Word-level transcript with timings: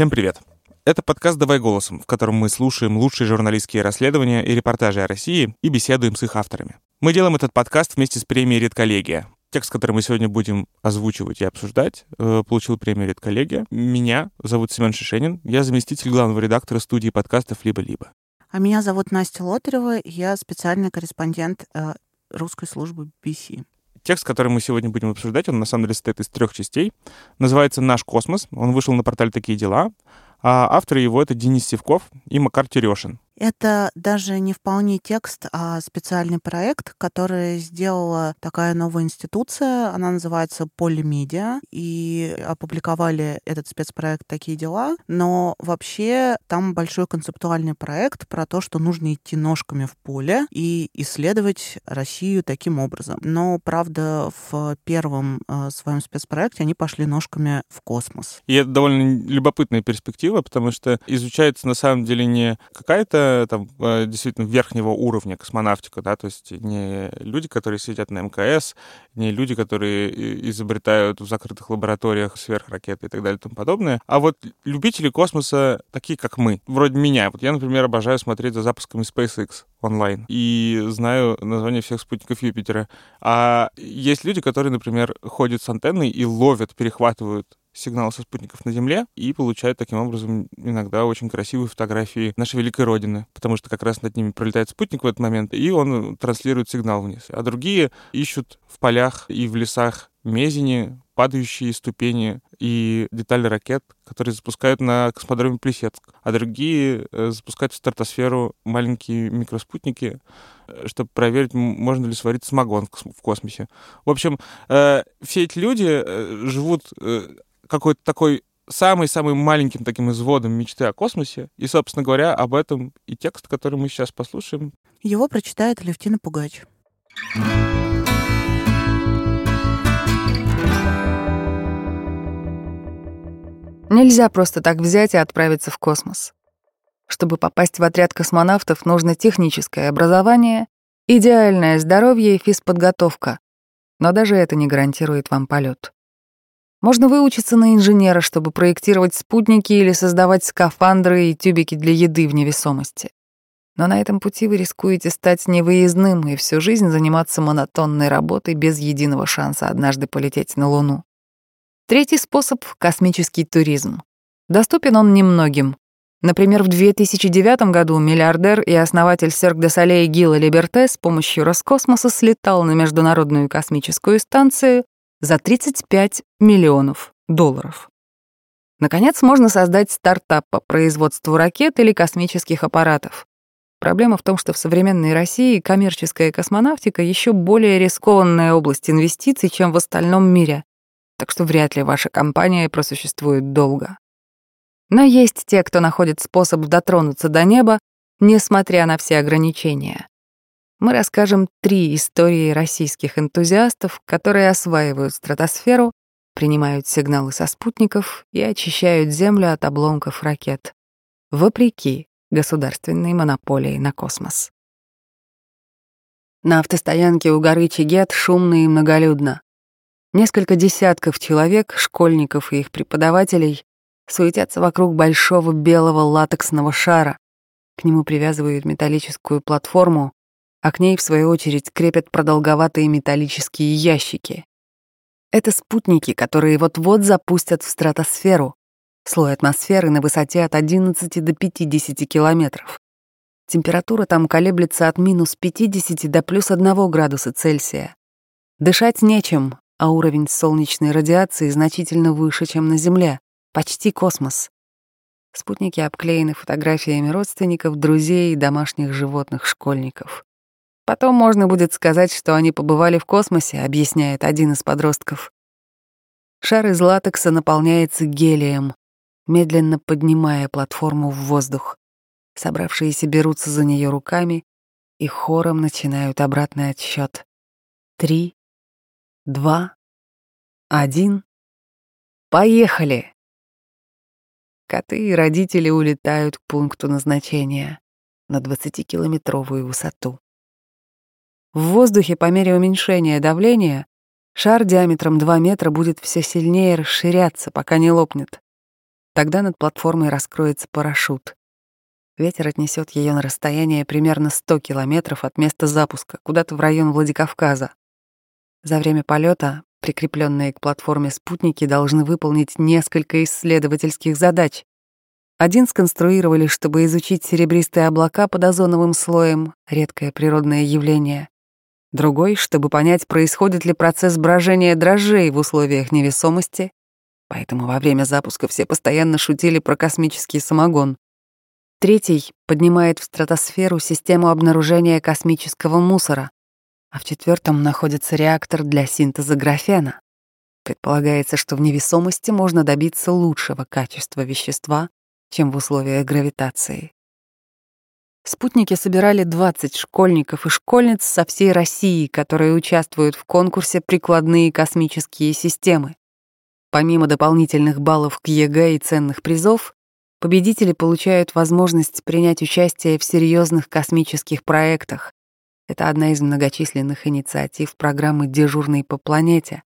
Всем 0.00 0.08
привет. 0.08 0.40
Это 0.86 1.02
подкаст 1.02 1.36
«Давай 1.36 1.58
голосом», 1.58 2.00
в 2.00 2.06
котором 2.06 2.36
мы 2.36 2.48
слушаем 2.48 2.96
лучшие 2.96 3.28
журналистские 3.28 3.82
расследования 3.82 4.42
и 4.42 4.54
репортажи 4.54 5.02
о 5.02 5.06
России 5.06 5.54
и 5.60 5.68
беседуем 5.68 6.16
с 6.16 6.22
их 6.22 6.36
авторами. 6.36 6.78
Мы 7.02 7.12
делаем 7.12 7.34
этот 7.34 7.52
подкаст 7.52 7.96
вместе 7.96 8.18
с 8.18 8.24
премией 8.24 8.60
«Редколлегия». 8.60 9.28
Текст, 9.50 9.70
который 9.70 9.92
мы 9.92 10.00
сегодня 10.00 10.26
будем 10.26 10.68
озвучивать 10.80 11.42
и 11.42 11.44
обсуждать, 11.44 12.06
э, 12.18 12.42
получил 12.48 12.78
премию 12.78 13.08
«Редколлегия». 13.08 13.66
Меня 13.70 14.30
зовут 14.42 14.72
Семен 14.72 14.94
Шишенин, 14.94 15.42
я 15.44 15.64
заместитель 15.64 16.10
главного 16.10 16.40
редактора 16.40 16.78
студии 16.78 17.10
подкастов 17.10 17.58
«Либо-либо». 17.66 18.10
А 18.48 18.58
меня 18.58 18.80
зовут 18.80 19.12
Настя 19.12 19.44
Лотарева, 19.44 20.00
я 20.02 20.34
специальный 20.38 20.90
корреспондент 20.90 21.66
э, 21.74 21.92
русской 22.30 22.66
службы 22.66 23.10
BBC. 23.22 23.64
Текст, 24.02 24.24
который 24.24 24.48
мы 24.48 24.60
сегодня 24.60 24.88
будем 24.90 25.10
обсуждать, 25.10 25.48
он 25.48 25.58
на 25.58 25.66
самом 25.66 25.84
деле 25.84 25.94
состоит 25.94 26.20
из 26.20 26.28
трех 26.28 26.54
частей. 26.54 26.92
Называется 27.38 27.80
«Наш 27.80 28.02
космос». 28.04 28.48
Он 28.50 28.72
вышел 28.72 28.94
на 28.94 29.02
портале 29.02 29.30
«Такие 29.30 29.58
дела». 29.58 29.90
А 30.42 30.68
авторы 30.74 31.00
его— 31.00 31.20
это 31.22 31.34
Денис 31.34 31.66
Севков 31.66 32.04
и 32.26 32.38
Макар 32.38 32.66
Терешин. 32.66 33.18
Это 33.40 33.90
даже 33.94 34.38
не 34.38 34.52
вполне 34.52 34.98
текст, 34.98 35.46
а 35.50 35.80
специальный 35.80 36.38
проект, 36.38 36.94
который 36.98 37.58
сделала 37.58 38.34
такая 38.38 38.74
новая 38.74 39.02
институция. 39.04 39.88
Она 39.94 40.10
называется 40.10 40.68
Полимедиа. 40.76 41.60
И 41.70 42.36
опубликовали 42.46 43.40
этот 43.46 43.66
спецпроект 43.66 44.26
«Такие 44.26 44.58
дела». 44.58 44.96
Но 45.08 45.54
вообще 45.58 46.36
там 46.48 46.74
большой 46.74 47.06
концептуальный 47.06 47.74
проект 47.74 48.28
про 48.28 48.44
то, 48.44 48.60
что 48.60 48.78
нужно 48.78 49.14
идти 49.14 49.36
ножками 49.36 49.86
в 49.86 49.96
поле 50.02 50.46
и 50.50 50.90
исследовать 50.92 51.78
Россию 51.86 52.42
таким 52.44 52.78
образом. 52.78 53.18
Но, 53.22 53.58
правда, 53.64 54.30
в 54.50 54.76
первом 54.84 55.40
э, 55.48 55.70
своем 55.70 56.02
спецпроекте 56.02 56.62
они 56.62 56.74
пошли 56.74 57.06
ножками 57.06 57.62
в 57.70 57.80
космос. 57.80 58.42
И 58.46 58.54
это 58.54 58.68
довольно 58.68 59.22
любопытная 59.26 59.80
перспектива, 59.80 60.42
потому 60.42 60.72
что 60.72 60.98
изучается 61.06 61.66
на 61.66 61.74
самом 61.74 62.04
деле 62.04 62.26
не 62.26 62.58
какая-то 62.74 63.29
там 63.48 63.68
э, 63.78 64.06
действительно 64.06 64.46
верхнего 64.46 64.90
уровня 64.90 65.36
космонавтика, 65.36 66.02
да, 66.02 66.16
то 66.16 66.26
есть 66.26 66.50
не 66.50 67.10
люди, 67.18 67.48
которые 67.48 67.78
сидят 67.78 68.10
на 68.10 68.22
МКС, 68.22 68.74
не 69.14 69.30
люди, 69.30 69.54
которые 69.54 70.50
изобретают 70.50 71.20
в 71.20 71.26
закрытых 71.26 71.70
лабораториях 71.70 72.36
сверхракеты 72.36 73.06
и 73.06 73.08
так 73.08 73.22
далее 73.22 73.36
и 73.36 73.40
тому 73.40 73.54
подобное, 73.54 74.00
а 74.06 74.18
вот 74.18 74.36
любители 74.64 75.08
космоса, 75.08 75.80
такие 75.90 76.16
как 76.16 76.38
мы, 76.38 76.60
вроде 76.66 76.98
меня. 76.98 77.30
Вот 77.30 77.42
я, 77.42 77.52
например, 77.52 77.84
обожаю 77.84 78.18
смотреть 78.18 78.54
за 78.54 78.62
запусками 78.62 79.02
SpaceX 79.02 79.64
онлайн 79.80 80.26
и 80.28 80.82
знаю 80.88 81.38
название 81.40 81.82
всех 81.82 82.00
спутников 82.00 82.42
Юпитера. 82.42 82.88
А 83.20 83.70
есть 83.76 84.24
люди, 84.24 84.40
которые, 84.40 84.72
например, 84.72 85.14
ходят 85.22 85.62
с 85.62 85.68
антенной 85.68 86.10
и 86.10 86.24
ловят, 86.24 86.74
перехватывают 86.74 87.46
сигнал 87.72 88.12
со 88.12 88.22
спутников 88.22 88.64
на 88.64 88.72
Земле 88.72 89.06
и 89.14 89.32
получают 89.32 89.78
таким 89.78 89.98
образом 89.98 90.48
иногда 90.56 91.04
очень 91.04 91.28
красивые 91.28 91.68
фотографии 91.68 92.32
нашей 92.36 92.56
великой 92.56 92.84
Родины, 92.84 93.26
потому 93.32 93.56
что 93.56 93.70
как 93.70 93.82
раз 93.82 94.02
над 94.02 94.16
ними 94.16 94.32
пролетает 94.32 94.68
спутник 94.70 95.02
в 95.02 95.06
этот 95.06 95.20
момент, 95.20 95.54
и 95.54 95.70
он 95.70 96.16
транслирует 96.16 96.68
сигнал 96.68 97.02
вниз. 97.02 97.26
А 97.28 97.42
другие 97.42 97.90
ищут 98.12 98.58
в 98.68 98.78
полях 98.78 99.26
и 99.28 99.46
в 99.48 99.56
лесах 99.56 100.10
мезени, 100.24 101.00
падающие 101.14 101.72
ступени 101.72 102.40
и 102.58 103.08
детали 103.10 103.46
ракет, 103.46 103.82
которые 104.04 104.34
запускают 104.34 104.80
на 104.80 105.12
космодроме 105.12 105.58
Плесецк, 105.58 106.12
а 106.22 106.32
другие 106.32 107.06
э, 107.10 107.30
запускают 107.30 107.72
в 107.72 107.76
стратосферу 107.76 108.54
маленькие 108.64 109.30
микроспутники, 109.30 110.18
э, 110.68 110.86
чтобы 110.86 111.10
проверить, 111.12 111.54
можно 111.54 112.06
ли 112.06 112.14
сварить 112.14 112.44
самогон 112.44 112.86
в 112.90 113.22
космосе. 113.22 113.68
В 114.04 114.10
общем, 114.10 114.38
э, 114.68 115.04
все 115.22 115.44
эти 115.44 115.58
люди 115.58 116.02
живут 116.46 116.84
какой-то 117.70 118.00
такой 118.04 118.42
самый-самый 118.68 119.34
маленьким 119.34 119.84
таким 119.84 120.10
изводом 120.10 120.52
мечты 120.52 120.84
о 120.84 120.92
космосе. 120.92 121.48
И, 121.56 121.66
собственно 121.66 122.02
говоря, 122.02 122.34
об 122.34 122.54
этом 122.54 122.92
и 123.06 123.16
текст, 123.16 123.48
который 123.48 123.78
мы 123.78 123.88
сейчас 123.88 124.12
послушаем. 124.12 124.72
Его 125.02 125.28
прочитает 125.28 125.82
Левтина 125.82 126.18
Пугач. 126.20 126.62
Нельзя 133.88 134.28
просто 134.28 134.60
так 134.60 134.78
взять 134.78 135.14
и 135.14 135.16
отправиться 135.16 135.70
в 135.70 135.78
космос. 135.78 136.32
Чтобы 137.08 137.38
попасть 137.38 137.80
в 137.80 137.82
отряд 137.82 138.14
космонавтов, 138.14 138.86
нужно 138.86 139.16
техническое 139.16 139.88
образование, 139.88 140.66
идеальное 141.08 141.80
здоровье 141.80 142.36
и 142.36 142.38
физподготовка. 142.38 143.40
Но 143.98 144.12
даже 144.12 144.36
это 144.36 144.54
не 144.54 144.68
гарантирует 144.68 145.30
вам 145.32 145.48
полет. 145.48 145.92
Можно 146.80 147.08
выучиться 147.08 147.56
на 147.56 147.74
инженера, 147.74 148.20
чтобы 148.20 148.50
проектировать 148.52 149.14
спутники 149.14 149.72
или 149.72 149.92
создавать 149.92 150.44
скафандры 150.44 151.26
и 151.26 151.34
тюбики 151.34 151.74
для 151.74 151.92
еды 151.92 152.26
в 152.26 152.34
невесомости. 152.34 153.10
Но 153.76 153.86
на 153.86 154.00
этом 154.00 154.18
пути 154.18 154.46
вы 154.46 154.56
рискуете 154.56 155.10
стать 155.10 155.46
невыездным 155.46 156.26
и 156.28 156.36
всю 156.36 156.60
жизнь 156.60 156.88
заниматься 156.88 157.40
монотонной 157.40 158.08
работой 158.08 158.54
без 158.54 158.78
единого 158.78 159.26
шанса 159.26 159.68
однажды 159.68 160.06
полететь 160.06 160.56
на 160.56 160.68
Луну. 160.68 161.04
Третий 161.86 162.18
способ— 162.18 162.64
космический 162.78 163.44
туризм. 163.44 164.02
Доступен 164.48 164.96
он 164.96 165.12
немногим. 165.12 165.76
Например, 166.22 166.62
в 166.62 166.68
2009 166.68 167.70
году 167.72 167.98
миллиардер 167.98 168.60
и 168.60 168.74
основатель 168.74 169.28
Cirque 169.28 169.60
de 169.60 169.68
Soleil 169.68 170.06
Гила 170.06 170.36
Либерте 170.36 170.86
с 170.86 170.96
помощью 170.96 171.44
Роскосмоса 171.44 172.10
слетал 172.10 172.62
на 172.64 172.72
Международную 172.72 173.48
космическую 173.48 174.18
станцию 174.18 174.84
за 175.20 175.38
35 175.38 176.22
миллионов 176.40 177.12
долларов. 177.28 177.90
Наконец, 178.78 179.20
можно 179.22 179.50
создать 179.50 179.90
стартап 179.90 180.46
по 180.50 180.60
производству 180.60 181.36
ракет 181.36 181.78
или 181.78 181.92
космических 181.92 182.64
аппаратов. 182.64 183.26
Проблема 183.78 184.16
в 184.16 184.22
том, 184.22 184.38
что 184.38 184.52
в 184.52 184.58
современной 184.58 185.12
России 185.12 185.60
коммерческая 185.60 186.32
космонавтика 186.32 187.02
еще 187.02 187.32
более 187.32 187.78
рискованная 187.78 188.54
область 188.54 188.88
инвестиций, 188.88 189.50
чем 189.50 189.72
в 189.72 189.76
остальном 189.76 190.24
мире, 190.24 190.64
так 191.18 191.30
что 191.30 191.44
вряд 191.44 191.76
ли 191.76 191.82
ваша 191.82 192.08
компания 192.08 192.68
просуществует 192.68 193.52
долго. 193.52 193.98
Но 194.88 195.02
есть 195.02 195.44
те, 195.46 195.62
кто 195.62 195.80
находит 195.80 196.20
способ 196.20 196.62
дотронуться 196.62 197.28
до 197.28 197.44
неба, 197.44 197.78
несмотря 198.20 198.86
на 198.86 198.96
все 198.96 199.18
ограничения 199.18 200.08
мы 200.80 200.94
расскажем 200.94 201.48
три 201.60 201.94
истории 201.94 202.50
российских 202.50 203.18
энтузиастов, 203.18 204.00
которые 204.06 204.48
осваивают 204.48 205.14
стратосферу, 205.14 205.92
принимают 206.34 206.86
сигналы 206.86 207.32
со 207.32 207.46
спутников 207.46 208.24
и 208.32 208.40
очищают 208.40 209.10
Землю 209.10 209.52
от 209.52 209.64
обломков 209.66 210.22
ракет, 210.22 210.74
вопреки 211.30 212.08
государственной 212.30 213.12
монополии 213.12 213.76
на 213.76 213.92
космос. 213.92 214.50
На 216.42 216.60
автостоянке 216.60 217.30
у 217.30 217.40
горы 217.40 217.68
Чигет 217.68 218.12
шумно 218.12 218.64
и 218.64 218.66
многолюдно. 218.66 219.42
Несколько 220.14 220.56
десятков 220.56 221.18
человек, 221.18 221.74
школьников 221.76 222.54
и 222.54 222.60
их 222.60 222.70
преподавателей, 222.70 223.64
суетятся 224.08 224.62
вокруг 224.62 224.94
большого 224.94 225.52
белого 225.52 226.00
латексного 226.00 226.72
шара. 226.72 227.18
К 227.76 227.84
нему 227.84 228.02
привязывают 228.02 228.64
металлическую 228.64 229.42
платформу, 229.42 230.12
а 230.62 230.72
к 230.72 230.80
ней, 230.80 230.96
в 230.96 231.02
свою 231.02 231.28
очередь, 231.28 231.70
крепят 231.72 232.10
продолговатые 232.10 232.88
металлические 232.88 233.74
ящики. 233.74 234.44
Это 235.32 235.52
спутники, 235.52 236.12
которые 236.12 236.58
вот-вот 236.58 237.02
запустят 237.02 237.62
в 237.62 237.68
стратосферу, 237.68 238.54
слой 239.04 239.32
атмосферы 239.32 239.90
на 239.90 240.00
высоте 240.00 240.44
от 240.44 240.54
11 240.54 241.24
до 241.24 241.32
50 241.32 242.08
километров. 242.08 242.78
Температура 243.46 244.06
там 244.06 244.28
колеблется 244.28 244.88
от 244.88 244.98
минус 244.98 245.36
50 245.38 246.10
до 246.10 246.22
плюс 246.22 246.50
1 246.50 246.90
градуса 246.90 247.32
Цельсия. 247.32 247.94
Дышать 248.58 249.02
нечем, 249.02 249.56
а 249.78 249.90
уровень 249.90 250.28
солнечной 250.28 250.92
радиации 250.92 251.48
значительно 251.48 252.12
выше, 252.12 252.46
чем 252.46 252.68
на 252.68 252.76
Земле. 252.76 253.18
Почти 253.52 253.90
космос. 253.90 254.50
Спутники 255.32 255.80
обклеены 255.80 256.34
фотографиями 256.34 257.08
родственников, 257.08 257.76
друзей 257.76 258.32
и 258.32 258.36
домашних 258.36 258.92
животных 258.92 259.46
школьников. 259.46 260.24
Потом 260.90 261.14
можно 261.14 261.46
будет 261.46 261.72
сказать, 261.72 262.12
что 262.12 262.34
они 262.34 262.50
побывали 262.50 262.98
в 262.98 263.04
космосе, 263.04 263.60
объясняет 263.60 264.24
один 264.24 264.54
из 264.54 264.64
подростков. 264.64 265.32
Шар 266.40 266.66
из 266.66 266.80
латекса 266.80 267.30
наполняется 267.30 268.06
гелием, 268.06 268.74
медленно 269.28 269.78
поднимая 269.78 270.48
платформу 270.48 271.10
в 271.10 271.14
воздух. 271.14 271.78
Собравшиеся 272.34 273.06
берутся 273.06 273.50
за 273.50 273.64
нее 273.64 273.88
руками 273.88 274.42
и 274.98 275.06
хором 275.06 275.60
начинают 275.60 276.20
обратный 276.20 276.70
отсчет. 276.70 277.24
Три, 277.96 278.34
два, 279.24 279.76
один. 280.68 281.22
Поехали! 282.30 283.14
Коты 284.66 285.06
и 285.06 285.12
родители 285.12 285.70
улетают 285.70 286.38
к 286.38 286.40
пункту 286.48 286.88
назначения 286.88 287.78
на 288.28 288.40
20-километровую 288.40 289.64
высоту. 289.64 290.18
В 291.52 291.62
воздухе 291.62 292.14
по 292.14 292.30
мере 292.30 292.54
уменьшения 292.54 293.18
давления 293.18 293.86
шар 294.34 294.64
диаметром 294.64 295.18
2 295.18 295.38
метра 295.40 295.70
будет 295.70 295.98
все 295.98 296.22
сильнее 296.22 296.76
расширяться, 296.76 297.50
пока 297.50 297.78
не 297.78 297.90
лопнет. 297.90 298.40
Тогда 299.14 299.42
над 299.42 299.58
платформой 299.58 300.10
раскроется 300.10 300.68
парашют. 300.70 301.34
Ветер 302.16 302.46
отнесет 302.46 302.90
ее 302.90 303.14
на 303.14 303.22
расстояние 303.22 303.84
примерно 303.84 304.30
100 304.30 304.60
километров 304.60 305.24
от 305.24 305.38
места 305.38 305.66
запуска, 305.66 306.18
куда-то 306.22 306.54
в 306.54 306.60
район 306.60 306.92
Владикавказа. 306.92 307.72
За 308.62 308.78
время 308.78 309.02
полета 309.02 309.64
прикрепленные 309.80 310.52
к 310.52 310.60
платформе 310.60 311.10
спутники 311.10 311.64
должны 311.64 312.04
выполнить 312.04 312.58
несколько 312.58 313.24
исследовательских 313.24 314.16
задач. 314.16 314.64
Один 315.38 315.66
сконструировали, 315.66 316.46
чтобы 316.46 316.84
изучить 316.84 317.24
серебристые 317.24 317.88
облака 317.88 318.28
под 318.28 318.44
озоновым 318.44 318.92
слоем, 318.92 319.54
редкое 319.66 320.12
природное 320.12 320.62
явление. 320.62 321.29
Другой, 321.92 322.36
чтобы 322.36 322.68
понять, 322.68 323.06
происходит 323.06 323.64
ли 323.64 323.72
процесс 323.72 324.16
брожения 324.16 324.76
дрожжей 324.76 325.30
в 325.30 325.36
условиях 325.36 325.90
невесомости. 325.90 326.70
Поэтому 327.28 327.66
во 327.66 327.78
время 327.78 328.04
запуска 328.04 328.48
все 328.48 328.64
постоянно 328.64 329.18
шутили 329.18 329.58
про 329.58 329.76
космический 329.76 330.40
самогон. 330.40 330.96
Третий 331.80 332.32
поднимает 332.46 332.98
в 332.98 333.04
стратосферу 333.04 333.78
систему 333.78 334.28
обнаружения 334.28 335.00
космического 335.00 335.80
мусора, 335.80 336.30
а 336.90 336.98
в 336.98 337.04
четвертом 337.04 337.62
находится 337.62 338.16
реактор 338.16 338.62
для 338.62 338.86
синтеза 338.86 339.34
графена. 339.34 340.00
Предполагается, 340.62 341.36
что 341.36 341.56
в 341.56 341.60
невесомости 341.60 342.30
можно 342.30 342.64
добиться 342.64 343.12
лучшего 343.12 343.64
качества 343.68 344.22
вещества, 344.22 344.90
чем 345.30 345.50
в 345.50 345.56
условиях 345.56 346.04
гравитации. 346.04 346.92
Спутники 348.32 348.74
собирали 348.74 349.24
20 349.24 349.74
школьников 349.74 350.46
и 350.46 350.50
школьниц 350.50 351.02
со 351.02 351.24
всей 351.24 351.50
России, 351.50 352.06
которые 352.06 352.54
участвуют 352.54 353.16
в 353.16 353.24
конкурсе 353.24 353.80
«Прикладные 353.80 354.52
космические 354.52 355.32
системы». 355.32 355.96
Помимо 356.70 357.08
дополнительных 357.08 357.80
баллов 357.80 358.20
к 358.20 358.28
ЕГЭ 358.28 358.76
и 358.76 358.78
ценных 358.78 359.22
призов, 359.22 359.74
победители 360.20 360.70
получают 360.72 361.34
возможность 361.34 362.04
принять 362.04 362.40
участие 362.40 363.00
в 363.00 363.02
серьезных 363.02 363.68
космических 363.68 364.44
проектах. 364.44 365.12
Это 365.66 365.88
одна 365.88 366.12
из 366.12 366.20
многочисленных 366.20 367.08
инициатив 367.08 367.74
программы 367.74 368.28
«Дежурный 368.28 368.84
по 368.84 368.96
планете», 368.96 369.64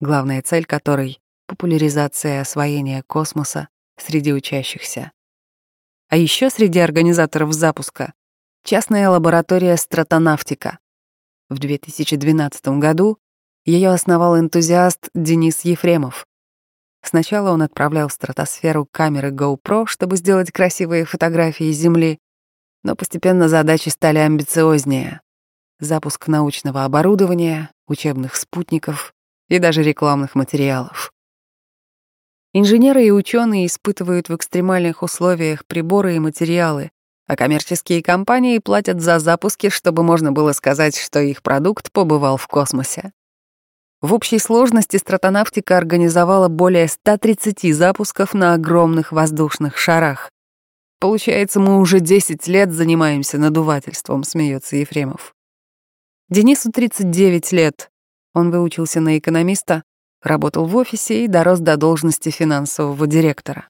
главная 0.00 0.40
цель 0.40 0.64
которой— 0.64 1.20
популяризация 1.46 2.40
освоения 2.40 3.02
космоса 3.06 3.68
среди 3.98 4.32
учащихся. 4.32 5.12
А 6.08 6.16
еще 6.16 6.50
среди 6.50 6.78
организаторов 6.78 7.52
запуска— 7.52 8.12
частная 8.64 9.10
лаборатория 9.10 9.76
«Стратонавтика». 9.76 10.78
В 11.48 11.58
2012 11.58 12.78
году 12.78 13.18
ее 13.64 13.90
основал 13.90 14.38
энтузиаст 14.38 15.10
Денис 15.14 15.62
Ефремов. 15.62 16.26
Сначала 17.02 17.50
он 17.50 17.62
отправлял 17.62 18.08
в 18.08 18.12
стратосферу 18.12 18.86
камеры 18.90 19.30
GoPro, 19.30 19.86
чтобы 19.86 20.16
сделать 20.16 20.52
красивые 20.52 21.04
фотографии 21.04 21.72
Земли, 21.72 22.18
но 22.84 22.94
постепенно 22.94 23.48
задачи 23.48 23.88
стали 23.88 24.18
амбициознее. 24.18 25.20
Запуск 25.80 26.28
научного 26.28 26.84
оборудования, 26.84 27.70
учебных 27.88 28.36
спутников 28.36 29.12
и 29.48 29.58
даже 29.58 29.82
рекламных 29.82 30.36
материалов. 30.36 31.12
Инженеры 32.58 33.04
и 33.04 33.10
ученые 33.10 33.66
испытывают 33.66 34.30
в 34.30 34.34
экстремальных 34.34 35.02
условиях 35.02 35.66
приборы 35.66 36.16
и 36.16 36.18
материалы, 36.18 36.90
а 37.26 37.36
коммерческие 37.36 38.02
компании 38.02 38.60
платят 38.60 39.02
за 39.02 39.18
запуски, 39.18 39.68
чтобы 39.68 40.02
можно 40.02 40.32
было 40.32 40.52
сказать, 40.52 40.96
что 40.96 41.20
их 41.20 41.42
продукт 41.42 41.92
побывал 41.92 42.38
в 42.38 42.46
космосе. 42.46 43.12
В 44.00 44.14
общей 44.14 44.38
сложности 44.38 44.96
стратонавтика 44.96 45.76
организовала 45.76 46.48
более 46.48 46.88
130 46.88 47.74
запусков 47.74 48.32
на 48.32 48.54
огромных 48.54 49.12
воздушных 49.12 49.76
шарах. 49.76 50.30
Получается, 50.98 51.60
мы 51.60 51.78
уже 51.78 52.00
10 52.00 52.48
лет 52.48 52.72
занимаемся 52.72 53.36
надувательством, 53.36 54.24
смеется 54.24 54.76
Ефремов. 54.76 55.34
Денису 56.30 56.72
39 56.72 57.52
лет. 57.52 57.90
Он 58.32 58.50
выучился 58.50 59.00
на 59.00 59.18
экономиста, 59.18 59.82
работал 60.26 60.66
в 60.66 60.76
офисе 60.76 61.24
и 61.24 61.28
дорос 61.28 61.60
до 61.60 61.76
должности 61.76 62.30
финансового 62.30 63.06
директора. 63.06 63.68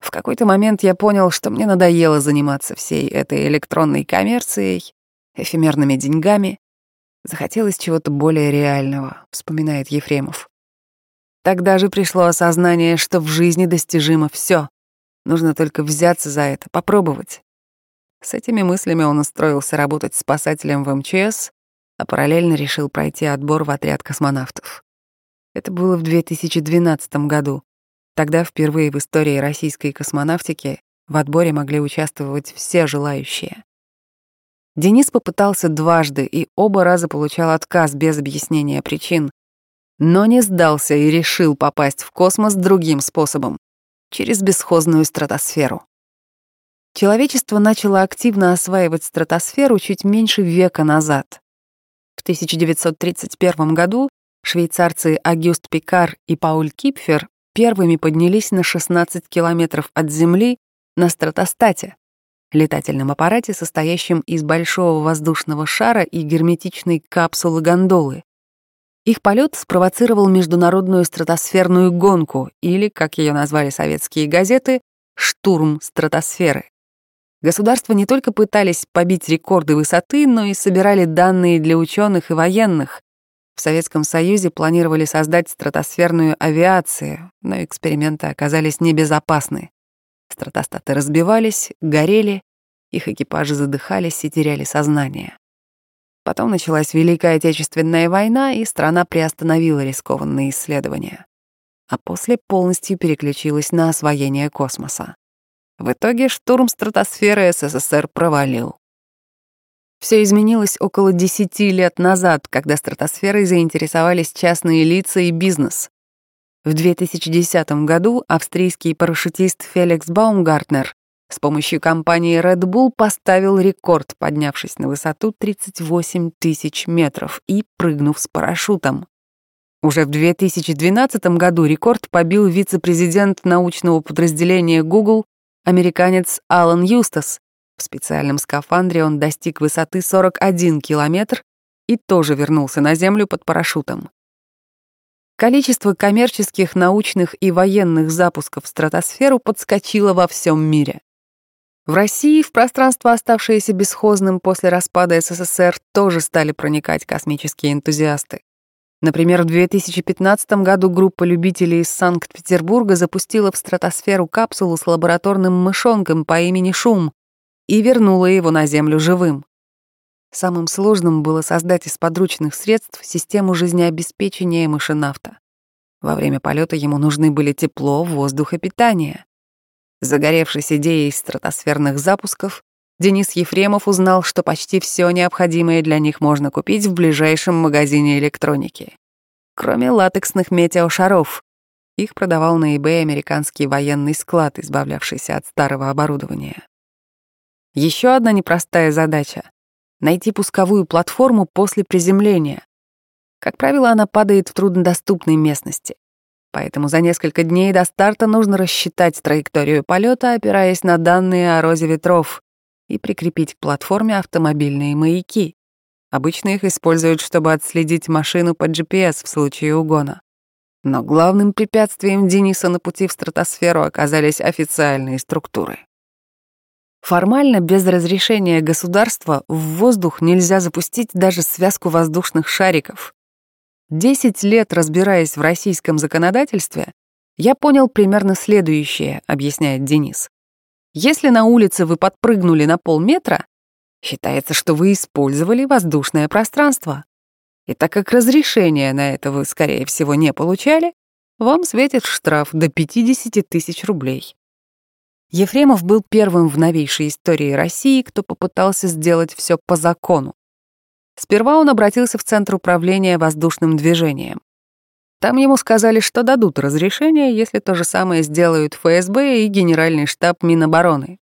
В 0.00 0.10
какой-то 0.10 0.46
момент 0.46 0.82
я 0.82 0.94
понял, 0.94 1.30
что 1.30 1.50
мне 1.50 1.66
надоело 1.66 2.20
заниматься 2.20 2.74
всей 2.74 3.06
этой 3.08 3.46
электронной 3.48 4.04
коммерцией, 4.04 4.94
эфемерными 5.34 5.96
деньгами. 5.96 6.58
Захотелось 7.24 7.76
чего-то 7.78 8.10
более 8.10 8.50
реального, 8.50 9.26
вспоминает 9.30 9.88
Ефремов. 9.88 10.48
Тогда 11.42 11.78
же 11.78 11.90
пришло 11.90 12.24
осознание, 12.24 12.96
что 12.96 13.20
в 13.20 13.26
жизни 13.26 13.66
достижимо 13.66 14.28
все. 14.30 14.68
Нужно 15.26 15.54
только 15.54 15.82
взяться 15.82 16.30
за 16.30 16.42
это, 16.42 16.68
попробовать. 16.70 17.42
С 18.22 18.34
этими 18.34 18.62
мыслями 18.62 19.02
он 19.04 19.18
устроился 19.18 19.76
работать 19.76 20.14
спасателем 20.14 20.84
в 20.84 20.94
МЧС, 20.94 21.52
а 21.98 22.06
параллельно 22.06 22.54
решил 22.54 22.88
пройти 22.88 23.26
отбор 23.26 23.64
в 23.64 23.70
отряд 23.70 24.02
космонавтов. 24.02 24.82
Это 25.54 25.72
было 25.72 25.96
в 25.96 26.02
2012 26.02 27.26
году. 27.26 27.62
Тогда 28.14 28.44
впервые 28.44 28.90
в 28.90 28.96
истории 28.96 29.38
российской 29.38 29.92
космонавтики 29.92 30.80
в 31.08 31.16
отборе 31.16 31.52
могли 31.52 31.80
участвовать 31.80 32.52
все 32.52 32.86
желающие. 32.86 33.64
Денис 34.76 35.10
попытался 35.10 35.68
дважды 35.68 36.24
и 36.24 36.48
оба 36.56 36.84
раза 36.84 37.08
получал 37.08 37.50
отказ 37.50 37.94
без 37.94 38.18
объяснения 38.18 38.82
причин, 38.82 39.30
но 39.98 40.26
не 40.26 40.40
сдался 40.40 40.94
и 40.94 41.10
решил 41.10 41.56
попасть 41.56 42.02
в 42.02 42.10
космос 42.12 42.54
другим 42.54 43.00
способом— 43.00 43.58
через 44.10 44.42
бесхозную 44.42 45.04
стратосферу. 45.04 45.84
Человечество 46.94 47.58
начало 47.58 48.02
активно 48.02 48.52
осваивать 48.52 49.04
стратосферу 49.04 49.78
чуть 49.78 50.04
меньше 50.04 50.42
века 50.42 50.84
назад. 50.84 51.40
В 52.16 52.22
1931 52.22 53.74
году 53.74 54.08
Швейцарцы 54.42 55.18
Агюст 55.22 55.68
Пикар 55.68 56.16
и 56.26 56.36
Пауль 56.36 56.70
Кипфер 56.70 57.28
первыми 57.54 57.96
поднялись 57.96 58.50
на 58.50 58.62
16 58.62 59.28
километров 59.28 59.90
от 59.94 60.10
Земли 60.10 60.58
на 60.96 61.08
стратостате, 61.08 61.96
летательном 62.52 63.10
аппарате, 63.10 63.52
состоящем 63.52 64.20
из 64.20 64.42
большого 64.42 65.02
воздушного 65.02 65.66
шара 65.66 66.02
и 66.02 66.22
герметичной 66.22 67.02
капсулы-гондолы. 67.08 68.24
Их 69.04 69.22
полет 69.22 69.54
спровоцировал 69.54 70.28
международную 70.28 71.04
стратосферную 71.04 71.90
гонку, 71.90 72.50
или, 72.60 72.88
как 72.88 73.18
ее 73.18 73.32
назвали 73.32 73.70
советские 73.70 74.26
газеты, 74.26 74.80
«штурм 75.16 75.80
стратосферы». 75.82 76.64
Государства 77.42 77.94
не 77.94 78.04
только 78.04 78.32
пытались 78.32 78.84
побить 78.92 79.28
рекорды 79.28 79.74
высоты, 79.74 80.26
но 80.26 80.44
и 80.44 80.52
собирали 80.52 81.06
данные 81.06 81.58
для 81.58 81.78
ученых 81.78 82.30
и 82.30 82.34
военных, 82.34 83.00
в 83.54 83.60
Советском 83.60 84.04
Союзе 84.04 84.50
планировали 84.50 85.04
создать 85.04 85.48
стратосферную 85.48 86.36
авиацию, 86.38 87.30
но 87.42 87.62
эксперименты 87.62 88.26
оказались 88.28 88.80
небезопасны. 88.80 89.70
Стратостаты 90.28 90.94
разбивались, 90.94 91.72
горели, 91.80 92.42
их 92.90 93.08
экипажи 93.08 93.54
задыхались 93.54 94.24
и 94.24 94.30
теряли 94.30 94.64
сознание. 94.64 95.36
Потом 96.24 96.50
началась 96.50 96.94
Великая 96.94 97.36
Отечественная 97.36 98.08
война, 98.08 98.52
и 98.52 98.64
страна 98.64 99.04
приостановила 99.04 99.84
рискованные 99.84 100.50
исследования. 100.50 101.26
А 101.88 101.98
после 101.98 102.38
полностью 102.46 102.98
переключилась 102.98 103.72
на 103.72 103.88
освоение 103.88 104.50
космоса. 104.50 105.14
В 105.78 105.92
итоге 105.92 106.28
штурм 106.28 106.68
стратосферы 106.68 107.52
СССР 107.52 108.06
провалил. 108.12 108.76
Все 110.00 110.22
изменилось 110.22 110.76
около 110.80 111.12
10 111.12 111.60
лет 111.60 111.98
назад, 111.98 112.48
когда 112.48 112.76
стратосферой 112.76 113.44
заинтересовались 113.44 114.32
частные 114.32 114.84
лица 114.84 115.20
и 115.20 115.30
бизнес. 115.30 115.90
В 116.64 116.72
2010 116.72 117.70
году 117.84 118.24
австрийский 118.26 118.94
парашютист 118.94 119.62
Феликс 119.62 120.08
Баумгартнер 120.08 120.94
с 121.30 121.38
помощью 121.38 121.80
компании 121.80 122.40
Red 122.40 122.62
Bull 122.62 122.90
поставил 122.94 123.58
рекорд, 123.58 124.14
поднявшись 124.18 124.78
на 124.78 124.88
высоту 124.88 125.32
38 125.38 126.32
тысяч 126.38 126.86
метров 126.86 127.40
и 127.46 127.64
прыгнув 127.76 128.18
с 128.18 128.26
парашютом. 128.26 129.06
Уже 129.82 130.04
в 130.04 130.10
2012 130.10 131.24
году 131.36 131.64
рекорд 131.64 132.10
побил 132.10 132.46
вице-президент 132.46 133.44
научного 133.44 134.00
подразделения 134.00 134.82
Google, 134.82 135.24
американец 135.64 136.40
Алан 136.48 136.82
Юстас, 136.82 137.38
в 137.80 137.82
специальном 137.82 138.38
скафандре 138.38 139.04
он 139.04 139.18
достиг 139.18 139.60
высоты 139.60 140.02
41 140.02 140.80
километр 140.80 141.42
и 141.88 141.96
тоже 141.96 142.34
вернулся 142.34 142.80
на 142.80 142.94
Землю 142.94 143.26
под 143.26 143.44
парашютом. 143.44 144.10
Количество 145.36 145.94
коммерческих, 145.94 146.76
научных 146.76 147.34
и 147.40 147.50
военных 147.50 148.10
запусков 148.10 148.64
в 148.64 148.68
стратосферу 148.68 149.38
подскочило 149.38 150.12
во 150.12 150.28
всем 150.28 150.60
мире. 150.60 151.00
В 151.86 151.94
России 151.94 152.42
в 152.42 152.52
пространство, 152.52 153.12
оставшееся 153.12 153.72
бесхозным 153.72 154.38
после 154.38 154.68
распада 154.68 155.20
СССР, 155.20 155.78
тоже 155.92 156.20
стали 156.20 156.52
проникать 156.52 157.06
космические 157.06 157.72
энтузиасты. 157.72 158.42
Например, 159.02 159.42
в 159.42 159.46
2015 159.46 160.52
году 160.62 160.90
группа 160.90 161.24
любителей 161.24 161.80
из 161.80 161.88
Санкт-Петербурга 161.88 162.96
запустила 162.96 163.50
в 163.50 163.56
стратосферу 163.56 164.28
капсулу 164.28 164.76
с 164.76 164.86
лабораторным 164.86 165.54
мышонком 165.54 166.26
по 166.26 166.38
имени 166.38 166.70
Шум 166.72 167.12
и 167.70 167.82
вернула 167.82 168.26
его 168.26 168.50
на 168.50 168.66
Землю 168.66 168.98
живым. 168.98 169.44
Самым 170.32 170.66
сложным 170.66 171.22
было 171.22 171.40
создать 171.40 171.86
из 171.86 171.98
подручных 171.98 172.56
средств 172.56 172.98
систему 173.04 173.54
жизнеобеспечения 173.54 174.68
мышенавта. 174.68 175.38
Во 176.02 176.16
время 176.16 176.40
полета 176.40 176.74
ему 176.74 176.98
нужны 176.98 177.30
были 177.30 177.52
тепло, 177.52 178.02
воздух 178.02 178.54
и 178.54 178.58
питание. 178.58 179.24
Загоревшись 180.00 180.72
идеей 180.72 181.12
стратосферных 181.12 182.00
запусков, 182.00 182.64
Денис 182.98 183.30
Ефремов 183.32 183.86
узнал, 183.86 184.24
что 184.24 184.42
почти 184.42 184.80
все 184.80 185.08
необходимое 185.10 185.80
для 185.82 186.00
них 186.00 186.20
можно 186.20 186.50
купить 186.50 186.86
в 186.86 186.92
ближайшем 186.92 187.54
магазине 187.54 188.18
электроники. 188.18 188.96
Кроме 189.54 189.92
латексных 189.92 190.50
метеошаров. 190.50 191.44
Их 191.96 192.14
продавал 192.14 192.56
на 192.56 192.76
eBay 192.76 193.02
американский 193.02 193.68
военный 193.68 194.14
склад, 194.14 194.58
избавлявшийся 194.58 195.36
от 195.36 195.46
старого 195.46 195.88
оборудования. 195.88 196.64
Еще 197.82 198.14
одна 198.14 198.32
непростая 198.32 198.92
задача— 198.92 199.50
найти 200.00 200.32
пусковую 200.32 200.84
платформу 200.84 201.48
после 201.50 201.82
приземления. 201.82 202.66
Как 203.38 203.56
правило, 203.56 203.90
она 203.90 204.06
падает 204.06 204.50
в 204.50 204.52
труднодоступной 204.52 205.36
местности. 205.36 205.94
Поэтому 206.52 206.88
за 206.88 207.00
несколько 207.00 207.42
дней 207.42 207.72
до 207.72 207.86
старта 207.86 208.26
нужно 208.26 208.58
рассчитать 208.58 209.22
траекторию 209.22 209.82
полета, 209.82 210.34
опираясь 210.34 210.82
на 210.82 210.98
данные 210.98 211.56
о 211.56 211.62
розе 211.62 211.86
ветров, 211.86 212.42
и 212.90 212.98
прикрепить 212.98 213.54
к 213.54 213.60
платформе 213.60 214.18
автомобильные 214.18 214.94
маяки. 214.94 215.56
Обычно 216.10 216.50
их 216.50 216.64
используют, 216.64 217.22
чтобы 217.22 217.50
отследить 217.50 218.08
машину 218.08 218.54
по 218.54 218.68
GPS 218.68 219.24
в 219.24 219.28
случае 219.28 219.74
угона. 219.74 220.20
Но 220.84 221.02
главным 221.02 221.54
препятствием 221.54 222.28
Дениса 222.28 222.68
на 222.68 222.78
пути 222.78 223.06
в 223.06 223.12
стратосферу 223.12 223.84
оказались 223.84 224.42
официальные 224.42 225.18
структуры. 225.18 225.78
Формально, 227.00 227.60
без 227.60 227.86
разрешения 227.86 228.60
государства, 228.60 229.42
в 229.48 229.78
воздух 229.78 230.20
нельзя 230.20 230.60
запустить 230.60 231.10
даже 231.12 231.42
связку 231.42 231.88
воздушных 231.88 232.48
шариков. 232.48 233.14
Десять 233.88 234.42
лет 234.42 234.72
разбираясь 234.72 235.36
в 235.36 235.40
российском 235.40 235.98
законодательстве, 235.98 236.92
я 237.36 237.54
понял 237.54 237.88
примерно 237.88 238.34
следующее, 238.34 239.22
объясняет 239.26 239.84
Денис. 239.84 240.28
Если 240.92 241.30
на 241.30 241.44
улице 241.44 241.86
вы 241.86 241.96
подпрыгнули 241.96 242.66
на 242.66 242.76
полметра, 242.76 243.46
считается, 244.02 244.54
что 244.54 244.74
вы 244.74 244.92
использовали 244.92 245.64
воздушное 245.64 246.28
пространство. 246.28 247.04
И 247.66 247.74
так 247.74 247.92
как 247.92 248.10
разрешения 248.10 248.92
на 248.92 249.14
это 249.14 249.30
вы, 249.30 249.44
скорее 249.44 249.86
всего, 249.86 250.14
не 250.14 250.32
получали, 250.32 250.92
вам 251.38 251.64
светит 251.64 252.04
штраф 252.04 252.50
до 252.52 252.68
50 252.68 253.48
тысяч 253.48 253.84
рублей. 253.84 254.34
Ефремов 255.30 255.84
был 255.84 256.02
первым 256.08 256.48
в 256.48 256.58
новейшей 256.58 257.08
истории 257.08 257.52
России, 257.52 258.02
кто 258.02 258.22
попытался 258.22 258.88
сделать 258.88 259.32
все 259.32 259.58
по 259.64 259.76
закону. 259.76 260.34
Сперва 261.16 261.58
он 261.58 261.68
обратился 261.68 262.18
в 262.18 262.24
Центр 262.24 262.56
управления 262.56 263.16
воздушным 263.16 263.76
движением. 263.76 264.40
Там 265.20 265.36
ему 265.36 265.56
сказали, 265.56 266.00
что 266.00 266.22
дадут 266.22 266.58
разрешение, 266.58 267.36
если 267.36 267.58
то 267.58 267.74
же 267.74 267.84
самое 267.84 268.22
сделают 268.22 268.74
ФСБ 268.74 269.44
и 269.44 269.46
Генеральный 269.46 270.06
штаб 270.06 270.42
Минобороны. 270.42 271.18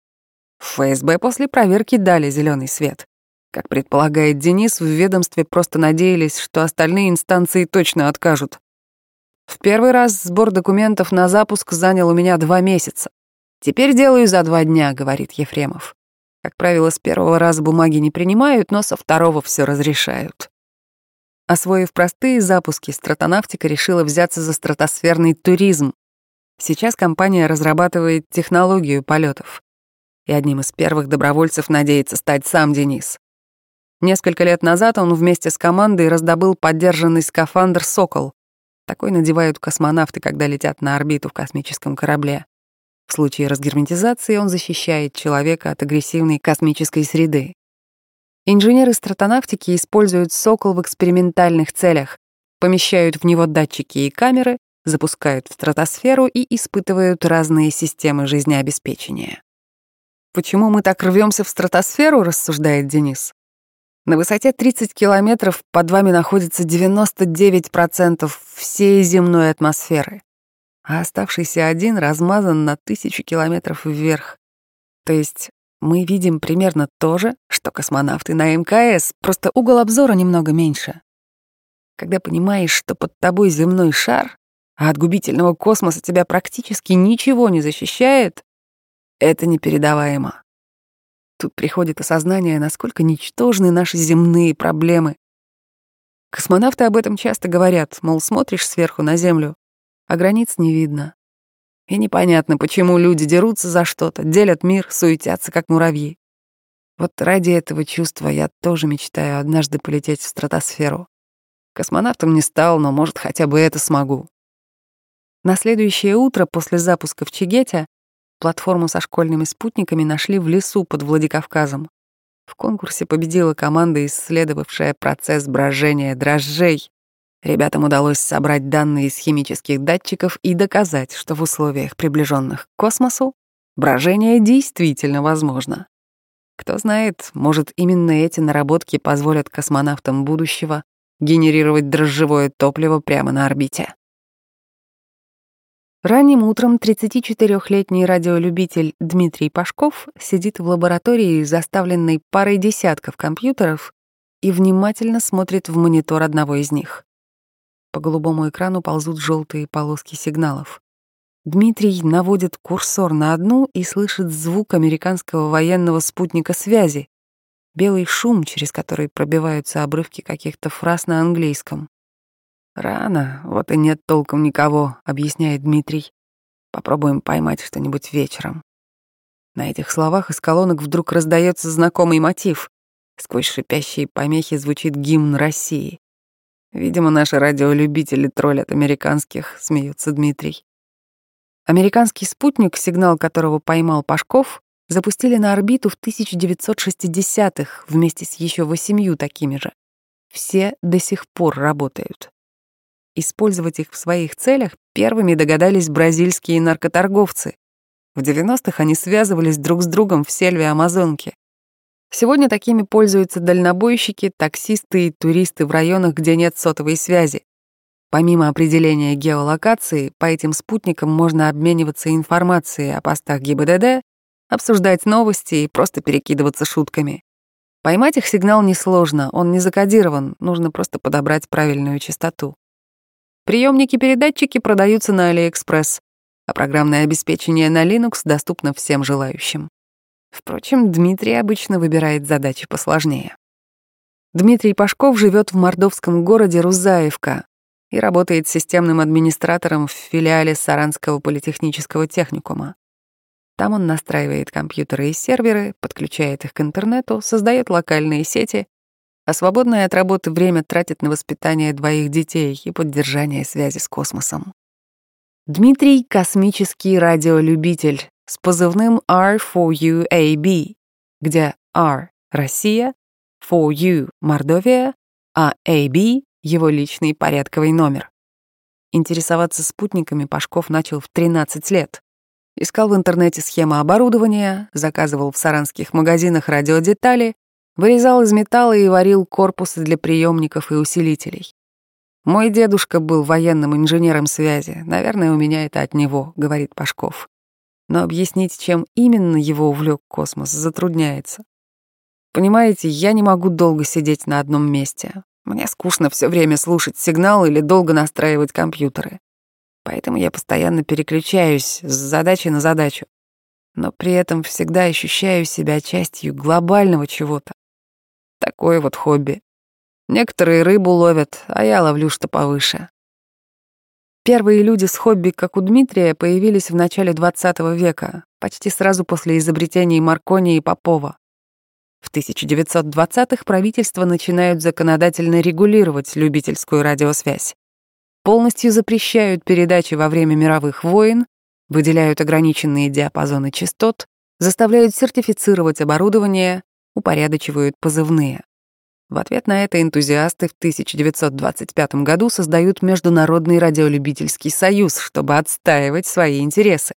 ФСБ 0.59 1.19
после 1.19 1.47
проверки 1.47 1.97
дали 1.97 2.31
зеленый 2.31 2.69
свет. 2.69 3.07
Как 3.53 3.69
предполагает 3.69 4.39
Денис, 4.39 4.81
в 4.81 4.87
ведомстве 4.87 5.45
просто 5.45 5.79
надеялись, 5.79 6.39
что 6.39 6.63
остальные 6.63 7.11
инстанции 7.11 7.67
точно 7.67 8.09
откажут. 8.09 8.59
В 9.47 9.59
первый 9.59 9.91
раз 9.91 10.23
сбор 10.23 10.51
документов 10.51 11.13
на 11.13 11.29
запуск 11.29 11.73
занял 11.73 12.09
у 12.09 12.15
меня 12.15 12.39
два 12.39 12.63
месяца. 12.63 13.11
Теперь 13.63 13.95
делаю 13.95 14.27
за 14.27 14.43
два 14.43 14.65
дня, 14.65 14.93
говорит 14.93 15.33
Ефремов. 15.33 15.95
Как 16.43 16.57
правило, 16.57 16.91
с 16.91 16.99
первого 16.99 17.39
раза 17.39 17.63
бумаги 17.63 17.99
не 17.99 18.11
принимают, 18.11 18.73
но 18.73 18.83
со 18.83 18.97
второго 18.97 19.41
все 19.41 19.63
разрешают. 19.63 20.51
Освоив 21.47 21.93
простые 21.93 22.41
запуски, 22.41 22.91
стратонавтика 22.91 23.69
решила 23.69 24.03
взяться 24.03 24.41
за 24.43 24.53
стратосферный 24.53 25.35
туризм. 25.35 25.95
Сейчас 26.59 26.97
компания 26.97 27.47
разрабатывает 27.47 28.27
технологию 28.31 29.05
полетов. 29.05 29.63
И 30.27 30.33
одним 30.33 30.59
из 30.59 30.73
первых 30.73 31.07
добровольцев 31.07 31.69
надеется 31.69 32.17
стать 32.17 32.45
сам 32.45 32.73
Денис. 32.73 33.17
Несколько 34.01 34.43
лет 34.43 34.65
назад 34.65 34.99
он 34.99 35.15
вместе 35.15 35.51
с 35.51 35.57
командой 35.57 36.09
раздобыл 36.09 36.57
поддержанный 36.57 37.23
скафандр 37.23 37.85
«Сокол». 37.85 38.33
Такой 38.89 39.13
надевают 39.13 39.61
космонавты, 39.61 40.19
когда 40.19 40.49
летят 40.49 40.83
на 40.83 40.97
орбиту 40.97 41.29
в 41.29 41.33
космическом 41.33 41.95
корабле. 41.95 42.45
В 43.13 43.15
случае 43.15 43.49
разгерметизации 43.49 44.39
он 44.39 44.49
защищает 44.49 45.13
человека 45.13 45.71
от 45.71 45.83
агрессивной 45.83 46.39
космической 46.39 47.05
среды. 47.05 47.53
Инженеры 48.47 48.95
стратонавтики 48.95 49.77
используют 49.77 50.33
«Сокол» 50.33 50.73
в 50.73 50.81
экспериментальных 50.81 51.75
целях, 51.75 52.17
помещают 52.59 53.17
в 53.17 53.25
него 53.25 53.45
датчики 53.45 53.99
и 53.99 54.11
камеры, 54.11 54.57
запускают 54.87 55.47
в 55.49 55.53
стратосферу 55.53 56.25
и 56.27 56.47
испытывают 56.55 57.27
разные 57.27 57.71
системы 57.71 58.27
жизнеобеспечения. 58.27 59.43
«Почему 60.33 60.71
мы 60.71 60.81
так 60.81 61.03
рвемся 61.03 61.45
в 61.45 61.51
стратосферу?»— 61.51 62.23
рассуждает 62.23 62.87
Денис. 62.87 63.35
На 64.07 64.17
высоте 64.17 64.53
30 64.53 64.95
километров 64.95 65.61
под 65.71 65.91
вами 65.91 66.13
находится 66.13 66.63
99% 66.63 68.33
всей 68.55 69.03
земной 69.03 69.51
атмосферы, 69.51 70.23
а 70.85 71.01
оставшийся 71.01 71.67
один 71.67 71.99
размазан 71.99 72.65
на 72.65 72.77
тысячу 72.77 73.23
километров 73.23 73.85
вверх. 73.85 74.39
То 75.05 75.13
есть 75.13 75.51
мы 75.81 76.05
видим 76.05 76.41
примерно 76.41 76.89
то 76.99 77.19
же, 77.19 77.37
что 77.49 77.71
космонавты 77.71 78.35
на 78.35 78.55
МКС, 78.55 79.13
просто 79.21 79.51
угол 79.55 79.79
обзора 79.79 80.13
немного 80.13 80.53
меньше. 80.53 81.03
Когда 81.97 82.21
понимаешь, 82.21 82.73
что 82.73 82.95
под 82.95 83.13
тобой 83.19 83.51
земной 83.51 83.93
шар, 83.93 84.37
а 84.77 84.91
от 84.91 84.99
губительного 84.99 85.55
космоса 85.55 86.01
тебя 86.01 86.25
практически 86.25 86.93
ничего 86.93 87.49
не 87.49 87.61
защищает, 87.61 88.43
это 89.19 89.47
непередаваемо. 89.47 90.43
Тут 91.39 91.55
приходит 91.55 92.01
осознание, 92.01 92.59
насколько 92.59 93.03
ничтожны 93.03 93.71
наши 93.71 93.97
земные 93.97 94.55
проблемы. 94.55 95.17
Космонавты 96.31 96.85
об 96.85 96.97
этом 96.97 97.17
часто 97.17 97.49
говорят, 97.49 97.99
мол, 98.03 98.21
смотришь 98.21 98.67
сверху 98.67 99.03
на 99.03 99.17
Землю, 99.17 99.57
а 100.07 100.17
границ 100.17 100.55
не 100.59 100.73
видно. 100.73 101.15
И 101.89 101.99
непонятно, 101.99 102.59
почему 102.59 102.99
люди 102.99 103.25
дерутся 103.25 103.69
за 103.69 103.85
что-то, 103.85 104.25
делят 104.25 104.63
мир, 104.63 104.87
суетятся, 104.91 105.51
как 105.53 105.69
муравьи. 105.69 106.19
Вот 106.99 107.13
ради 107.21 107.51
этого 107.51 107.85
чувства 107.85 108.29
я 108.29 108.49
тоже 108.61 108.87
мечтаю 108.87 109.41
однажды 109.41 109.79
полететь 109.79 110.21
в 110.21 110.27
стратосферу. 110.27 111.09
Космонавтом 111.75 112.35
не 112.35 112.43
стал, 112.43 112.79
но, 112.79 112.93
может, 112.93 113.19
хотя 113.19 113.47
бы 113.47 113.59
это 113.59 113.79
смогу. 113.79 114.29
На 115.43 115.57
следующее 115.57 116.17
утро 116.17 116.47
после 116.47 116.79
запуска 116.79 117.25
в 117.25 117.31
Чигете 117.31 117.87
платформу 118.39 118.89
со 118.89 119.01
школьными 119.01 119.45
спутниками 119.45 120.05
нашли 120.05 120.39
в 120.39 120.49
лесу 120.49 120.85
под 120.85 121.03
Владикавказом. 121.03 121.89
В 122.45 122.55
конкурсе 122.55 123.07
победила 123.07 123.55
команда, 123.55 124.05
исследовавшая 124.07 124.95
процесс 124.99 125.47
брожения 125.47 126.15
дрожжей, 126.15 126.91
Ребятам 127.43 127.85
удалось 127.85 128.19
собрать 128.19 128.69
данные 128.69 129.07
из 129.09 129.17
химических 129.17 129.83
датчиков 129.83 130.39
и 130.43 130.55
доказать, 130.55 131.13
что 131.13 131.35
в 131.35 131.43
условиях, 131.43 131.97
приближенных 131.97 132.67
к 132.67 132.69
космосу, 132.77 133.35
брожение 133.77 134.39
действительно 134.39 135.23
возможно. 135.23 135.89
Кто 136.57 136.79
знает, 136.79 137.31
может, 137.35 137.73
именно 137.77 138.13
эти 138.13 138.39
наработки 138.39 138.99
позволят 138.99 139.49
космонавтам 139.49 140.25
будущего 140.25 140.85
генерировать 141.19 141.89
дрожжевое 141.89 142.53
топливо 142.57 143.01
прямо 143.01 143.33
на 143.33 143.47
орбите. 143.47 143.95
Ранним 146.03 146.43
утром 146.43 146.77
34-летний 146.77 148.05
радиолюбитель 148.07 148.95
Дмитрий 149.01 149.51
Пашков 149.51 150.09
сидит 150.19 150.59
в 150.59 150.67
лаборатории, 150.67 151.45
заставленной 151.45 152.21
парой 152.31 152.57
десятков 152.57 153.17
компьютеров, 153.17 153.93
и 154.41 154.51
внимательно 154.51 155.21
смотрит 155.21 155.69
в 155.69 155.77
монитор 155.77 156.23
одного 156.23 156.57
из 156.57 156.73
них. 156.73 157.05
По 157.93 158.01
голубому 158.01 158.49
экрану 158.49 158.81
ползут 158.81 159.19
желтые 159.19 159.67
полоски 159.67 160.15
сигналов. 160.15 160.81
Дмитрий 161.45 162.03
наводит 162.03 162.57
курсор 162.57 163.13
на 163.13 163.35
одну 163.35 163.69
и 163.75 163.85
слышит 163.85 164.31
звук 164.31 164.75
американского 164.75 165.51
военного 165.51 166.01
спутника 166.01 166.55
связи. 166.55 167.09
Белый 167.75 168.07
шум, 168.07 168.45
через 168.45 168.73
который 168.73 169.09
пробиваются 169.09 169.83
обрывки 169.83 170.23
каких-то 170.23 170.71
фраз 170.71 171.07
на 171.07 171.21
английском. 171.21 171.89
«Рано, 172.75 173.43
вот 173.45 173.71
и 173.71 173.77
нет 173.77 174.01
толком 174.07 174.43
никого»,— 174.43 174.97
объясняет 175.05 175.63
Дмитрий. 175.63 176.11
«Попробуем 176.71 177.21
поймать 177.21 177.61
что-нибудь 177.61 178.13
вечером». 178.15 178.63
На 179.55 179.71
этих 179.71 179.91
словах 179.91 180.31
из 180.31 180.41
колонок 180.41 180.81
вдруг 180.81 181.13
раздается 181.13 181.71
знакомый 181.71 182.21
мотив. 182.21 182.71
Сквозь 183.19 183.47
шипящие 183.47 184.07
помехи 184.07 184.57
звучит 184.57 184.95
гимн 184.95 185.35
России. 185.35 185.99
Видимо, 186.73 187.11
наши 187.11 187.39
радиолюбители 187.39 188.29
троллят 188.29 188.73
американских, 188.73 189.57
смеется 189.61 190.13
Дмитрий. 190.13 190.65
Американский 191.67 192.25
спутник, 192.27 192.77
сигнал 192.77 193.19
которого 193.19 193.59
поймал 193.59 194.03
Пашков, 194.03 194.63
запустили 194.89 195.37
на 195.37 195.53
орбиту 195.53 195.91
в 195.91 195.99
1960-х 196.03 197.85
вместе 197.89 198.25
с 198.25 198.35
еще 198.35 198.65
восемью 198.65 199.17
такими 199.17 199.57
же. 199.57 199.73
Все 200.33 200.75
до 200.83 200.99
сих 200.99 201.27
пор 201.29 201.57
работают. 201.57 202.31
Использовать 203.15 203.79
их 203.79 203.91
в 203.91 203.97
своих 203.97 204.35
целях 204.37 204.73
первыми 204.95 205.35
догадались 205.35 205.91
бразильские 205.91 206.61
наркоторговцы. 206.61 207.57
В 208.15 208.21
90-х 208.21 208.83
они 208.83 208.95
связывались 208.95 209.59
друг 209.59 209.83
с 209.83 209.87
другом 209.87 210.25
в 210.25 210.31
сельве 210.31 210.69
Амазонки. 210.69 211.35
Сегодня 212.15 212.51
такими 212.51 212.83
пользуются 212.83 213.41
дальнобойщики, 213.41 214.31
таксисты 214.37 215.07
и 215.07 215.11
туристы 215.11 215.65
в 215.65 215.71
районах, 215.71 216.13
где 216.13 216.37
нет 216.37 216.59
сотовой 216.59 216.97
связи. 216.97 217.45
Помимо 218.11 218.49
определения 218.49 219.15
геолокации, 219.15 220.13
по 220.19 220.27
этим 220.27 220.53
спутникам 220.53 221.11
можно 221.11 221.49
обмениваться 221.49 222.11
информацией 222.11 222.91
о 222.91 223.01
постах 223.01 223.41
ГИБДД, 223.41 224.03
обсуждать 224.51 225.07
новости 225.07 225.55
и 225.55 225.69
просто 225.69 226.03
перекидываться 226.03 226.67
шутками. 226.67 227.23
Поймать 227.83 228.19
их 228.19 228.27
сигнал 228.27 228.61
несложно, 228.63 229.31
он 229.33 229.51
не 229.51 229.59
закодирован, 229.59 230.37
нужно 230.39 230.71
просто 230.71 230.99
подобрать 230.99 231.49
правильную 231.49 231.99
частоту. 231.99 232.55
Приемники-передатчики 233.47 234.59
продаются 234.59 235.15
на 235.15 235.33
AliExpress, 235.33 236.01
а 236.47 236.53
программное 236.53 237.05
обеспечение 237.05 237.71
на 237.71 237.87
Linux 237.87 238.21
доступно 238.25 238.75
всем 238.75 239.03
желающим. 239.03 239.71
Впрочем, 240.33 240.91
Дмитрий 240.91 241.35
обычно 241.35 241.79
выбирает 241.79 242.27
задачи 242.27 242.67
посложнее. 242.67 243.37
Дмитрий 244.35 244.75
Пашков 244.75 245.17
живет 245.17 245.53
в 245.53 245.57
мордовском 245.57 246.25
городе 246.25 246.61
Рузаевка, 246.61 247.45
и 247.93 248.01
работает 248.01 248.49
системным 248.49 249.01
администратором 249.01 249.87
в 249.87 249.93
филиале 249.93 250.55
Саранского 250.55 251.21
политехнического 251.21 252.09
техникума. 252.09 252.75
Там 253.57 253.75
он 253.75 253.87
настраивает 253.87 254.51
компьютеры 254.51 255.11
и 255.11 255.13
серверы, 255.13 255.75
подключает 255.79 256.47
их 256.47 256.55
к 256.55 256.61
интернету, 256.63 257.21
создает 257.21 257.69
локальные 257.69 258.25
сети, 258.25 258.67
а 259.27 259.35
свободное 259.35 259.85
от 259.85 259.93
работы 259.93 260.31
время 260.31 260.65
тратит 260.65 261.03
на 261.03 261.11
воспитание 261.11 261.75
двоих 261.75 262.09
детей 262.09 262.61
и 262.65 262.71
поддержание 262.73 263.45
связи 263.45 263.79
с 263.79 263.89
космосом. 263.89 264.55
Дмитрий— 265.47 266.03
космический 266.09 266.99
радиолюбитель 266.99 268.09
с 268.27 268.39
позывным 268.39 269.01
R4UAB, 269.11 270.75
где 271.21 271.55
R— 271.75 272.11
Россия, 272.31 272.95
4U— 273.49 274.11
Мордовия, 274.21 274.95
а 275.35 275.55
AB 275.67 276.23
его 276.43 276.69
личный 276.69 277.15
порядковый 277.15 277.73
номер. 277.73 278.11
Интересоваться 278.93 279.63
спутниками 279.63 280.27
Пашков 280.27 280.69
начал 280.69 281.01
в 281.01 281.09
13 281.09 281.71
лет. 281.71 282.03
Искал 282.57 282.89
в 282.89 282.97
интернете 282.97 283.41
схемы 283.41 283.79
оборудования, 283.79 284.69
заказывал 284.75 285.33
в 285.33 285.39
саранских 285.39 285.95
магазинах 285.95 286.49
радиодетали, 286.49 287.35
вырезал 287.77 288.21
из 288.23 288.33
металла 288.33 288.77
и 288.77 288.89
варил 288.89 289.25
корпусы 289.25 289.83
для 289.83 289.97
приемников 289.97 290.71
и 290.71 290.75
усилителей. 290.75 291.55
«Мой 292.25 292.51
дедушка 292.51 293.01
был 293.01 293.23
военным 293.23 293.75
инженером 293.75 294.27
связи. 294.27 294.83
Наверное, 294.87 295.33
у 295.33 295.37
меня 295.37 295.65
это 295.65 295.81
от 295.81 295.95
него»,— 295.95 296.35
говорит 296.37 296.75
Пашков. 296.75 297.29
Но 297.89 298.03
объяснить, 298.03 298.59
чем 298.59 298.87
именно 298.95 299.37
его 299.37 299.69
увлек 299.69 300.01
космос, 300.09 300.51
затрудняется. 300.51 301.45
Понимаете, 302.33 302.89
я 302.89 303.13
не 303.13 303.23
могу 303.23 303.51
долго 303.51 303.85
сидеть 303.85 304.27
на 304.27 304.41
одном 304.41 304.71
месте. 304.71 305.25
Мне 305.45 305.67
скучно 305.67 306.09
все 306.09 306.29
время 306.29 306.57
слушать 306.57 306.97
сигнал 306.97 307.45
или 307.45 307.61
долго 307.61 307.93
настраивать 307.93 308.53
компьютеры. 308.53 309.21
Поэтому 309.85 310.17
я 310.17 310.31
постоянно 310.31 310.85
переключаюсь 310.85 311.81
с 311.83 311.93
задачи 311.93 312.49
на 312.49 312.61
задачу. 312.61 313.07
Но 313.75 313.91
при 313.91 314.13
этом 314.13 314.43
всегда 314.43 314.85
ощущаю 314.85 315.45
себя 315.45 315.81
частью 315.81 316.35
глобального 316.35 317.07
чего-то. 317.07 317.53
Такое 318.39 318.81
вот 318.81 318.97
хобби. 318.97 319.43
Некоторые 320.09 320.63
рыбу 320.63 320.91
ловят, 320.91 321.43
а 321.49 321.65
я 321.65 321.83
ловлю 321.83 322.09
что 322.09 322.29
повыше. 322.29 322.89
Первые 324.25 324.63
люди 324.63 324.85
с 324.85 324.97
хобби, 324.97 325.31
как 325.31 325.57
у 325.57 325.61
Дмитрия, 325.61 326.15
появились 326.15 326.71
в 326.71 326.77
начале 326.77 327.13
20 327.13 327.59
века, 327.75 328.23
почти 328.39 328.71
сразу 328.71 329.05
после 329.05 329.39
изобретений 329.39 329.99
Маркони 329.99 330.57
и 330.57 330.61
Попова. 330.61 331.17
В 332.01 332.11
1920-х 332.13 333.43
правительства 333.45 334.05
начинают 334.05 334.63
законодательно 334.63 335.41
регулировать 335.41 336.15
любительскую 336.15 336.83
радиосвязь. 336.83 337.57
Полностью 338.23 338.71
запрещают 338.71 339.45
передачи 339.45 339.95
во 339.95 340.09
время 340.09 340.37
мировых 340.37 340.85
войн, 340.85 341.27
выделяют 341.69 342.21
ограниченные 342.21 342.91
диапазоны 342.91 343.51
частот, 343.51 344.07
заставляют 344.39 344.95
сертифицировать 344.95 345.81
оборудование, 345.81 346.63
упорядочивают 346.95 347.75
позывные. 347.81 348.45
В 349.13 349.19
ответ 349.19 349.47
на 349.47 349.63
это 349.63 349.83
энтузиасты 349.83 350.49
в 350.49 350.53
1925 350.53 351.97
году 351.97 352.31
создают 352.31 352.81
Международный 352.81 353.59
радиолюбительский 353.59 354.51
союз, 354.51 354.97
чтобы 354.97 355.37
отстаивать 355.37 356.07
свои 356.07 356.41
интересы. 356.41 356.95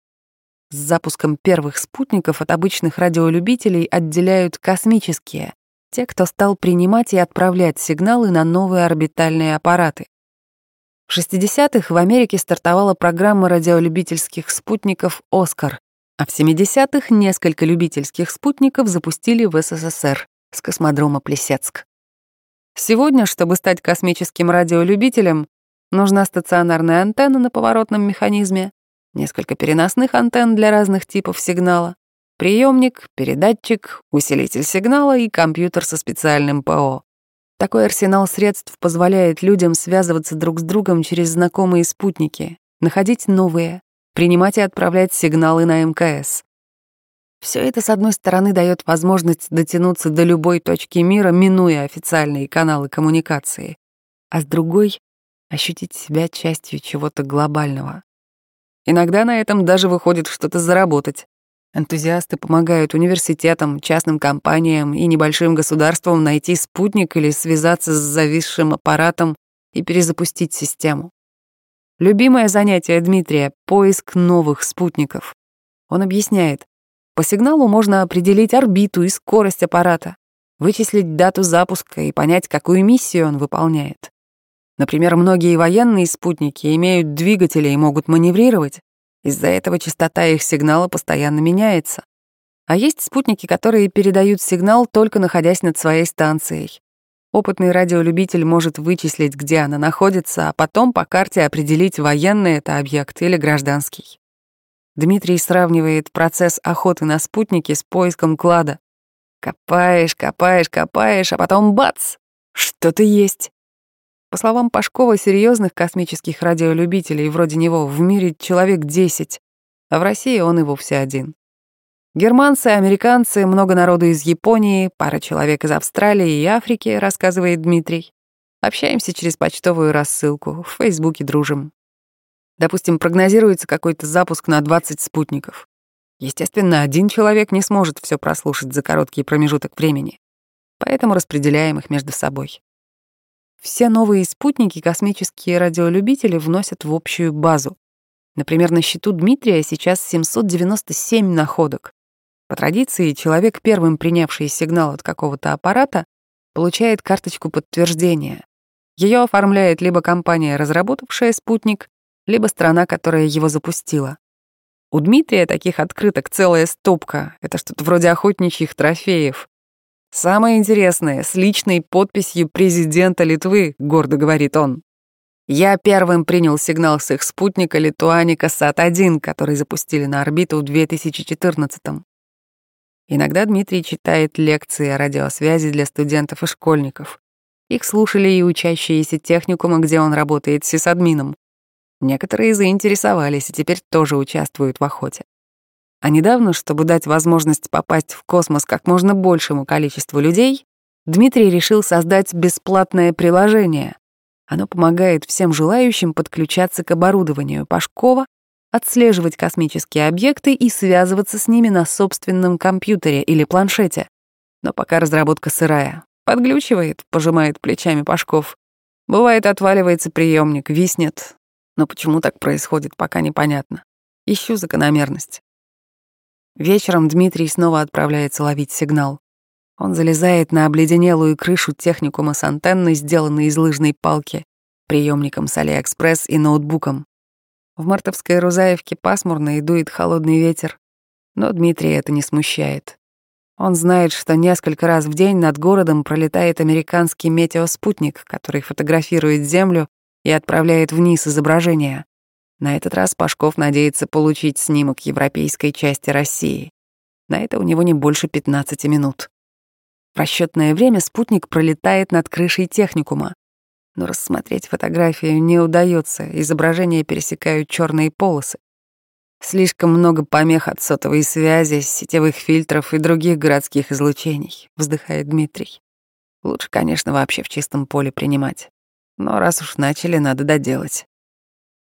С 0.71 0.77
запуском 0.77 1.37
первых 1.37 1.77
спутников 1.77 2.41
от 2.41 2.53
обычных 2.53 2.99
радиолюбителей 2.99 3.87
отделяют 3.87 4.59
космические, 4.59 5.55
те, 5.91 6.07
кто 6.07 6.25
стал 6.25 6.55
принимать 6.55 7.13
и 7.13 7.19
отправлять 7.19 7.81
сигналы 7.81 8.31
на 8.31 8.45
новые 8.45 8.85
орбитальные 8.85 9.57
аппараты. 9.57 10.07
В 11.09 11.19
60-х 11.19 11.93
в 11.93 11.97
Америке 11.97 12.39
стартовала 12.39 12.95
программа 12.95 13.49
радиолюбительских 13.49 14.51
спутников 14.51 15.21
«Оскар», 15.33 15.81
а 16.17 16.27
в 16.27 16.29
70-х 16.29 17.13
несколько 17.13 17.67
любительских 17.67 18.31
спутников 18.31 18.87
запустили 18.87 19.47
в 19.47 19.61
СССР 19.61 20.29
с 20.53 20.63
космодрома 20.63 21.19
Плесецк. 21.19 21.85
Сегодня, 22.77 23.25
чтобы 23.25 23.57
стать 23.57 23.81
космическим 23.81 24.51
радиолюбителем, 24.51 25.47
нужна 25.93 26.25
стационарная 26.25 27.03
антенна 27.03 27.39
на 27.39 27.51
поворотном 27.51 28.03
механизме, 28.03 28.73
несколько 29.15 29.55
переносных 29.55 30.15
антенн 30.15 30.57
для 30.57 30.71
разных 30.71 31.07
типов 31.07 31.39
сигнала, 31.39 31.95
приемник, 32.37 33.09
передатчик, 33.15 34.03
усилитель 34.11 34.65
сигнала 34.65 35.17
и 35.17 35.31
компьютер 35.31 35.85
со 35.85 35.97
специальным 35.97 36.63
ПО. 36.63 37.05
Такой 37.59 37.85
арсенал 37.87 38.27
средств 38.27 38.77
позволяет 38.81 39.43
людям 39.43 39.75
связываться 39.75 40.35
друг 40.35 40.59
с 40.59 40.63
другом 40.65 41.05
через 41.05 41.31
знакомые 41.31 41.85
спутники, 41.85 42.59
находить 42.81 43.29
новые, 43.29 43.81
принимать 44.15 44.59
и 44.59 44.63
отправлять 44.63 45.15
сигналы 45.15 45.65
на 45.65 45.85
МКС. 45.85 46.43
Все 47.45 47.61
это, 47.61 47.83
с 47.83 47.91
одной 47.91 48.13
стороны, 48.13 48.55
дает 48.55 48.87
возможность 48.87 49.49
дотянуться 49.51 50.09
до 50.09 50.23
любой 50.23 50.61
точки 50.61 51.01
мира, 51.01 51.29
минуя 51.31 51.83
официальные 51.83 52.49
каналы 52.49 52.89
коммуникации, 52.89 53.77
а 54.31 54.41
с 54.41 54.47
другой— 54.47 54.99
ощутить 55.51 55.93
себя 55.93 56.27
частью 56.29 56.81
чего-то 56.81 57.23
глобального. 57.23 58.03
Иногда 58.87 59.27
на 59.27 59.43
этом 59.43 59.67
даже 59.67 59.91
выходит 59.91 60.27
что-то 60.27 60.59
заработать. 60.59 61.27
Энтузиасты 61.75 62.39
помогают 62.39 62.95
университетам, 62.95 63.79
частным 63.79 64.19
компаниям 64.19 64.95
и 64.95 65.05
небольшим 65.05 65.55
государствам 65.55 66.25
найти 66.25 66.57
спутник 66.57 67.15
или 67.15 67.29
связаться 67.29 67.93
с 67.93 68.01
зависшим 68.01 68.73
аппаратом 68.73 69.37
и 69.75 69.83
перезапустить 69.83 70.55
систему. 70.55 71.11
Любимое 71.99 72.49
занятие 72.49 72.99
Дмитрия— 73.03 73.53
поиск 73.67 74.15
новых 74.15 74.63
спутников. 74.63 75.35
Он 75.91 76.01
объясняет, 76.01 76.65
по 77.15 77.23
сигналу 77.23 77.69
можно 77.69 78.03
определить 78.03 78.55
орбиту 78.55 79.03
и 79.03 79.09
скорость 79.09 79.63
аппарата, 79.63 80.17
вычислить 80.59 81.17
дату 81.17 81.43
запуска 81.43 82.01
и 82.01 82.13
понять, 82.13 82.49
какую 82.49 82.85
миссию 82.85 83.29
он 83.29 83.39
выполняет. 83.39 84.11
Например, 84.77 85.15
многие 85.17 85.57
военные 85.57 86.07
спутники 86.07 86.75
имеют 86.75 87.15
двигатели 87.15 87.69
и 87.69 87.77
могут 87.77 88.09
маневрировать. 88.09 88.81
Из-за 89.23 89.47
этого 89.47 89.79
частота 89.79 90.27
их 90.27 90.43
сигнала 90.43 90.89
постоянно 90.89 91.41
меняется. 91.41 92.05
А 92.67 92.77
есть 92.77 93.01
спутники, 93.01 93.47
которые 93.47 93.89
передают 93.89 94.41
сигнал, 94.41 94.87
только 94.87 95.19
находясь 95.21 95.63
над 95.63 95.79
своей 95.79 96.07
станцией. 96.07 96.81
Опытный 97.33 97.73
радиолюбитель 97.73 98.45
может 98.45 98.79
вычислить, 98.79 99.35
где 99.35 99.59
она 99.59 99.77
находится, 99.77 100.49
а 100.49 100.53
потом 100.53 100.93
по 100.93 101.05
карте 101.05 101.43
определить, 101.43 101.99
военный 101.99 102.55
это 102.55 102.79
объект 102.79 103.21
или 103.23 103.37
гражданский. 103.37 104.19
Дмитрий 104.97 105.39
сравнивает 105.39 106.13
процесс 106.13 106.61
охоты 106.63 107.05
на 107.05 107.19
спутники 107.19 107.73
с 107.73 107.83
поиском 107.83 108.37
клада. 108.37 108.79
Копаешь, 109.41 110.15
копаешь, 110.15 110.69
копаешь, 110.69 111.33
а 111.33 111.37
потом 111.37 111.75
бац! 111.75 112.17
Что-то 112.53 113.03
есть. 113.03 113.51
По 114.31 114.37
словам 114.37 114.71
Пашкова, 114.71 115.17
серьезных 115.17 115.75
космических 115.75 116.43
радиолюбителей 116.43 117.29
вроде 117.29 117.57
него 117.57 117.87
в 117.87 118.01
мире 118.01 118.35
человек 118.39 118.81
10, 118.81 119.41
а 119.91 119.99
в 119.99 120.03
России 120.03 120.41
он 120.41 120.61
и 120.61 120.63
вовсе 120.63 120.97
один. 120.97 121.35
Германцы, 122.15 122.69
американцы, 122.69 123.45
много 123.45 123.75
народу 123.75 124.07
из 124.07 124.23
Японии, 124.23 124.91
пара 124.97 125.19
человек 125.19 125.65
из 125.65 125.73
Австралии 125.73 126.41
и 126.41 126.47
Африки, 126.47 126.91
рассказывает 126.91 127.61
Дмитрий. 127.61 128.13
Общаемся 128.61 129.13
через 129.13 129.37
почтовую 129.37 129.93
рассылку, 129.93 130.63
в 130.63 130.71
Фейсбуке 130.79 131.25
дружим. 131.25 131.73
Допустим, 132.59 132.99
прогнозируется 132.99 133.67
какой-то 133.67 134.07
запуск 134.07 134.49
на 134.49 134.61
20 134.61 135.01
спутников. 135.01 135.69
Естественно, 136.21 136.83
один 136.83 137.09
человек 137.09 137.53
не 137.53 137.63
сможет 137.63 137.99
все 138.01 138.19
прослушать 138.19 138.73
за 138.73 138.83
короткий 138.83 139.25
промежуток 139.25 139.77
времени, 139.77 140.19
поэтому 140.79 141.15
распределяем 141.15 141.79
их 141.79 141.91
между 141.91 142.13
собой. 142.13 142.61
Все 143.61 143.89
новые 143.89 144.25
спутники 144.25 144.81
космические 144.81 145.59
радиолюбители 145.59 146.39
вносят 146.39 146.85
в 146.85 146.95
общую 146.95 147.33
базу. 147.33 147.77
Например, 148.37 148.71
на 148.71 148.83
счету 148.83 149.13
Дмитрия 149.13 149.63
сейчас 149.63 150.01
797 150.01 151.27
находок. 151.27 151.93
По 152.47 152.57
традиции, 152.57 153.13
человек, 153.13 153.63
первым 153.63 153.97
принявший 153.97 154.49
сигнал 154.49 154.93
от 154.93 155.03
какого-то 155.03 155.53
аппарата, 155.53 156.05
получает 156.53 157.01
карточку 157.01 157.49
подтверждения. 157.49 158.45
Ее 158.97 159.23
оформляет 159.23 159.81
либо 159.81 160.03
компания, 160.03 160.57
разработавшая 160.57 161.33
спутник, 161.33 161.89
либо 162.27 162.47
страна, 162.47 162.87
которая 162.87 163.25
его 163.25 163.49
запустила. 163.49 164.19
У 164.91 165.01
Дмитрия 165.01 165.47
таких 165.47 165.81
открыток 165.81 166.31
целая 166.31 166.67
стопка. 166.67 167.37
Это 167.41 167.59
что-то 167.59 167.83
вроде 167.83 168.11
охотничьих 168.11 168.75
трофеев. 168.75 169.49
Самое 170.13 170.59
интересное, 170.59 171.25
с 171.25 171.35
личной 171.35 171.83
подписью 171.83 172.49
президента 172.49 173.25
Литвы, 173.25 173.75
гордо 173.81 174.17
говорит 174.17 174.57
он. 174.57 174.83
Я 175.49 175.77
первым 175.77 176.25
принял 176.25 176.57
сигнал 176.57 177.01
с 177.01 177.11
их 177.11 177.23
спутника 177.23 177.79
Литуаника 177.79 178.49
Сат-1, 178.49 179.21
который 179.21 179.57
запустили 179.57 180.07
на 180.07 180.23
орбиту 180.23 180.59
в 180.59 180.63
2014 180.63 181.81
-м. 181.85 182.03
Иногда 183.09 183.45
Дмитрий 183.45 183.83
читает 183.83 184.39
лекции 184.39 184.89
о 184.89 184.97
радиосвязи 184.97 185.71
для 185.71 185.85
студентов 185.85 186.43
и 186.43 186.47
школьников. 186.47 187.21
Их 187.69 187.85
слушали 187.85 188.29
и 188.29 188.43
учащиеся 188.43 189.19
техникума, 189.19 189.79
где 189.81 190.01
он 190.01 190.15
работает 190.15 190.65
сисадмином. 190.65 191.35
Некоторые 192.01 192.55
заинтересовались 192.55 193.51
и 193.51 193.53
теперь 193.53 193.81
тоже 193.91 194.17
участвуют 194.17 194.81
в 194.81 194.85
охоте. 194.85 195.25
А 196.01 196.11
недавно, 196.11 196.53
чтобы 196.53 196.85
дать 196.85 197.07
возможность 197.07 197.71
попасть 197.71 198.13
в 198.13 198.25
космос 198.25 198.65
как 198.65 198.87
можно 198.87 199.15
большему 199.15 199.65
количеству 199.65 200.21
людей, 200.21 200.67
Дмитрий 201.07 201.51
решил 201.51 201.83
создать 201.83 202.33
бесплатное 202.35 203.13
приложение. 203.13 203.97
Оно 204.47 204.67
помогает 204.67 205.25
всем 205.25 205.53
желающим 205.53 206.13
подключаться 206.15 206.85
к 206.85 206.91
оборудованию 206.91 207.67
Пашкова, 207.67 208.27
отслеживать 208.71 209.37
космические 209.37 210.09
объекты 210.09 210.53
и 210.53 210.69
связываться 210.69 211.39
с 211.39 211.49
ними 211.49 211.69
на 211.69 211.87
собственном 211.87 212.59
компьютере 212.59 213.23
или 213.23 213.45
планшете. 213.45 214.09
Но 214.63 214.73
пока 214.73 215.01
разработка 215.01 215.51
сырая. 215.51 216.05
Подглючивает, 216.25 217.03
пожимает 217.11 217.61
плечами 217.61 218.03
Пашков. 218.03 218.57
Бывает, 219.07 219.47
отваливается 219.47 220.11
приемник, 220.11 220.71
виснет. 220.71 221.37
Но 221.77 221.87
почему 221.87 222.21
так 222.21 222.39
происходит, 222.39 222.97
пока 222.97 223.21
непонятно. 223.21 223.85
Ищу 224.27 224.57
закономерность. 224.57 225.43
Вечером 226.57 227.09
Дмитрий 227.09 227.49
снова 227.49 227.81
отправляется 227.81 228.45
ловить 228.45 228.71
сигнал. 228.71 229.19
Он 229.77 229.95
залезает 229.95 230.53
на 230.53 230.67
обледенелую 230.67 231.37
крышу 231.37 231.73
техникума 231.73 232.33
с 232.33 232.45
антенной, 232.45 232.95
сделанной 232.95 233.47
из 233.47 233.57
лыжной 233.57 233.95
палки, 234.01 234.45
приемником 234.87 235.49
с 235.49 235.59
Алиэкспресс 235.59 236.29
и 236.29 236.39
ноутбуком. 236.39 237.07
В 237.77 237.85
мартовской 237.87 238.39
Рузаевке 238.39 238.95
пасмурно 238.95 239.59
и 239.59 239.61
дует 239.61 239.91
холодный 239.91 240.39
ветер, 240.39 240.79
но 241.35 241.51
Дмитрия 241.51 241.97
это 241.97 242.13
не 242.13 242.23
смущает. 242.23 242.99
Он 243.57 243.75
знает, 243.75 244.13
что 244.13 244.37
несколько 244.37 244.87
раз 244.87 245.07
в 245.07 245.15
день 245.15 245.39
над 245.39 245.59
городом 245.59 246.05
пролетает 246.05 246.61
американский 246.61 247.31
метеоспутник, 247.31 248.25
который 248.25 248.61
фотографирует 248.61 249.43
Землю 249.43 249.89
и 250.25 250.31
отправляет 250.31 250.91
вниз 250.91 251.27
изображение. 251.27 252.05
На 252.59 252.77
этот 252.77 252.95
раз 252.95 253.15
Пашков 253.15 253.57
надеется 253.57 254.07
получить 254.07 254.59
снимок 254.59 255.01
европейской 255.01 255.71
части 255.71 256.11
России. 256.11 256.71
На 257.29 257.43
это 257.43 257.59
у 257.59 257.63
него 257.63 257.83
не 257.83 257.95
больше 257.95 258.27
15 258.27 258.85
минут. 258.85 259.31
В 260.15 260.19
расчетное 260.19 260.75
время 260.75 261.01
спутник 261.01 261.49
пролетает 261.49 262.13
над 262.13 262.29
крышей 262.29 262.67
техникума. 262.67 263.35
Но 263.97 264.07
рассмотреть 264.07 264.67
фотографию 264.67 265.43
не 265.43 265.59
удается, 265.59 266.29
изображения 266.41 267.05
пересекают 267.05 267.69
черные 267.69 268.11
полосы. 268.11 268.59
Слишком 269.41 269.93
много 269.93 270.25
помех 270.25 270.69
от 270.69 270.81
сотовой 270.81 271.23
связи, 271.23 271.81
сетевых 271.81 272.35
фильтров 272.35 272.95
и 272.95 272.99
других 272.99 273.39
городских 273.39 273.93
излучений, 273.93 274.71
вздыхает 274.77 275.29
Дмитрий. 275.29 275.81
Лучше, 276.43 276.69
конечно, 276.71 277.13
вообще 277.13 277.43
в 277.43 277.49
чистом 277.49 277.87
поле 277.87 278.11
принимать. 278.11 278.71
Но 279.17 279.39
раз 279.39 279.61
уж 279.63 279.77
начали, 279.77 280.19
надо 280.19 280.45
доделать. 280.45 281.07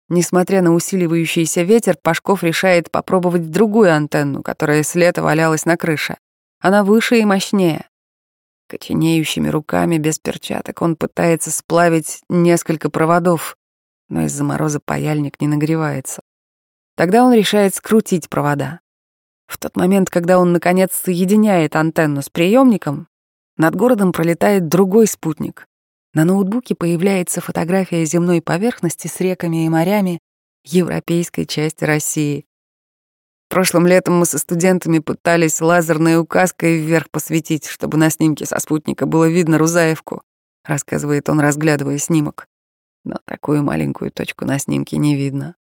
Несмотря 0.10 0.62
на 0.62 0.73
усиливающийся 0.73 1.62
ветер, 1.62 1.95
Пашков 2.01 2.43
решает 2.43 2.91
попробовать 2.91 3.49
другую 3.49 3.93
антенну, 3.93 4.43
которая 4.43 4.84
с 4.84 4.93
лета 4.95 5.23
валялась 5.23 5.65
на 5.65 5.77
крыше. 5.77 6.17
Она 6.60 6.84
выше 6.84 7.19
и 7.19 7.25
мощнее. 7.25 7.88
Коченеющими 8.67 9.47
руками, 9.47 9.97
без 9.97 10.19
перчаток, 10.19 10.81
он 10.81 10.95
пытается 10.95 11.51
сплавить 11.51 12.21
несколько 12.29 12.89
проводов, 12.89 13.57
но 14.10 14.23
из-за 14.23 14.43
мороза 14.43 14.79
паяльник 14.79 15.39
не 15.39 15.47
нагревается. 15.47 16.21
Тогда 16.95 17.23
он 17.23 17.34
решает 17.34 17.73
скрутить 17.73 18.29
провода. 18.29 18.81
В 19.47 19.57
тот 19.57 19.75
момент, 19.75 20.10
когда 20.10 20.39
он, 20.39 20.53
наконец, 20.53 20.91
соединяет 20.93 21.75
антенну 21.75 22.21
с 22.21 22.29
приемником, 22.29 23.07
над 23.57 23.75
городом 23.75 24.12
пролетает 24.12 24.67
другой 24.67 25.07
спутник. 25.07 25.67
На 26.13 26.26
ноутбуке 26.26 26.76
появляется 26.76 27.39
фотография 27.39 28.04
земной 28.06 28.41
поверхности 28.41 29.08
с 29.08 29.19
реками 29.21 29.65
и 29.65 29.69
морями 29.69 30.19
европейской 30.65 31.45
части 31.45 31.86
России. 31.86 32.45
Прошлым 33.50 33.88
летом 33.88 34.17
мы 34.17 34.26
со 34.26 34.38
студентами 34.38 35.00
пытались 35.00 35.62
лазерной 35.62 36.17
указкой 36.17 36.80
вверх 36.80 37.10
посветить, 37.10 37.65
чтобы 37.65 37.97
на 37.97 38.10
снимке 38.10 38.45
со 38.45 38.60
спутника 38.60 39.06
было 39.06 39.30
видно 39.30 39.58
Рузаевку, 39.58 40.21
рассказывает 40.65 41.30
он, 41.30 41.39
разглядывая 41.39 41.97
снимок. 41.97 42.47
Но 43.04 43.17
такую 43.26 43.63
маленькую 43.63 44.12
точку 44.12 44.45
на 44.45 44.60
снимке 44.60 44.97
не 44.97 45.15
видно. 45.15 45.56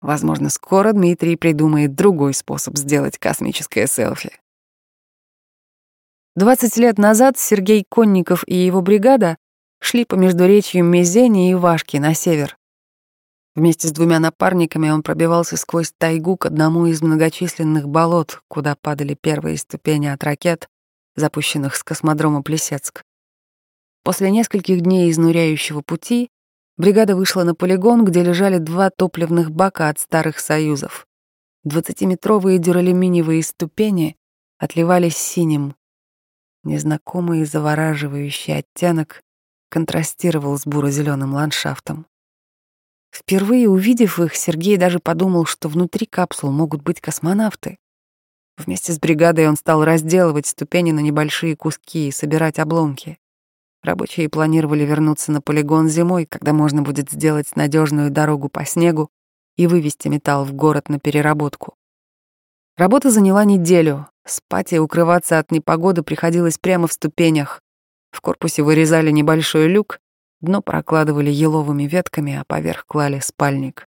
Возможно, 0.00 0.50
скоро 0.50 0.92
Дмитрий 0.92 1.36
придумает 1.36 1.94
другой 1.94 2.34
способ 2.34 2.76
сделать 2.76 3.18
космическое 3.18 3.86
селфи. 3.86 4.30
20 6.36 6.76
лет 6.76 6.98
назад 6.98 7.38
Сергей 7.38 7.84
Конников 7.88 8.44
и 8.46 8.54
его 8.54 8.82
бригада 8.82 9.38
шли 9.80 10.04
по 10.04 10.14
междуречью 10.14 10.84
Мезени 10.84 11.50
и 11.50 11.54
Вашки 11.54 11.96
на 11.96 12.14
север. 12.14 12.56
Вместе 13.54 13.88
с 13.88 13.92
двумя 13.92 14.20
напарниками 14.20 14.90
он 14.90 15.02
пробивался 15.02 15.56
сквозь 15.56 15.92
тайгу 15.96 16.36
к 16.36 16.46
одному 16.46 16.86
из 16.86 17.00
многочисленных 17.00 17.88
болот, 17.88 18.42
куда 18.48 18.76
падали 18.76 19.14
первые 19.14 19.56
ступени 19.56 20.08
от 20.08 20.22
ракет, 20.24 20.68
запущенных 21.16 21.74
с 21.74 21.82
космодрома 21.82 22.42
Плесецк. 22.42 23.02
После 24.04 24.30
нескольких 24.30 24.82
дней 24.82 25.10
изнуряющего 25.10 25.80
пути 25.80 26.28
бригада 26.76 27.16
вышла 27.16 27.44
на 27.44 27.54
полигон, 27.54 28.04
где 28.04 28.22
лежали 28.22 28.58
два 28.58 28.90
топливных 28.90 29.50
бака 29.50 29.88
от 29.88 29.98
старых 29.98 30.38
союзов. 30.38 31.06
Двадцатиметровые 31.64 32.58
дюралюминиевые 32.58 33.42
ступени 33.42 34.16
отливались 34.58 35.16
синим. 35.16 35.74
Незнакомый 36.62 37.40
и 37.40 37.44
завораживающий 37.44 38.58
оттенок 38.58 39.22
контрастировал 39.68 40.58
с 40.58 40.66
буро-зеленым 40.66 41.34
ландшафтом. 41.34 42.06
Впервые 43.10 43.68
увидев 43.68 44.18
их, 44.18 44.34
Сергей 44.36 44.76
даже 44.76 44.98
подумал, 44.98 45.46
что 45.46 45.68
внутри 45.68 46.06
капсул 46.06 46.50
могут 46.50 46.82
быть 46.82 47.00
космонавты. 47.00 47.78
Вместе 48.58 48.92
с 48.92 48.98
бригадой 48.98 49.48
он 49.48 49.56
стал 49.56 49.84
разделывать 49.84 50.46
ступени 50.46 50.92
на 50.92 51.00
небольшие 51.00 51.56
куски 51.56 52.08
и 52.08 52.12
собирать 52.12 52.58
обломки. 52.58 53.18
Рабочие 53.82 54.28
планировали 54.28 54.84
вернуться 54.84 55.30
на 55.30 55.40
полигон 55.40 55.88
зимой, 55.88 56.26
когда 56.26 56.52
можно 56.52 56.82
будет 56.82 57.10
сделать 57.10 57.54
надежную 57.54 58.10
дорогу 58.10 58.48
по 58.48 58.64
снегу 58.64 59.10
и 59.56 59.66
вывести 59.66 60.08
металл 60.08 60.44
в 60.44 60.52
город 60.52 60.88
на 60.88 60.98
переработку. 60.98 61.74
Работа 62.76 63.10
заняла 63.10 63.44
неделю. 63.44 64.08
Спать 64.26 64.72
и 64.72 64.78
укрываться 64.78 65.38
от 65.38 65.50
непогоды 65.52 66.02
приходилось 66.02 66.58
прямо 66.58 66.88
в 66.88 66.92
ступенях. 66.92 67.62
В 68.16 68.22
корпусе 68.22 68.62
вырезали 68.62 69.10
небольшой 69.10 69.68
люк, 69.68 70.00
дно 70.40 70.62
прокладывали 70.62 71.30
еловыми 71.30 71.82
ветками, 71.82 72.34
а 72.34 72.44
поверх 72.44 72.86
клали 72.86 73.20
спальник. 73.20 73.86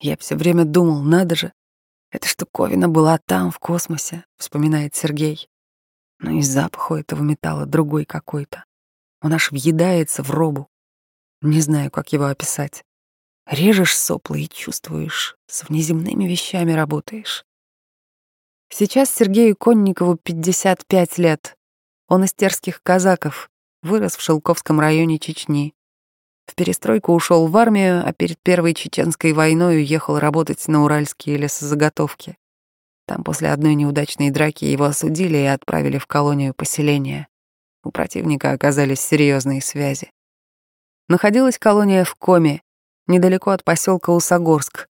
Я 0.00 0.16
все 0.16 0.34
время 0.34 0.64
думал, 0.64 1.02
надо 1.02 1.36
же, 1.36 1.52
эта 2.10 2.26
штуковина 2.26 2.88
была 2.88 3.18
там, 3.18 3.50
в 3.50 3.58
космосе, 3.58 4.24
вспоминает 4.38 4.94
Сергей. 4.94 5.46
Но 6.20 6.30
и 6.30 6.40
запах 6.40 6.90
у 6.90 6.94
этого 6.94 7.20
металла 7.22 7.66
другой 7.66 8.06
какой-то. 8.06 8.64
Он 9.20 9.34
аж 9.34 9.50
въедается 9.50 10.22
в 10.22 10.30
робу. 10.30 10.70
Не 11.42 11.60
знаю, 11.60 11.90
как 11.90 12.14
его 12.14 12.24
описать. 12.24 12.82
Режешь 13.44 13.94
сопла 13.94 14.36
и 14.36 14.48
чувствуешь, 14.48 15.36
с 15.48 15.68
внеземными 15.68 16.24
вещами 16.24 16.72
работаешь. 16.72 17.44
Сейчас 18.70 19.10
Сергею 19.10 19.54
Конникову 19.54 20.16
55 20.16 21.18
лет. 21.18 21.58
Он 22.08 22.24
из 22.24 22.34
терских 22.34 22.82
казаков, 22.82 23.50
вырос 23.82 24.16
в 24.16 24.20
Шелковском 24.20 24.80
районе 24.80 25.18
Чечни. 25.18 25.74
В 26.46 26.54
перестройку 26.54 27.14
ушел 27.14 27.46
в 27.46 27.56
армию, 27.56 28.06
а 28.06 28.12
перед 28.12 28.38
Первой 28.42 28.74
Чеченской 28.74 29.32
войной 29.32 29.76
уехал 29.76 30.18
работать 30.18 30.66
на 30.68 30.84
уральские 30.84 31.38
лесозаготовки. 31.38 32.36
Там 33.06 33.24
после 33.24 33.50
одной 33.50 33.74
неудачной 33.74 34.30
драки 34.30 34.64
его 34.64 34.84
осудили 34.84 35.38
и 35.38 35.44
отправили 35.44 35.98
в 35.98 36.06
колонию 36.06 36.54
поселения. 36.54 37.28
У 37.82 37.90
противника 37.90 38.52
оказались 38.52 39.00
серьезные 39.00 39.60
связи. 39.60 40.10
Находилась 41.08 41.58
колония 41.58 42.04
в 42.04 42.14
Коме, 42.14 42.62
недалеко 43.06 43.50
от 43.50 43.62
поселка 43.62 44.10
Усогорск. 44.10 44.88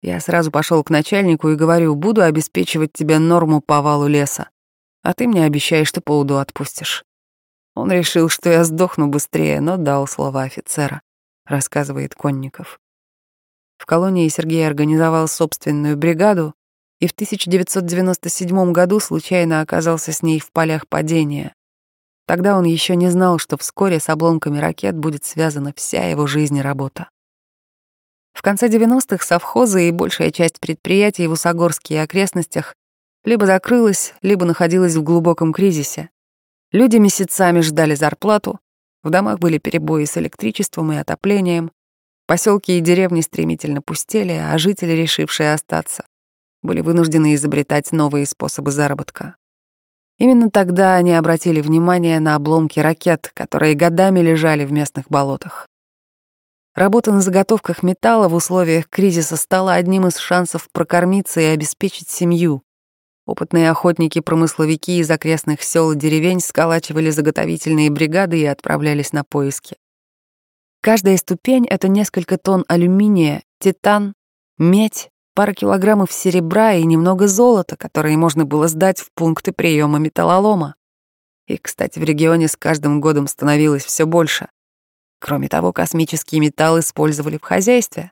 Я 0.00 0.18
сразу 0.20 0.50
пошел 0.50 0.82
к 0.82 0.90
начальнику 0.90 1.50
и 1.50 1.56
говорю, 1.56 1.94
буду 1.94 2.22
обеспечивать 2.22 2.92
тебе 2.92 3.18
норму 3.18 3.60
по 3.60 3.82
валу 3.82 4.06
леса, 4.06 4.48
а 5.02 5.14
ты 5.14 5.26
мне 5.26 5.44
обещаешь, 5.44 5.88
что 5.88 6.00
по 6.00 6.18
УДО 6.18 6.38
отпустишь. 6.38 7.04
Он 7.74 7.90
решил, 7.90 8.28
что 8.28 8.50
я 8.50 8.64
сдохну 8.64 9.08
быстрее, 9.08 9.60
но 9.60 9.76
дал 9.76 10.06
слова 10.06 10.42
офицера, 10.42 11.02
рассказывает 11.46 12.14
Конников. 12.14 12.78
В 13.78 13.86
колонии 13.86 14.28
Сергей 14.28 14.66
организовал 14.66 15.26
собственную 15.26 15.96
бригаду 15.96 16.54
и 17.00 17.08
в 17.08 17.12
1997 17.12 18.72
году 18.72 19.00
случайно 19.00 19.60
оказался 19.60 20.12
с 20.12 20.22
ней 20.22 20.38
в 20.38 20.52
полях 20.52 20.86
падения. 20.86 21.54
Тогда 22.26 22.56
он 22.56 22.64
еще 22.64 22.94
не 22.94 23.08
знал, 23.10 23.38
что 23.38 23.58
вскоре 23.58 23.98
с 23.98 24.08
обломками 24.08 24.58
ракет 24.58 24.96
будет 24.96 25.24
связана 25.24 25.72
вся 25.74 26.08
его 26.08 26.28
жизнь 26.28 26.58
и 26.58 26.62
работа. 26.62 27.08
В 28.32 28.42
конце 28.42 28.68
90-х 28.68 29.24
совхозы 29.24 29.88
и 29.88 29.90
большая 29.90 30.30
часть 30.30 30.60
предприятий 30.60 31.26
в 31.26 31.32
Усогорске 31.32 31.94
и 31.94 31.98
окрестностях 31.98 32.74
либо 33.24 33.46
закрылась, 33.46 34.14
либо 34.22 34.44
находилась 34.44 34.96
в 34.96 35.02
глубоком 35.02 35.52
кризисе. 35.52 36.10
Люди 36.72 36.96
месяцами 36.96 37.60
ждали 37.60 37.94
зарплату, 37.94 38.58
в 39.02 39.10
домах 39.10 39.38
были 39.38 39.58
перебои 39.58 40.04
с 40.04 40.16
электричеством 40.16 40.92
и 40.92 40.96
отоплением, 40.96 41.72
поселки 42.26 42.78
и 42.78 42.80
деревни 42.80 43.20
стремительно 43.20 43.82
пустели, 43.82 44.32
а 44.32 44.56
жители, 44.58 44.92
решившие 44.92 45.52
остаться, 45.52 46.04
были 46.62 46.80
вынуждены 46.80 47.34
изобретать 47.34 47.92
новые 47.92 48.26
способы 48.26 48.70
заработка. 48.70 49.36
Именно 50.18 50.50
тогда 50.50 50.94
они 50.94 51.14
обратили 51.14 51.60
внимание 51.60 52.20
на 52.20 52.36
обломки 52.36 52.78
ракет, 52.78 53.32
которые 53.34 53.74
годами 53.74 54.20
лежали 54.20 54.64
в 54.64 54.72
местных 54.72 55.08
болотах. 55.08 55.66
Работа 56.74 57.12
на 57.12 57.20
заготовках 57.20 57.82
металла 57.82 58.28
в 58.28 58.34
условиях 58.34 58.88
кризиса 58.88 59.36
стала 59.36 59.74
одним 59.74 60.06
из 60.06 60.16
шансов 60.16 60.68
прокормиться 60.72 61.40
и 61.40 61.44
обеспечить 61.44 62.08
семью. 62.08 62.62
Опытные 63.26 63.70
охотники-промысловики 63.70 64.98
из 64.98 65.10
окрестных 65.10 65.62
сел 65.62 65.92
и 65.92 65.96
деревень 65.96 66.40
сколачивали 66.40 67.10
заготовительные 67.10 67.90
бригады 67.90 68.40
и 68.40 68.44
отправлялись 68.44 69.12
на 69.12 69.22
поиски. 69.22 69.76
Каждая 70.80 71.16
ступень— 71.16 71.66
это 71.70 71.86
несколько 71.86 72.36
тонн 72.36 72.64
алюминия, 72.66 73.44
титан, 73.60 74.14
медь, 74.58 75.10
пара 75.34 75.52
килограммов 75.52 76.12
серебра 76.12 76.74
и 76.74 76.84
немного 76.84 77.28
золота, 77.28 77.76
которые 77.76 78.16
можно 78.16 78.44
было 78.44 78.66
сдать 78.66 79.00
в 79.00 79.10
пункты 79.14 79.52
приема 79.52 79.98
металлолома. 79.98 80.74
И, 81.46 81.56
кстати, 81.58 81.98
в 81.98 82.04
регионе 82.04 82.48
с 82.48 82.56
каждым 82.56 83.00
годом 83.00 83.26
становилось 83.26 83.84
все 83.84 84.06
больше. 84.06 84.48
Кроме 85.20 85.48
того, 85.48 85.72
космический 85.72 86.40
металл 86.40 86.80
использовали 86.80 87.38
в 87.38 87.42
хозяйстве. 87.42 88.11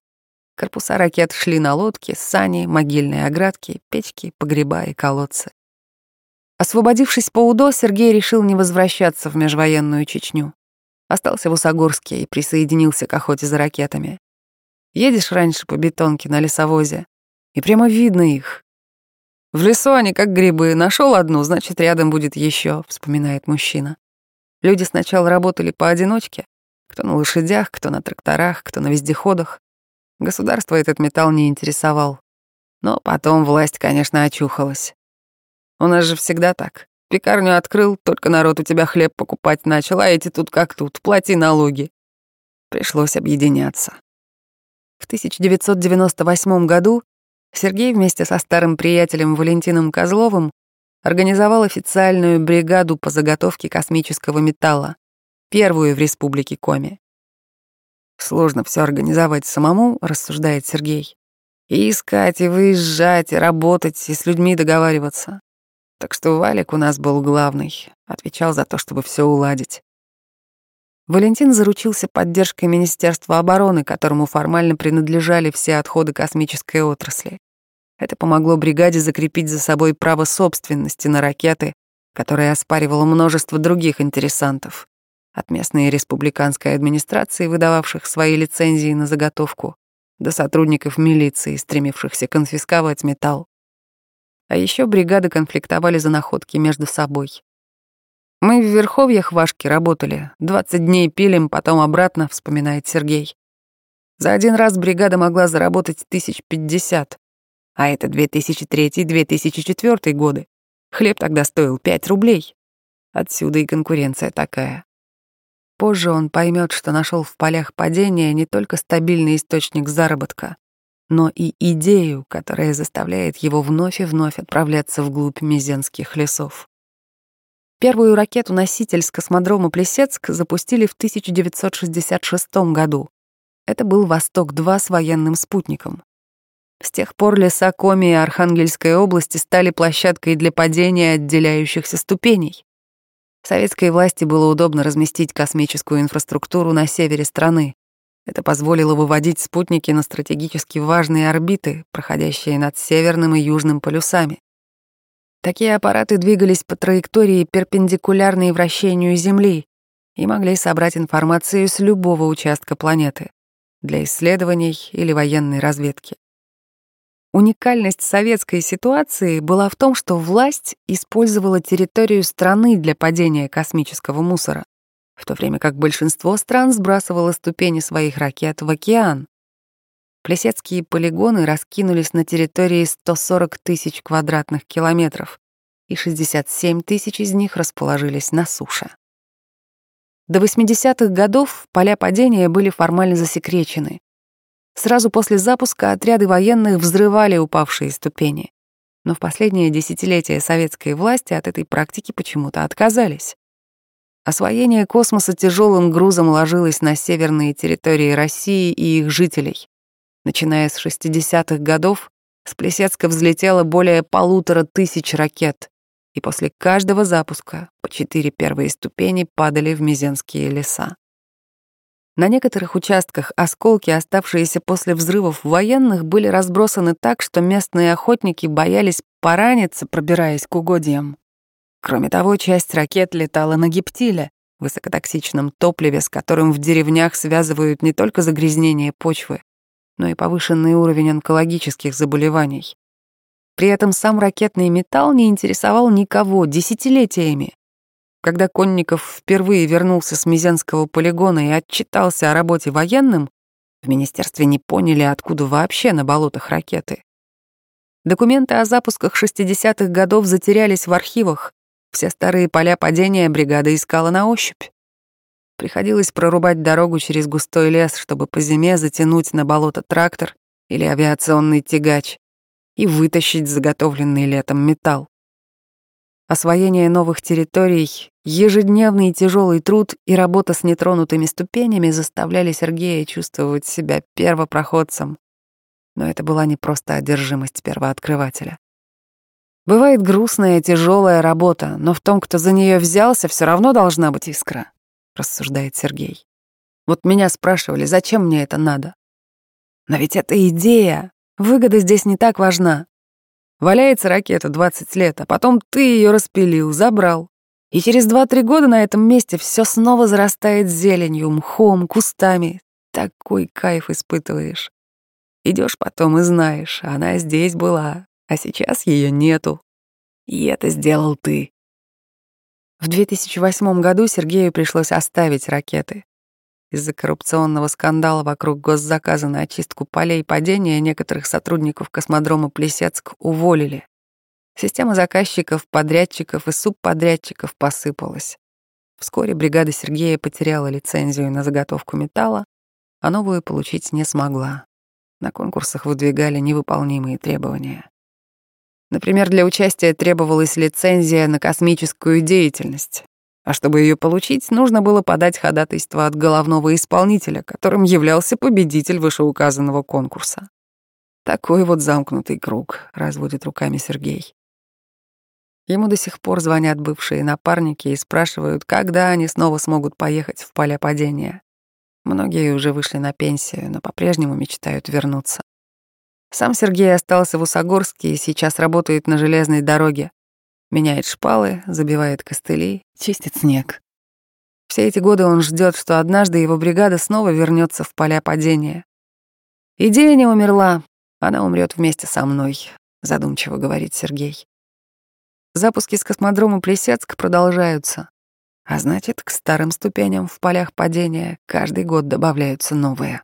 Корпуса 0.61 0.99
ракет 0.99 1.33
шли 1.33 1.59
на 1.59 1.73
лодки, 1.73 2.15
сани, 2.15 2.67
могильные 2.67 3.25
оградки, 3.25 3.81
печки, 3.89 4.35
погреба 4.37 4.83
и 4.83 4.93
колодцы. 4.93 5.53
Освободившись 6.59 7.31
по 7.31 7.39
УДО, 7.49 7.71
Сергей 7.71 8.13
решил 8.13 8.43
не 8.43 8.55
возвращаться 8.55 9.31
в 9.31 9.37
межвоенную 9.37 10.05
Чечню. 10.05 10.53
Остался 11.09 11.49
в 11.49 11.55
Усогорске 11.55 12.21
и 12.21 12.27
присоединился 12.27 13.07
к 13.07 13.15
охоте 13.15 13.47
за 13.47 13.57
ракетами. 13.57 14.19
Едешь 14.93 15.33
раньше 15.33 15.65
по 15.65 15.79
бетонке 15.79 16.29
на 16.29 16.41
лесовозе, 16.41 17.07
и 17.55 17.63
прямо 17.63 17.89
видно 17.89 18.31
их. 18.31 18.63
В 19.55 19.63
лесу 19.63 19.95
они 19.95 20.13
как 20.13 20.35
грибы. 20.35 20.75
Нашел 20.75 21.15
одну, 21.15 21.43
значит, 21.43 21.81
рядом 21.81 22.11
будет 22.11 22.37
еще, 22.37 22.85
вспоминает 22.87 23.47
мужчина. 23.47 23.97
Люди 24.61 24.83
сначала 24.83 25.31
работали 25.31 25.71
поодиночке, 25.71 26.45
кто 26.87 27.03
на 27.03 27.17
лошадях, 27.17 27.71
кто 27.71 27.89
на 27.89 28.03
тракторах, 28.03 28.63
кто 28.63 28.81
на 28.81 28.89
вездеходах. 28.89 29.59
Государство 30.21 30.77
этот 30.77 30.99
металл 30.99 31.31
не 31.33 31.49
интересовал. 31.49 32.21
Но 32.83 33.01
потом 33.03 33.45
власть, 33.45 33.79
конечно, 33.79 34.23
очухалась. 34.23 34.95
У 35.79 35.87
нас 35.87 36.05
же 36.05 36.15
всегда 36.15 36.55
так. 36.55 36.87
Пекарню 37.09 37.57
открыл, 37.57 37.97
только 37.97 38.29
народ 38.29 38.61
у 38.61 38.63
тебя 38.63 38.87
хлеб 38.87 39.13
покупать 39.17 39.67
начал, 39.67 39.99
а 39.99 40.07
эти 40.07 40.29
тут 40.29 40.51
как 40.51 40.75
тут, 40.75 41.01
плати 41.03 41.35
налоги. 41.35 41.91
Пришлось 42.69 43.17
объединяться. 43.17 43.95
В 44.99 45.07
1998 45.07 46.67
году 46.67 47.03
Сергей 47.53 47.93
вместе 47.95 48.25
со 48.25 48.39
старым 48.39 48.77
приятелем 48.77 49.35
Валентином 49.35 49.91
Козловым 49.91 50.53
организовал 51.03 51.63
официальную 51.63 52.39
бригаду 52.39 52.97
по 52.97 53.11
заготовке 53.11 53.69
космического 53.69 54.39
металла 54.39 54.97
первую 55.49 55.97
в 55.97 55.99
республике 55.99 56.57
Коми. 56.57 57.00
Сложно 58.21 58.65
все 58.65 58.83
организовать 58.83 59.47
самому, 59.47 59.97
рассуждает 60.03 60.67
Сергей. 60.67 61.17
И 61.69 61.89
искать, 61.89 62.41
и 62.43 62.49
выезжать, 62.49 63.33
и 63.33 63.37
работать, 63.37 64.09
и 64.11 64.15
с 64.15 64.27
людьми 64.27 64.55
договариваться. 64.55 65.41
Так 65.99 66.13
что 66.13 66.33
Валик 66.33 66.75
у 66.75 66.77
нас 66.77 66.99
был 66.99 67.23
главный, 67.23 67.73
отвечал 68.07 68.53
за 68.53 68.65
то, 68.67 68.77
чтобы 68.77 69.03
все 69.03 69.25
уладить. 69.25 69.81
Валентин 71.07 71.55
заручился 71.55 72.09
поддержкой 72.13 72.67
Министерства 72.67 73.39
обороны, 73.39 73.85
которому 73.85 74.27
формально 74.27 74.77
принадлежали 74.77 75.51
все 75.51 75.77
отходы 75.77 76.13
космической 76.13 76.83
отрасли. 76.83 77.39
Это 77.99 78.17
помогло 78.17 78.57
бригаде 78.57 79.01
закрепить 79.01 79.49
за 79.49 79.59
собой 79.59 79.95
право 79.95 80.25
собственности 80.25 81.09
на 81.09 81.21
ракеты, 81.21 81.73
которое 82.15 82.53
оспаривало 82.53 83.07
множество 83.07 83.59
других 83.59 84.01
интересантов 84.01 84.87
от 85.33 85.51
местной 85.51 85.91
республиканской 85.91 86.75
администрации, 86.75 87.47
выдававших 87.47 88.07
свои 88.07 88.37
лицензии 88.37 88.93
на 88.93 89.07
заготовку, 89.07 89.77
до 90.19 90.31
сотрудников 90.31 90.99
милиции, 90.99 91.57
стремившихся 91.57 92.27
конфисковать 92.27 93.05
металл. 93.05 93.47
А 94.49 94.57
еще 94.57 94.87
бригады 94.87 95.29
конфликтовали 95.29 95.99
за 95.99 96.11
находки 96.11 96.57
между 96.57 96.87
собой. 96.87 97.43
«Мы 98.41 98.63
в 98.63 98.67
Верховьях 98.67 99.33
Вашки 99.33 99.67
работали, 99.67 100.31
20 100.39 100.85
дней 100.85 101.11
пилим, 101.11 101.49
потом 101.49 101.81
обратно»,— 101.81 102.29
вспоминает 102.31 102.87
Сергей. 102.87 103.35
За 104.19 104.33
один 104.33 104.55
раз 104.55 104.77
бригада 104.77 105.19
могла 105.19 105.47
заработать 105.47 106.05
тысяч 106.09 106.43
пятьдесят, 106.49 107.19
а 107.75 107.89
это 107.89 108.09
2003-2004 108.09 110.13
годы. 110.13 110.47
Хлеб 110.91 111.19
тогда 111.19 111.45
стоил 111.45 111.79
5 111.79 112.09
рублей. 112.09 112.55
Отсюда 113.13 113.61
и 113.61 113.67
конкуренция 113.67 114.31
такая. 114.31 114.85
Позже 115.81 116.11
он 116.11 116.29
поймет, 116.29 116.73
что 116.73 116.93
нашел 116.93 117.23
в 117.23 117.39
полях 117.39 117.73
падения 117.73 118.35
не 118.35 118.45
только 118.45 118.77
стабильный 118.77 119.37
источник 119.37 119.89
заработка, 119.89 120.59
но 121.09 121.33
и 121.35 121.55
идею, 121.59 122.27
которая 122.29 122.75
заставляет 122.75 123.39
его 123.39 123.63
вновь 123.63 123.99
и 123.99 124.05
вновь 124.05 124.39
отправляться 124.39 125.03
вглубь 125.03 125.41
мизенских 125.41 126.19
лесов. 126.19 126.69
Первую 127.79 128.15
ракету-носитель 128.15 129.01
с 129.01 129.11
космодрома 129.11 129.71
Плесецк 129.71 130.29
запустили 130.29 130.85
в 130.85 130.93
1966 130.93 132.57
году. 132.75 133.09
Это 133.67 133.85
был 133.85 134.05
«Восток-2» 134.05 134.79
с 134.81 134.91
военным 134.91 135.35
спутником. 135.35 136.03
С 136.83 136.91
тех 136.91 137.17
пор 137.17 137.39
леса 137.39 137.73
Коми 137.73 138.11
и 138.11 138.13
Архангельской 138.13 138.97
области 138.97 139.39
стали 139.39 139.71
площадкой 139.71 140.37
для 140.37 140.53
падения 140.53 141.15
отделяющихся 141.15 141.97
ступеней. 141.97 142.67
Советской 143.43 143.91
власти 143.91 144.25
было 144.25 144.51
удобно 144.51 144.83
разместить 144.83 145.33
космическую 145.33 146.01
инфраструктуру 146.01 146.73
на 146.73 146.87
севере 146.87 147.25
страны. 147.25 147.75
Это 148.27 148.43
позволило 148.43 148.95
выводить 148.95 149.41
спутники 149.41 149.91
на 149.91 150.03
стратегически 150.03 150.79
важные 150.79 151.31
орбиты, 151.31 151.85
проходящие 151.91 152.59
над 152.59 152.77
северным 152.77 153.35
и 153.35 153.41
южным 153.41 153.81
полюсами. 153.81 154.41
Такие 155.43 155.75
аппараты 155.75 156.19
двигались 156.19 156.65
по 156.65 156.77
траектории, 156.77 157.47
перпендикулярной 157.51 158.53
вращению 158.53 159.17
Земли, 159.17 159.65
и 160.15 160.27
могли 160.27 160.55
собрать 160.55 160.99
информацию 160.99 161.67
с 161.67 161.79
любого 161.79 162.25
участка 162.25 162.77
планеты 162.77 163.31
для 163.81 164.05
исследований 164.05 164.77
или 164.93 165.13
военной 165.13 165.61
разведки. 165.61 166.17
Уникальность 167.33 168.03
советской 168.03 168.61
ситуации 168.61 169.39
была 169.39 169.69
в 169.69 169.77
том, 169.77 169.95
что 169.95 170.19
власть 170.19 170.75
использовала 170.89 171.61
территорию 171.61 172.25
страны 172.25 172.77
для 172.77 172.97
падения 172.97 173.49
космического 173.49 174.21
мусора, 174.21 174.65
в 175.15 175.25
то 175.25 175.35
время 175.35 175.61
как 175.61 175.77
большинство 175.77 176.37
стран 176.37 176.73
сбрасывало 176.73 177.31
ступени 177.31 177.79
своих 177.79 178.19
ракет 178.19 178.63
в 178.63 178.69
океан. 178.69 179.29
Плесецкие 180.23 180.83
полигоны 180.83 181.47
раскинулись 181.47 182.13
на 182.15 182.25
территории 182.25 182.85
140 182.85 183.59
тысяч 183.59 184.03
квадратных 184.03 184.67
километров, 184.67 185.39
и 185.89 185.95
67 185.95 186.83
тысяч 186.83 187.21
из 187.21 187.33
них 187.33 187.57
расположились 187.57 188.33
на 188.33 188.45
суше. 188.45 188.91
До 190.27 190.41
80-х 190.41 191.07
годов 191.07 191.67
поля 191.73 191.97
падения 191.97 192.49
были 192.49 192.71
формально 192.71 193.15
засекречены. 193.15 194.01
Сразу 194.75 195.11
после 195.11 195.39
запуска 195.39 195.93
отряды 195.93 196.27
военных 196.27 196.79
взрывали 196.79 197.37
упавшие 197.37 197.91
ступени. 197.91 198.51
Но 199.05 199.15
в 199.15 199.19
последние 199.19 199.71
десятилетия 199.71 200.41
советской 200.41 200.95
власти 200.95 201.33
от 201.33 201.49
этой 201.49 201.65
практики 201.65 202.13
почему-то 202.13 202.65
отказались. 202.65 203.37
Освоение 204.25 204.87
космоса 204.87 205.33
тяжелым 205.33 205.91
грузом 205.91 206.29
ложилось 206.29 206.83
на 206.83 206.95
северные 206.95 207.55
территории 207.55 208.13
России 208.13 208.71
и 208.71 209.01
их 209.01 209.11
жителей. 209.11 209.67
Начиная 210.25 210.69
с 210.69 210.85
60-х 210.85 211.57
годов 211.57 212.11
с 212.45 212.55
Плесецка 212.55 213.09
взлетело 213.09 213.65
более 213.65 214.03
полутора 214.03 214.65
тысяч 214.65 215.15
ракет, 215.15 215.71
и 216.15 216.21
после 216.21 216.51
каждого 216.59 217.05
запуска 217.05 217.71
по 217.81 217.89
четыре 217.89 218.31
первые 218.31 218.69
ступени 218.69 219.27
падали 219.35 219.73
в 219.73 219.81
Мизенские 219.81 220.51
леса. 220.51 220.97
На 222.21 222.29
некоторых 222.29 222.75
участках 222.75 223.33
осколки, 223.35 223.89
оставшиеся 223.89 224.61
после 224.61 224.95
взрывов 224.95 225.43
военных, 225.43 226.05
были 226.05 226.27
разбросаны 226.27 226.95
так, 226.95 227.23
что 227.23 227.41
местные 227.41 227.95
охотники 227.95 228.47
боялись 228.47 229.01
пораниться, 229.23 229.87
пробираясь 229.87 230.47
к 230.47 230.55
угодьям. 230.55 231.17
Кроме 231.81 232.11
того, 232.11 232.37
часть 232.37 232.75
ракет 232.75 233.15
летала 233.15 233.57
на 233.57 233.69
гептиле, 233.69 234.31
высокотоксичном 234.59 235.51
топливе, 235.57 236.03
с 236.03 236.11
которым 236.11 236.53
в 236.53 236.59
деревнях 236.59 237.15
связывают 237.15 237.81
не 237.81 237.95
только 237.95 238.21
загрязнение 238.21 238.93
почвы, 238.93 239.43
но 239.97 240.09
и 240.09 240.15
повышенный 240.15 240.75
уровень 240.75 241.13
онкологических 241.13 241.95
заболеваний. 241.95 242.77
При 243.57 243.69
этом 243.69 243.93
сам 243.93 244.19
ракетный 244.19 244.69
металл 244.69 245.15
не 245.15 245.27
интересовал 245.27 245.89
никого 245.89 246.45
десятилетиями. 246.45 247.55
Когда 248.23 248.49
Конников 248.49 249.19
впервые 249.19 249.67
вернулся 249.67 250.15
с 250.15 250.27
Мизенского 250.27 250.87
полигона 250.87 251.49
и 251.49 251.53
отчитался 251.53 252.31
о 252.31 252.35
работе 252.35 252.71
военным, 252.71 253.31
в 253.83 253.89
министерстве 253.89 254.45
не 254.45 254.59
поняли, 254.59 255.03
откуда 255.03 255.47
вообще 255.47 255.93
на 255.93 256.05
болотах 256.05 256.51
ракеты. 256.51 257.03
Документы 258.05 258.55
о 258.55 258.65
запусках 258.65 259.23
60-х 259.23 259.87
годов 259.87 260.27
затерялись 260.27 260.87
в 260.87 260.93
архивах, 260.93 261.53
все 261.93 262.09
старые 262.11 262.49
поля 262.49 262.77
падения 262.77 263.29
бригада 263.29 263.75
искала 263.75 264.11
на 264.11 264.29
ощупь. 264.29 264.71
Приходилось 265.57 266.13
прорубать 266.13 266.63
дорогу 266.63 266.99
через 266.99 267.27
густой 267.27 267.71
лес, 267.71 267.97
чтобы 267.97 268.27
по 268.27 268.41
зиме 268.41 268.79
затянуть 268.79 269.33
на 269.33 269.45
болото 269.45 269.83
трактор 269.83 270.35
или 270.69 270.85
авиационный 270.85 271.61
тягач 271.61 272.19
и 272.77 272.87
вытащить 272.87 273.49
заготовленный 273.49 274.27
летом 274.27 274.59
металл. 274.67 275.09
Освоение 276.31 276.89
новых 276.89 277.23
территорий, 277.23 277.91
ежедневный 278.25 279.13
тяжелый 279.13 279.59
труд 279.59 279.97
и 280.07 280.15
работа 280.15 280.55
с 280.55 280.63
нетронутыми 280.63 281.27
ступенями 281.27 281.91
заставляли 281.91 282.53
Сергея 282.53 283.05
чувствовать 283.05 283.67
себя 283.67 284.05
первопроходцем. 284.15 285.19
Но 285.97 286.09
это 286.09 286.23
была 286.23 286.47
не 286.47 286.57
просто 286.57 286.95
одержимость 286.95 287.65
первооткрывателя. 287.65 288.61
Бывает 289.67 290.03
грустная, 290.03 290.61
тяжелая 290.61 291.21
работа, 291.21 291.77
но 291.79 291.95
в 291.95 292.01
том, 292.01 292.21
кто 292.21 292.39
за 292.39 292.53
нее 292.53 292.79
взялся, 292.79 293.27
все 293.27 293.45
равно 293.45 293.73
должна 293.73 294.13
быть 294.13 294.29
искра, 294.29 294.71
рассуждает 295.17 295.75
Сергей. 295.75 296.25
Вот 296.87 297.05
меня 297.05 297.29
спрашивали, 297.29 297.87
зачем 297.87 298.27
мне 298.27 298.45
это 298.45 298.57
надо? 298.57 298.95
Но 299.89 299.97
ведь 299.97 300.15
это 300.15 300.49
идея. 300.49 301.11
Выгода 301.39 301.81
здесь 301.81 302.05
не 302.05 302.17
так 302.17 302.39
важна. 302.39 302.87
Валяется 303.61 304.09
ракета 304.09 304.49
20 304.49 304.97
лет, 304.97 305.21
а 305.21 305.27
потом 305.27 305.61
ты 305.71 305.81
ее 305.81 306.11
распилил, 306.11 306.73
забрал. 306.73 307.29
И 307.71 307.81
через 307.81 308.09
2-3 308.09 308.43
года 308.43 308.67
на 308.67 308.83
этом 308.83 309.03
месте 309.03 309.37
все 309.37 309.65
снова 309.65 310.07
зарастает 310.07 310.69
зеленью, 310.69 311.31
мхом, 311.31 311.87
кустами. 311.87 312.61
Такой 312.91 313.49
кайф 313.53 313.91
испытываешь. 313.91 314.71
Идешь 315.45 315.79
потом 315.79 316.19
и 316.19 316.23
знаешь, 316.23 316.81
она 316.83 317.19
здесь 317.19 317.55
была, 317.55 318.07
а 318.29 318.37
сейчас 318.37 318.87
ее 318.87 319.11
нету. 319.11 319.61
И 320.27 320.47
это 320.47 320.71
сделал 320.71 321.17
ты. 321.17 321.53
В 322.81 322.89
2008 322.89 323.81
году 323.81 324.07
Сергею 324.07 324.53
пришлось 324.53 324.91
оставить 324.91 325.49
ракеты. 325.49 326.05
Из-за 326.71 326.93
коррупционного 326.93 327.67
скандала 327.67 328.23
вокруг 328.23 328.61
госзаказа 328.61 329.29
на 329.29 329.41
очистку 329.41 329.85
полей 329.85 330.23
падения 330.23 330.79
некоторых 330.81 331.27
сотрудников 331.27 331.91
космодрома 331.91 332.49
Плесецк 332.49 333.15
уволили. 333.19 333.87
Система 334.57 334.95
заказчиков, 334.95 335.67
подрядчиков 335.69 336.47
и 336.47 336.53
субподрядчиков 336.53 337.57
посыпалась. 337.57 338.39
Вскоре 338.99 339.35
бригада 339.35 339.73
Сергея 339.73 340.19
потеряла 340.19 340.69
лицензию 340.69 341.31
на 341.31 341.43
заготовку 341.43 341.97
металла, 341.97 342.45
а 343.01 343.11
новую 343.11 343.43
получить 343.43 343.93
не 343.93 344.05
смогла. 344.05 344.67
На 345.21 345.33
конкурсах 345.33 345.87
выдвигали 345.87 346.39
невыполнимые 346.39 347.19
требования. 347.19 347.89
Например, 348.91 349.29
для 349.29 349.45
участия 349.45 349.95
требовалась 349.95 350.57
лицензия 350.57 351.27
на 351.27 351.39
космическую 351.39 352.21
деятельность, 352.21 353.05
а 353.51 353.53
чтобы 353.53 353.81
ее 353.81 353.97
получить, 353.97 354.49
нужно 354.53 354.81
было 354.81 355.03
подать 355.03 355.37
ходатайство 355.37 356.07
от 356.07 356.15
головного 356.15 356.73
исполнителя, 356.73 357.43
которым 357.43 357.83
являлся 357.83 358.37
победитель 358.37 359.01
вышеуказанного 359.01 359.83
конкурса. 359.83 360.51
Такой 361.25 361.65
вот 361.65 361.81
замкнутый 361.81 362.39
круг, 362.39 362.89
разводит 362.95 363.45
руками 363.45 363.77
Сергей. 363.79 364.37
Ему 365.67 365.89
до 365.89 365.97
сих 365.97 366.21
пор 366.21 366.39
звонят 366.39 366.81
бывшие 366.81 367.25
напарники 367.25 367.89
и 367.89 367.97
спрашивают, 367.97 368.65
когда 368.65 369.09
они 369.09 369.27
снова 369.27 369.59
смогут 369.59 369.97
поехать 369.97 370.43
в 370.43 370.53
поля 370.53 370.79
падения. 370.79 371.43
Многие 372.05 372.55
уже 372.55 372.73
вышли 372.73 372.99
на 372.99 373.13
пенсию, 373.13 373.69
но 373.69 373.81
по-прежнему 373.81 374.37
мечтают 374.37 374.89
вернуться. 374.89 375.43
Сам 376.31 376.55
Сергей 376.55 376.95
остался 376.95 377.37
в 377.37 377.43
Усогорске 377.43 378.13
и 378.13 378.17
сейчас 378.17 378.61
работает 378.61 379.09
на 379.09 379.19
железной 379.19 379.61
дороге. 379.61 380.13
Меняет 380.71 381.07
шпалы, 381.07 381.63
забивает 381.67 382.23
костыли, 382.23 382.83
чистит 382.99 383.37
снег. 383.37 383.83
Все 384.69 384.87
эти 384.87 385.01
годы 385.01 385.25
он 385.27 385.43
ждет, 385.43 385.77
что 385.77 385.99
однажды 385.99 386.39
его 386.39 386.57
бригада 386.57 386.97
снова 386.97 387.31
вернется 387.31 387.83
в 387.83 387.93
поля 387.95 388.21
падения. 388.21 388.85
Идея 389.79 390.15
не 390.15 390.27
умерла, 390.27 390.83
она 391.19 391.45
умрет 391.45 391.77
вместе 391.77 392.07
со 392.07 392.25
мной, 392.25 392.57
задумчиво 393.03 393.57
говорит 393.57 393.95
Сергей. 393.95 394.47
Запуски 395.55 395.97
с 395.97 396.05
космодрома 396.05 396.61
Плесецк 396.61 397.17
продолжаются. 397.17 398.09
А 398.65 398.79
значит, 398.79 399.23
к 399.23 399.31
старым 399.31 399.73
ступеням 399.73 400.29
в 400.29 400.39
полях 400.39 400.73
падения 400.73 401.39
каждый 401.47 401.83
год 401.83 402.07
добавляются 402.07 402.77
новые. 402.77 403.23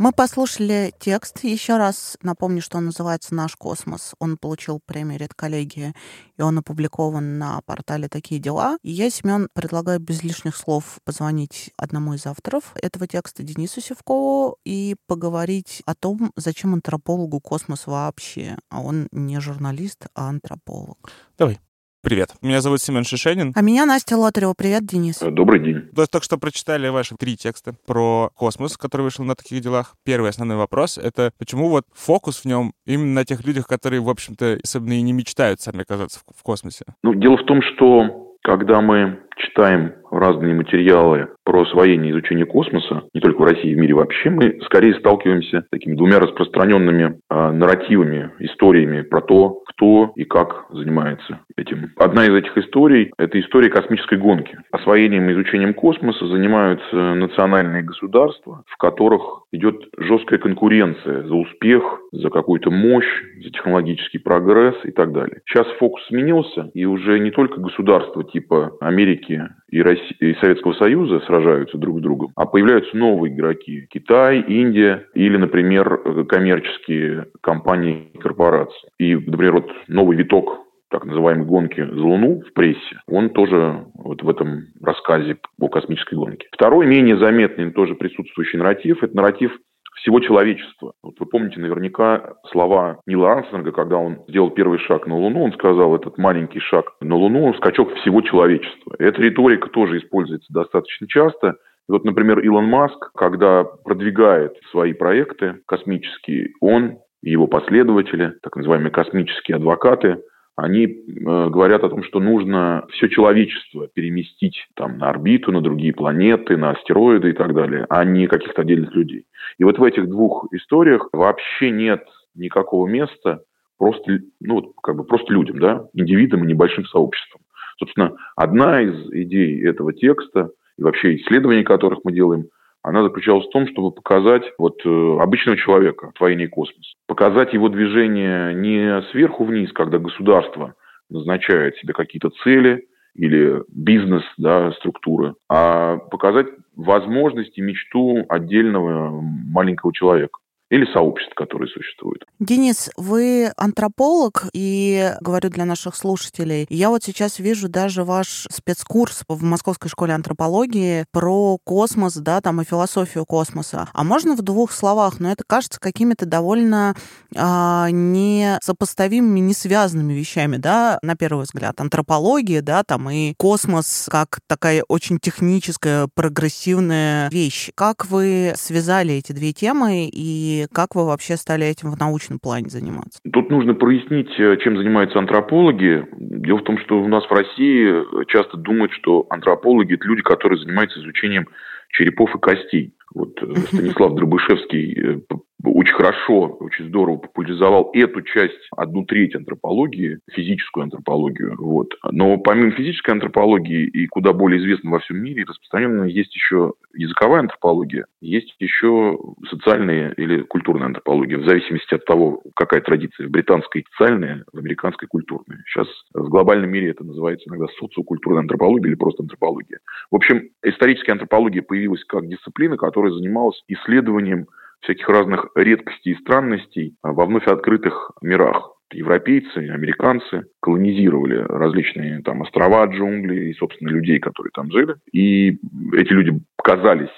Мы 0.00 0.12
послушали 0.12 0.94
текст. 0.98 1.44
Еще 1.44 1.76
раз 1.76 2.16
напомню, 2.22 2.62
что 2.62 2.78
он 2.78 2.86
называется 2.86 3.34
«Наш 3.34 3.54
космос». 3.54 4.14
Он 4.18 4.38
получил 4.38 4.80
премию 4.80 5.18
«Редколлегия», 5.18 5.94
и 6.38 6.40
он 6.40 6.56
опубликован 6.56 7.36
на 7.36 7.60
портале 7.66 8.08
«Такие 8.08 8.40
дела». 8.40 8.78
И 8.82 8.92
я, 8.92 9.10
Семен, 9.10 9.50
предлагаю 9.52 10.00
без 10.00 10.22
лишних 10.22 10.56
слов 10.56 11.00
позвонить 11.04 11.70
одному 11.76 12.14
из 12.14 12.24
авторов 12.24 12.72
этого 12.76 13.06
текста, 13.06 13.42
Денису 13.42 13.82
Севкову, 13.82 14.56
и 14.64 14.96
поговорить 15.06 15.82
о 15.84 15.94
том, 15.94 16.32
зачем 16.34 16.72
антропологу 16.72 17.38
космос 17.38 17.86
вообще. 17.86 18.56
А 18.70 18.80
он 18.80 19.06
не 19.12 19.38
журналист, 19.38 20.06
а 20.14 20.30
антрополог. 20.30 21.10
Давай. 21.36 21.60
Привет, 22.02 22.30
меня 22.40 22.62
зовут 22.62 22.80
Семен 22.80 23.04
Шишенин. 23.04 23.52
А 23.54 23.60
меня 23.60 23.84
Настя 23.84 24.16
Лотарева. 24.16 24.54
Привет, 24.56 24.86
Денис. 24.86 25.20
Э, 25.20 25.30
добрый 25.30 25.60
день. 25.60 25.90
Вы 25.92 26.06
только 26.06 26.24
что 26.24 26.38
прочитали 26.38 26.88
ваши 26.88 27.14
три 27.14 27.36
текста 27.36 27.74
про 27.86 28.30
космос, 28.34 28.78
который 28.78 29.02
вышел 29.02 29.22
на 29.22 29.34
таких 29.34 29.60
делах. 29.60 29.96
Первый 30.02 30.30
основной 30.30 30.56
вопрос— 30.56 30.96
это 31.02 31.30
почему 31.38 31.68
вот 31.68 31.84
фокус 31.92 32.40
в 32.40 32.44
нем 32.46 32.72
именно 32.86 33.12
на 33.12 33.24
тех 33.26 33.44
людях, 33.44 33.66
которые, 33.66 34.00
в 34.00 34.08
общем-то, 34.08 34.60
особенно 34.64 34.94
и 34.94 35.02
не 35.02 35.12
мечтают 35.12 35.60
сами 35.60 35.82
оказаться 35.82 36.20
в, 36.20 36.40
в 36.40 36.42
космосе? 36.42 36.86
Ну, 37.02 37.12
дело 37.12 37.36
в 37.36 37.44
том, 37.44 37.60
что 37.60 38.34
когда 38.44 38.80
мы 38.80 39.20
читаем 39.40 39.94
разные 40.10 40.54
материалы 40.54 41.28
про 41.44 41.62
освоение 41.62 42.10
и 42.10 42.12
изучение 42.12 42.46
космоса, 42.46 43.04
не 43.14 43.20
только 43.20 43.40
в 43.40 43.44
России, 43.44 43.74
в 43.74 43.78
мире 43.78 43.94
вообще, 43.94 44.30
мы 44.30 44.60
скорее 44.64 44.94
сталкиваемся 44.94 45.62
с 45.62 45.70
такими 45.70 45.96
двумя 45.96 46.18
распространенными 46.18 47.18
э, 47.30 47.50
нарративами, 47.50 48.30
историями 48.38 49.02
про 49.02 49.20
то, 49.20 49.62
кто 49.66 50.12
и 50.16 50.24
как 50.24 50.66
занимается 50.70 51.40
этим. 51.56 51.90
Одна 51.96 52.24
из 52.24 52.34
этих 52.34 52.56
историй– 52.58 53.12
это 53.18 53.40
история 53.40 53.70
космической 53.70 54.18
гонки. 54.18 54.58
Освоением 54.70 55.28
и 55.28 55.32
изучением 55.32 55.74
космоса 55.74 56.26
занимаются 56.26 56.96
национальные 57.14 57.82
государства, 57.82 58.62
в 58.66 58.76
которых 58.76 59.42
идет 59.52 59.76
жесткая 59.98 60.38
конкуренция 60.38 61.24
за 61.24 61.34
успех, 61.34 61.82
за 62.12 62.30
какую-то 62.30 62.70
мощь, 62.70 63.22
за 63.42 63.50
технологический 63.50 64.18
прогресс 64.18 64.76
и 64.84 64.90
так 64.90 65.12
далее. 65.12 65.40
Сейчас 65.46 65.66
фокус 65.78 66.04
сменился, 66.08 66.70
и 66.74 66.84
уже 66.84 67.18
не 67.18 67.30
только 67.30 67.60
государства 67.60 68.24
типа 68.24 68.72
Америки 68.80 69.29
Америки 69.30 69.54
и, 69.68 69.82
России, 69.82 70.16
и 70.20 70.34
Советского 70.40 70.72
Союза 70.74 71.20
сражаются 71.20 71.78
друг 71.78 71.98
с 71.98 72.02
другом, 72.02 72.32
а 72.36 72.46
появляются 72.46 72.96
новые 72.96 73.34
игроки– 73.34 73.86
Китай, 73.90 74.40
Индия 74.40 75.06
или, 75.14 75.36
например, 75.36 76.26
коммерческие 76.28 77.26
компании, 77.40 78.10
корпорации. 78.20 78.88
И, 78.98 79.14
например, 79.14 79.54
вот 79.54 79.70
новый 79.88 80.16
виток 80.16 80.66
так 80.90 81.04
называемой 81.04 81.46
гонки 81.46 81.80
за 81.80 82.02
Луну 82.02 82.40
в 82.40 82.52
прессе, 82.52 83.00
он 83.06 83.30
тоже 83.30 83.84
вот 83.94 84.22
в 84.22 84.28
этом 84.28 84.64
рассказе 84.82 85.36
о 85.60 85.68
космической 85.68 86.16
гонке. 86.16 86.48
Второй, 86.50 86.86
менее 86.86 87.16
заметный, 87.16 87.70
тоже 87.70 87.94
присутствующий 87.94 88.58
нарратив, 88.58 89.02
это 89.04 89.14
нарратив 89.14 89.56
всего 89.96 90.20
человечества. 90.20 90.92
Вот 91.02 91.14
вы 91.18 91.26
помните 91.26 91.60
наверняка 91.60 92.34
слова 92.50 93.00
Нила 93.06 93.32
Армстронга, 93.32 93.72
когда 93.72 93.96
он 93.96 94.24
сделал 94.28 94.50
первый 94.50 94.78
шаг 94.78 95.06
на 95.06 95.16
Луну, 95.16 95.44
он 95.44 95.52
сказал, 95.52 95.94
этот 95.94 96.18
маленький 96.18 96.60
шаг 96.60 96.92
на 97.00 97.16
Луну, 97.16 97.52
скачок 97.54 97.94
всего 97.96 98.22
человечества. 98.22 98.94
Эта 98.98 99.20
риторика 99.20 99.68
тоже 99.68 99.98
используется 99.98 100.52
достаточно 100.52 101.06
часто. 101.06 101.56
Вот, 101.88 102.04
например, 102.04 102.38
Илон 102.40 102.66
Маск, 102.66 103.12
когда 103.14 103.64
продвигает 103.64 104.52
свои 104.70 104.92
проекты 104.92 105.56
космические, 105.66 106.50
он 106.60 106.98
и 107.22 107.30
его 107.30 107.46
последователи, 107.46 108.32
так 108.42 108.56
называемые 108.56 108.90
космические 108.90 109.56
адвокаты, 109.56 110.22
они 110.62 110.84
э, 110.84 111.48
говорят 111.48 111.84
о 111.84 111.88
том, 111.88 112.02
что 112.04 112.20
нужно 112.20 112.86
все 112.90 113.08
человечество 113.08 113.88
переместить 113.88 114.66
там, 114.74 114.98
на 114.98 115.10
орбиту, 115.10 115.52
на 115.52 115.60
другие 115.60 115.92
планеты, 115.92 116.56
на 116.56 116.70
астероиды 116.70 117.30
и 117.30 117.32
так 117.32 117.54
далее, 117.54 117.86
а 117.88 118.04
не 118.04 118.26
каких-то 118.26 118.62
отдельных 118.62 118.94
людей. 118.94 119.24
И 119.58 119.64
вот 119.64 119.78
в 119.78 119.82
этих 119.84 120.08
двух 120.08 120.46
историях 120.52 121.08
вообще 121.12 121.70
нет 121.70 122.04
никакого 122.34 122.86
места 122.86 123.42
просто, 123.78 124.20
ну, 124.40 124.72
как 124.82 124.96
бы 124.96 125.04
просто 125.04 125.32
людям, 125.32 125.58
да, 125.58 125.86
индивидам 125.94 126.44
и 126.44 126.48
небольшим 126.48 126.84
сообществам. 126.86 127.42
Собственно, 127.78 128.12
одна 128.36 128.82
из 128.82 129.10
идей 129.12 129.66
этого 129.66 129.92
текста 129.92 130.50
и 130.78 130.82
вообще 130.82 131.16
исследований, 131.16 131.64
которых 131.64 132.00
мы 132.04 132.12
делаем– 132.12 132.46
она 132.82 133.02
заключалась 133.02 133.46
в 133.46 133.50
том, 133.50 133.68
чтобы 133.68 133.92
показать 133.92 134.42
вот 134.58 134.80
э, 134.84 135.16
обычного 135.20 135.58
человека 135.58 136.12
и 136.28 136.46
космос. 136.46 136.94
Показать 137.06 137.52
его 137.52 137.68
движение 137.68 138.54
не 138.54 139.02
сверху 139.10 139.44
вниз, 139.44 139.72
когда 139.72 139.98
государство 139.98 140.74
назначает 141.10 141.76
себе 141.76 141.92
какие-то 141.92 142.30
цели 142.42 142.86
или 143.14 143.62
бизнес, 143.68 144.22
да, 144.38 144.72
структуры, 144.72 145.34
а 145.48 145.96
показать 145.96 146.46
возможности, 146.76 147.60
мечту 147.60 148.24
отдельного 148.28 149.20
маленького 149.20 149.92
человека 149.92 150.38
или 150.70 150.86
сообществ, 150.92 151.34
которые 151.34 151.68
существуют. 151.68 152.24
Денис, 152.38 152.90
вы 152.96 153.52
антрополог, 153.56 154.46
и 154.52 155.12
говорю 155.20 155.50
для 155.50 155.64
наших 155.64 155.96
слушателей, 155.96 156.66
я 156.70 156.90
вот 156.90 157.02
сейчас 157.02 157.40
вижу 157.40 157.68
даже 157.68 158.04
ваш 158.04 158.46
спецкурс 158.50 159.24
в 159.28 159.42
Московской 159.42 159.90
школе 159.90 160.14
антропологии 160.14 161.04
про 161.12 161.58
космос, 161.64 162.14
да, 162.14 162.40
там 162.40 162.60
и 162.60 162.64
философию 162.64 163.26
космоса. 163.26 163.88
А 163.92 164.04
можно 164.04 164.36
в 164.36 164.42
двух 164.42 164.70
словах, 164.70 165.18
но 165.18 165.32
это 165.32 165.42
кажется 165.46 165.80
какими-то 165.80 166.24
довольно 166.24 166.94
а, 167.36 167.90
несопоставимыми, 167.90 169.40
не 169.40 169.54
связанными 169.54 170.12
вещами, 170.12 170.56
да, 170.56 170.98
на 171.02 171.16
первый 171.16 171.44
взгляд. 171.44 171.80
Антропология, 171.80 172.62
да, 172.62 172.84
там 172.84 173.10
и 173.10 173.34
космос 173.36 174.08
как 174.08 174.38
такая 174.46 174.84
очень 174.86 175.18
техническая, 175.18 176.08
прогрессивная 176.14 177.28
вещь. 177.30 177.70
Как 177.74 178.06
вы 178.06 178.52
связали 178.56 179.14
эти 179.14 179.32
две 179.32 179.52
темы 179.52 180.08
и 180.12 180.59
как 180.72 180.94
вы 180.94 181.06
вообще 181.06 181.36
стали 181.36 181.66
этим 181.66 181.90
в 181.90 181.98
научном 181.98 182.38
плане 182.38 182.68
заниматься? 182.68 183.20
Тут 183.32 183.50
нужно 183.50 183.74
прояснить, 183.74 184.30
э, 184.38 184.56
чем 184.62 184.76
занимаются 184.76 185.18
антропологи. 185.18 186.06
Дело 186.18 186.58
в 186.58 186.64
том, 186.64 186.78
что 186.78 187.00
у 187.00 187.08
нас 187.08 187.24
в 187.24 187.32
России 187.32 188.26
часто 188.26 188.56
думают, 188.56 188.92
что 188.92 189.26
антропологи– 189.30 189.94
это 189.96 190.06
люди, 190.06 190.22
которые 190.22 190.58
занимаются 190.58 191.00
изучением 191.00 191.46
черепов 191.90 192.34
и 192.34 192.38
костей. 192.38 192.94
Вот 193.14 193.42
э, 193.42 193.54
Станислав 193.72 194.14
Дробышевский 194.14 194.92
э, 194.92 195.20
очень 195.64 195.94
хорошо, 195.94 196.56
очень 196.60 196.88
здорово 196.88 197.16
популяризовал 197.16 197.90
эту 197.92 198.22
часть, 198.22 198.68
одну 198.76 199.04
треть 199.04 199.34
антропологии, 199.34 200.18
физическую 200.32 200.84
антропологию. 200.84 201.56
Вот. 201.58 201.94
Но 202.10 202.38
помимо 202.38 202.70
физической 202.72 203.10
антропологии 203.10 203.86
и 203.86 204.06
куда 204.06 204.32
более 204.32 204.60
известной 204.60 204.90
во 204.90 205.00
всем 205.00 205.18
мире, 205.18 205.44
распространенная 205.46 206.08
есть 206.08 206.34
еще 206.34 206.74
языковая 206.94 207.40
антропология, 207.40 208.06
есть 208.20 208.54
еще 208.58 209.18
социальная 209.48 210.12
или 210.16 210.42
культурная 210.42 210.86
антропология, 210.86 211.38
в 211.38 211.44
зависимости 211.44 211.94
от 211.94 212.04
того, 212.04 212.42
какая 212.54 212.80
традиция. 212.80 213.28
В 213.28 213.30
британской 213.30 213.84
социальная, 213.92 214.44
в 214.52 214.58
американской 214.58 215.08
культурная. 215.08 215.62
Сейчас 215.66 215.88
в 216.14 216.28
глобальном 216.28 216.70
мире 216.70 216.90
это 216.90 217.04
называется 217.04 217.48
иногда 217.48 217.66
социокультурная 217.78 218.40
антропология 218.40 218.88
или 218.88 218.96
просто 218.96 219.22
антропология. 219.22 219.80
В 220.10 220.16
общем, 220.16 220.48
историческая 220.62 221.12
антропология 221.12 221.62
появилась 221.62 222.04
как 222.04 222.28
дисциплина, 222.28 222.76
которая 222.76 223.12
занималась 223.12 223.62
исследованием 223.68 224.46
всяких 224.82 225.08
разных 225.08 225.46
редкостей 225.54 226.12
и 226.12 226.20
странностей 226.20 226.94
во 227.02 227.26
вновь 227.26 227.46
открытых 227.46 228.12
мирах. 228.22 228.76
Европейцы, 228.92 229.58
американцы 229.70 230.46
колонизировали 230.60 231.36
различные 231.36 232.22
там 232.22 232.40
острова, 232.42 232.86
джунгли 232.86 233.50
и, 233.50 233.54
собственно, 233.54 233.90
людей, 233.90 234.18
которые 234.18 234.50
там 234.52 234.70
жили. 234.72 234.96
И 235.12 235.58
эти 235.92 236.12
люди 236.12 236.32
казались 236.62 237.10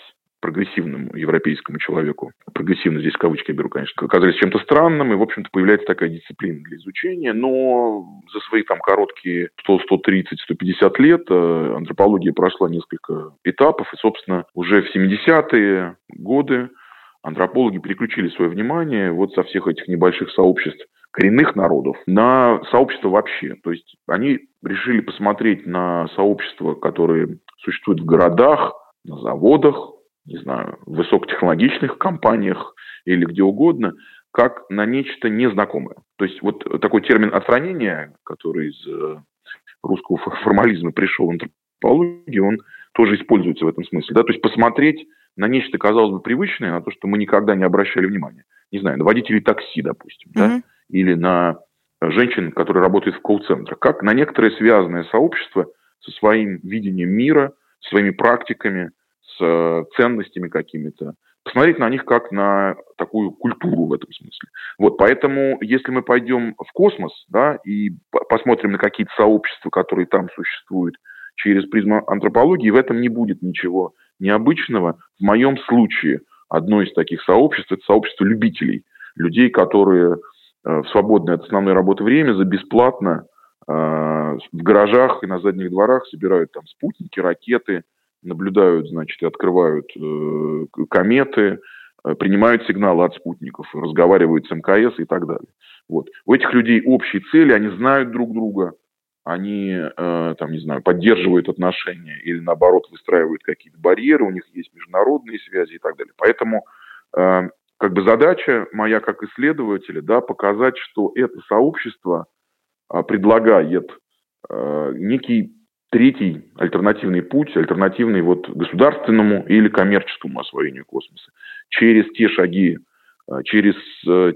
прогрессивному 0.42 1.14
европейскому 1.14 1.78
человеку, 1.78 2.32
прогрессивно 2.52 3.00
здесь 3.00 3.14
кавычки 3.14 3.52
я 3.52 3.56
беру, 3.56 3.68
конечно, 3.68 4.04
оказались 4.04 4.34
чем-то 4.36 4.58
странным, 4.58 5.12
и, 5.12 5.16
в 5.16 5.22
общем-то, 5.22 5.48
появляется 5.52 5.86
такая 5.86 6.08
дисциплина 6.08 6.60
для 6.64 6.76
изучения, 6.78 7.32
но 7.32 8.04
за 8.32 8.40
свои 8.40 8.64
там 8.64 8.80
короткие 8.80 9.50
100, 9.60 9.78
130, 9.84 10.40
150 10.40 10.98
лет 10.98 11.22
э, 11.30 11.74
антропология 11.76 12.32
прошла 12.32 12.68
несколько 12.68 13.30
этапов, 13.44 13.86
и, 13.94 13.96
собственно, 13.98 14.44
уже 14.52 14.82
в 14.82 14.94
70-е 14.94 15.96
годы 16.08 16.70
антропологи 17.22 17.78
переключили 17.78 18.28
свое 18.30 18.50
внимание 18.50 19.12
вот 19.12 19.32
со 19.32 19.42
всех 19.44 19.66
этих 19.68 19.88
небольших 19.88 20.30
сообществ 20.30 20.84
коренных 21.12 21.54
народов 21.54 21.96
на 22.06 22.62
сообщества 22.70 23.10
вообще. 23.10 23.54
То 23.62 23.70
есть 23.70 23.96
они 24.08 24.40
решили 24.64 25.00
посмотреть 25.00 25.66
на 25.66 26.08
сообщества, 26.16 26.74
которые 26.74 27.38
существуют 27.58 28.00
в 28.00 28.04
городах, 28.04 28.72
на 29.04 29.18
заводах, 29.18 29.76
не 30.24 30.38
знаю, 30.38 30.78
в 30.86 30.96
высокотехнологичных 30.96 31.98
компаниях 31.98 32.74
или 33.04 33.24
где 33.24 33.42
угодно, 33.42 33.94
как 34.32 34.68
на 34.70 34.86
нечто 34.86 35.28
незнакомое. 35.28 35.96
То 36.16 36.24
есть 36.24 36.40
вот 36.42 36.64
такой 36.80 37.02
термин 37.02 37.34
отстранения, 37.34 38.14
который 38.24 38.70
из 38.70 38.86
э, 38.86 39.16
русского 39.82 40.18
формализма 40.18 40.92
пришел 40.92 41.26
в 41.26 41.30
антропологию, 41.30 42.46
он 42.46 42.58
тоже 42.94 43.16
используется 43.16 43.64
в 43.64 43.68
этом 43.68 43.84
смысле. 43.84 44.14
Да? 44.14 44.22
То 44.22 44.32
есть 44.32 44.40
посмотреть 44.40 45.06
на 45.36 45.48
нечто, 45.48 45.78
казалось 45.78 46.12
бы, 46.12 46.20
привычное, 46.20 46.72
на 46.72 46.82
то, 46.82 46.90
что 46.90 47.08
мы 47.08 47.18
никогда 47.18 47.54
не 47.54 47.64
обращали 47.64 48.06
внимания. 48.06 48.44
Не 48.70 48.80
знаю, 48.80 48.98
на 48.98 49.04
водителей 49.04 49.40
такси, 49.40 49.82
допустим, 49.82 50.30
mm-hmm. 50.30 50.34
да? 50.34 50.62
или 50.88 51.14
на 51.14 51.58
женщин, 52.00 52.52
которые 52.52 52.82
работают 52.82 53.16
в 53.16 53.20
колл-центрах. 53.20 53.78
Как 53.78 54.02
на 54.02 54.12
некоторое 54.12 54.50
связанное 54.52 55.04
сообщество 55.04 55.66
со 56.00 56.10
своим 56.12 56.58
видением 56.62 57.10
мира, 57.10 57.52
своими 57.80 58.10
практиками, 58.10 58.90
с 59.22 59.40
э, 59.40 59.84
ценностями 59.96 60.48
какими-то. 60.48 61.14
Посмотреть 61.44 61.78
на 61.78 61.88
них 61.88 62.04
как 62.04 62.30
на 62.30 62.76
такую 62.96 63.32
культуру 63.32 63.86
в 63.86 63.92
этом 63.92 64.12
смысле. 64.12 64.48
Вот, 64.78 64.96
поэтому, 64.96 65.58
если 65.60 65.90
мы 65.90 66.02
пойдем 66.02 66.54
в 66.54 66.72
космос, 66.72 67.12
да, 67.28 67.58
и 67.64 67.90
посмотрим 68.28 68.72
на 68.72 68.78
какие-то 68.78 69.12
сообщества, 69.16 69.70
которые 69.70 70.06
там 70.06 70.28
существуют, 70.34 70.96
через 71.34 71.66
призму 71.66 72.08
антропологии, 72.08 72.70
в 72.70 72.76
этом 72.76 73.00
не 73.00 73.08
будет 73.08 73.42
ничего 73.42 73.94
необычного. 74.22 74.98
В 75.18 75.22
моем 75.22 75.58
случае 75.58 76.20
одно 76.48 76.82
из 76.82 76.92
таких 76.94 77.22
сообществ– 77.22 77.72
это 77.72 77.82
сообщество 77.84 78.24
любителей, 78.24 78.84
людей, 79.16 79.50
которые 79.50 80.14
э, 80.64 80.80
в 80.82 80.86
свободное 80.88 81.34
от 81.34 81.44
основной 81.44 81.74
работы 81.74 82.04
время 82.04 82.32
за 82.34 82.44
бесплатно 82.44 83.26
э, 83.68 83.72
в 83.72 84.62
гаражах 84.62 85.22
и 85.22 85.26
на 85.26 85.40
задних 85.40 85.70
дворах 85.70 86.06
собирают 86.06 86.52
там 86.52 86.66
спутники, 86.66 87.20
ракеты, 87.20 87.82
наблюдают, 88.22 88.88
значит, 88.88 89.20
и 89.20 89.26
открывают 89.26 89.86
э, 89.96 90.66
кометы, 90.88 91.58
принимают 92.18 92.64
сигналы 92.66 93.04
от 93.04 93.14
спутников, 93.14 93.72
разговаривают 93.74 94.46
с 94.46 94.50
МКС 94.50 94.98
и 94.98 95.04
так 95.04 95.24
далее. 95.26 95.48
Вот. 95.88 96.08
У 96.26 96.34
этих 96.34 96.52
людей 96.52 96.82
общие 96.84 97.22
цели, 97.30 97.52
они 97.52 97.68
знают 97.76 98.10
друг 98.10 98.32
друга, 98.32 98.72
они, 99.24 99.70
э, 99.70 100.34
там, 100.38 100.50
не 100.50 100.58
знаю, 100.58 100.82
поддерживают 100.82 101.48
отношения 101.48 102.18
или, 102.24 102.40
наоборот, 102.40 102.88
выстраивают 102.90 103.42
какие-то 103.42 103.78
барьеры, 103.78 104.24
у 104.24 104.30
них 104.30 104.44
есть 104.52 104.74
международные 104.74 105.38
связи 105.40 105.74
и 105.74 105.78
так 105.78 105.96
далее. 105.96 106.12
Поэтому 106.16 106.64
э, 107.16 107.48
как 107.78 107.92
бы 107.92 108.02
задача 108.02 108.66
моя 108.72 109.00
как 109.00 109.22
исследователя, 109.22 110.02
да, 110.02 110.20
показать, 110.20 110.76
что 110.76 111.12
это 111.14 111.38
сообщество 111.48 112.26
э, 112.92 113.02
предлагает 113.04 113.90
э, 114.48 114.92
некий 114.96 115.52
третий 115.90 116.50
альтернативный 116.56 117.22
путь, 117.22 117.56
альтернативный 117.56 118.22
вот 118.22 118.48
государственному 118.48 119.44
или 119.46 119.68
коммерческому 119.68 120.40
освоению 120.40 120.84
космоса 120.84 121.30
через 121.68 122.10
те 122.14 122.28
шаги, 122.28 122.78
через 123.44 123.74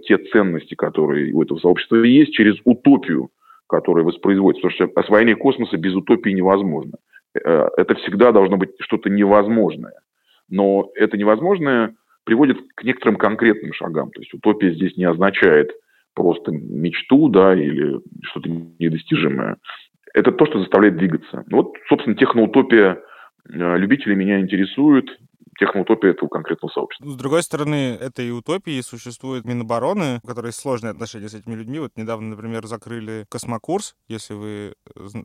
те 0.05 0.19
ценности, 0.31 0.75
которые 0.75 1.33
у 1.33 1.43
этого 1.43 1.59
сообщества 1.59 1.97
есть, 1.97 2.35
через 2.35 2.57
утопию, 2.65 3.31
которое 3.69 4.05
воспроизводится. 4.05 4.69
Потому 4.69 4.91
что 4.91 5.01
освоение 5.01 5.37
космоса 5.37 5.77
без 5.77 5.95
утопии 5.95 6.31
невозможно. 6.31 6.99
э, 7.35 7.69
это 7.77 7.95
всегда 7.97 8.33
должно 8.33 8.57
быть 8.57 8.71
что-то 8.81 9.11
невозможное. 9.11 10.01
Но 10.49 10.91
это 10.95 11.17
невозможное 11.17 11.95
приводит 12.25 12.59
к 12.75 12.85
некоторым 12.85 13.17
конкретным 13.17 13.73
шагам. 13.73 14.11
То 14.11 14.21
есть 14.21 14.35
утопия 14.35 14.73
здесь 14.75 14.97
не 14.97 15.05
означает 15.05 15.71
просто 16.15 16.51
мечту, 16.51 17.29
да, 17.29 17.55
или 17.55 18.01
что-то 18.25 18.49
недостижимое. 18.79 19.57
Это 20.15 20.33
то, 20.33 20.47
что 20.47 20.61
заставляет 20.61 20.97
двигаться. 20.97 21.45
Вот, 21.51 21.75
собственно, 21.89 22.17
техноутопия 22.17 22.99
э, 23.49 23.79
любителей 23.79 24.17
меня 24.17 24.41
интересует 24.41 25.07
техноутопия 25.59 26.11
этого 26.11 26.29
конкретного 26.29 26.73
сообщества. 26.73 27.11
С 27.11 27.17
другой 27.17 27.43
стороны, 27.43 27.97
это 28.01 28.23
и 28.23 28.31
утопии, 28.31 28.81
существует 28.81 29.45
Минобороны, 29.45 30.21
у 30.23 30.27
которой 30.27 30.53
сложные 30.53 30.91
отношения 30.91 31.29
с 31.29 31.35
этими 31.35 31.55
людьми. 31.55 31.79
Вот 31.79 31.93
недавно, 31.97 32.31
например, 32.31 32.67
закрыли 32.67 33.27
космокурс, 33.29 33.95
если 34.09 34.35
вы, 34.35 34.75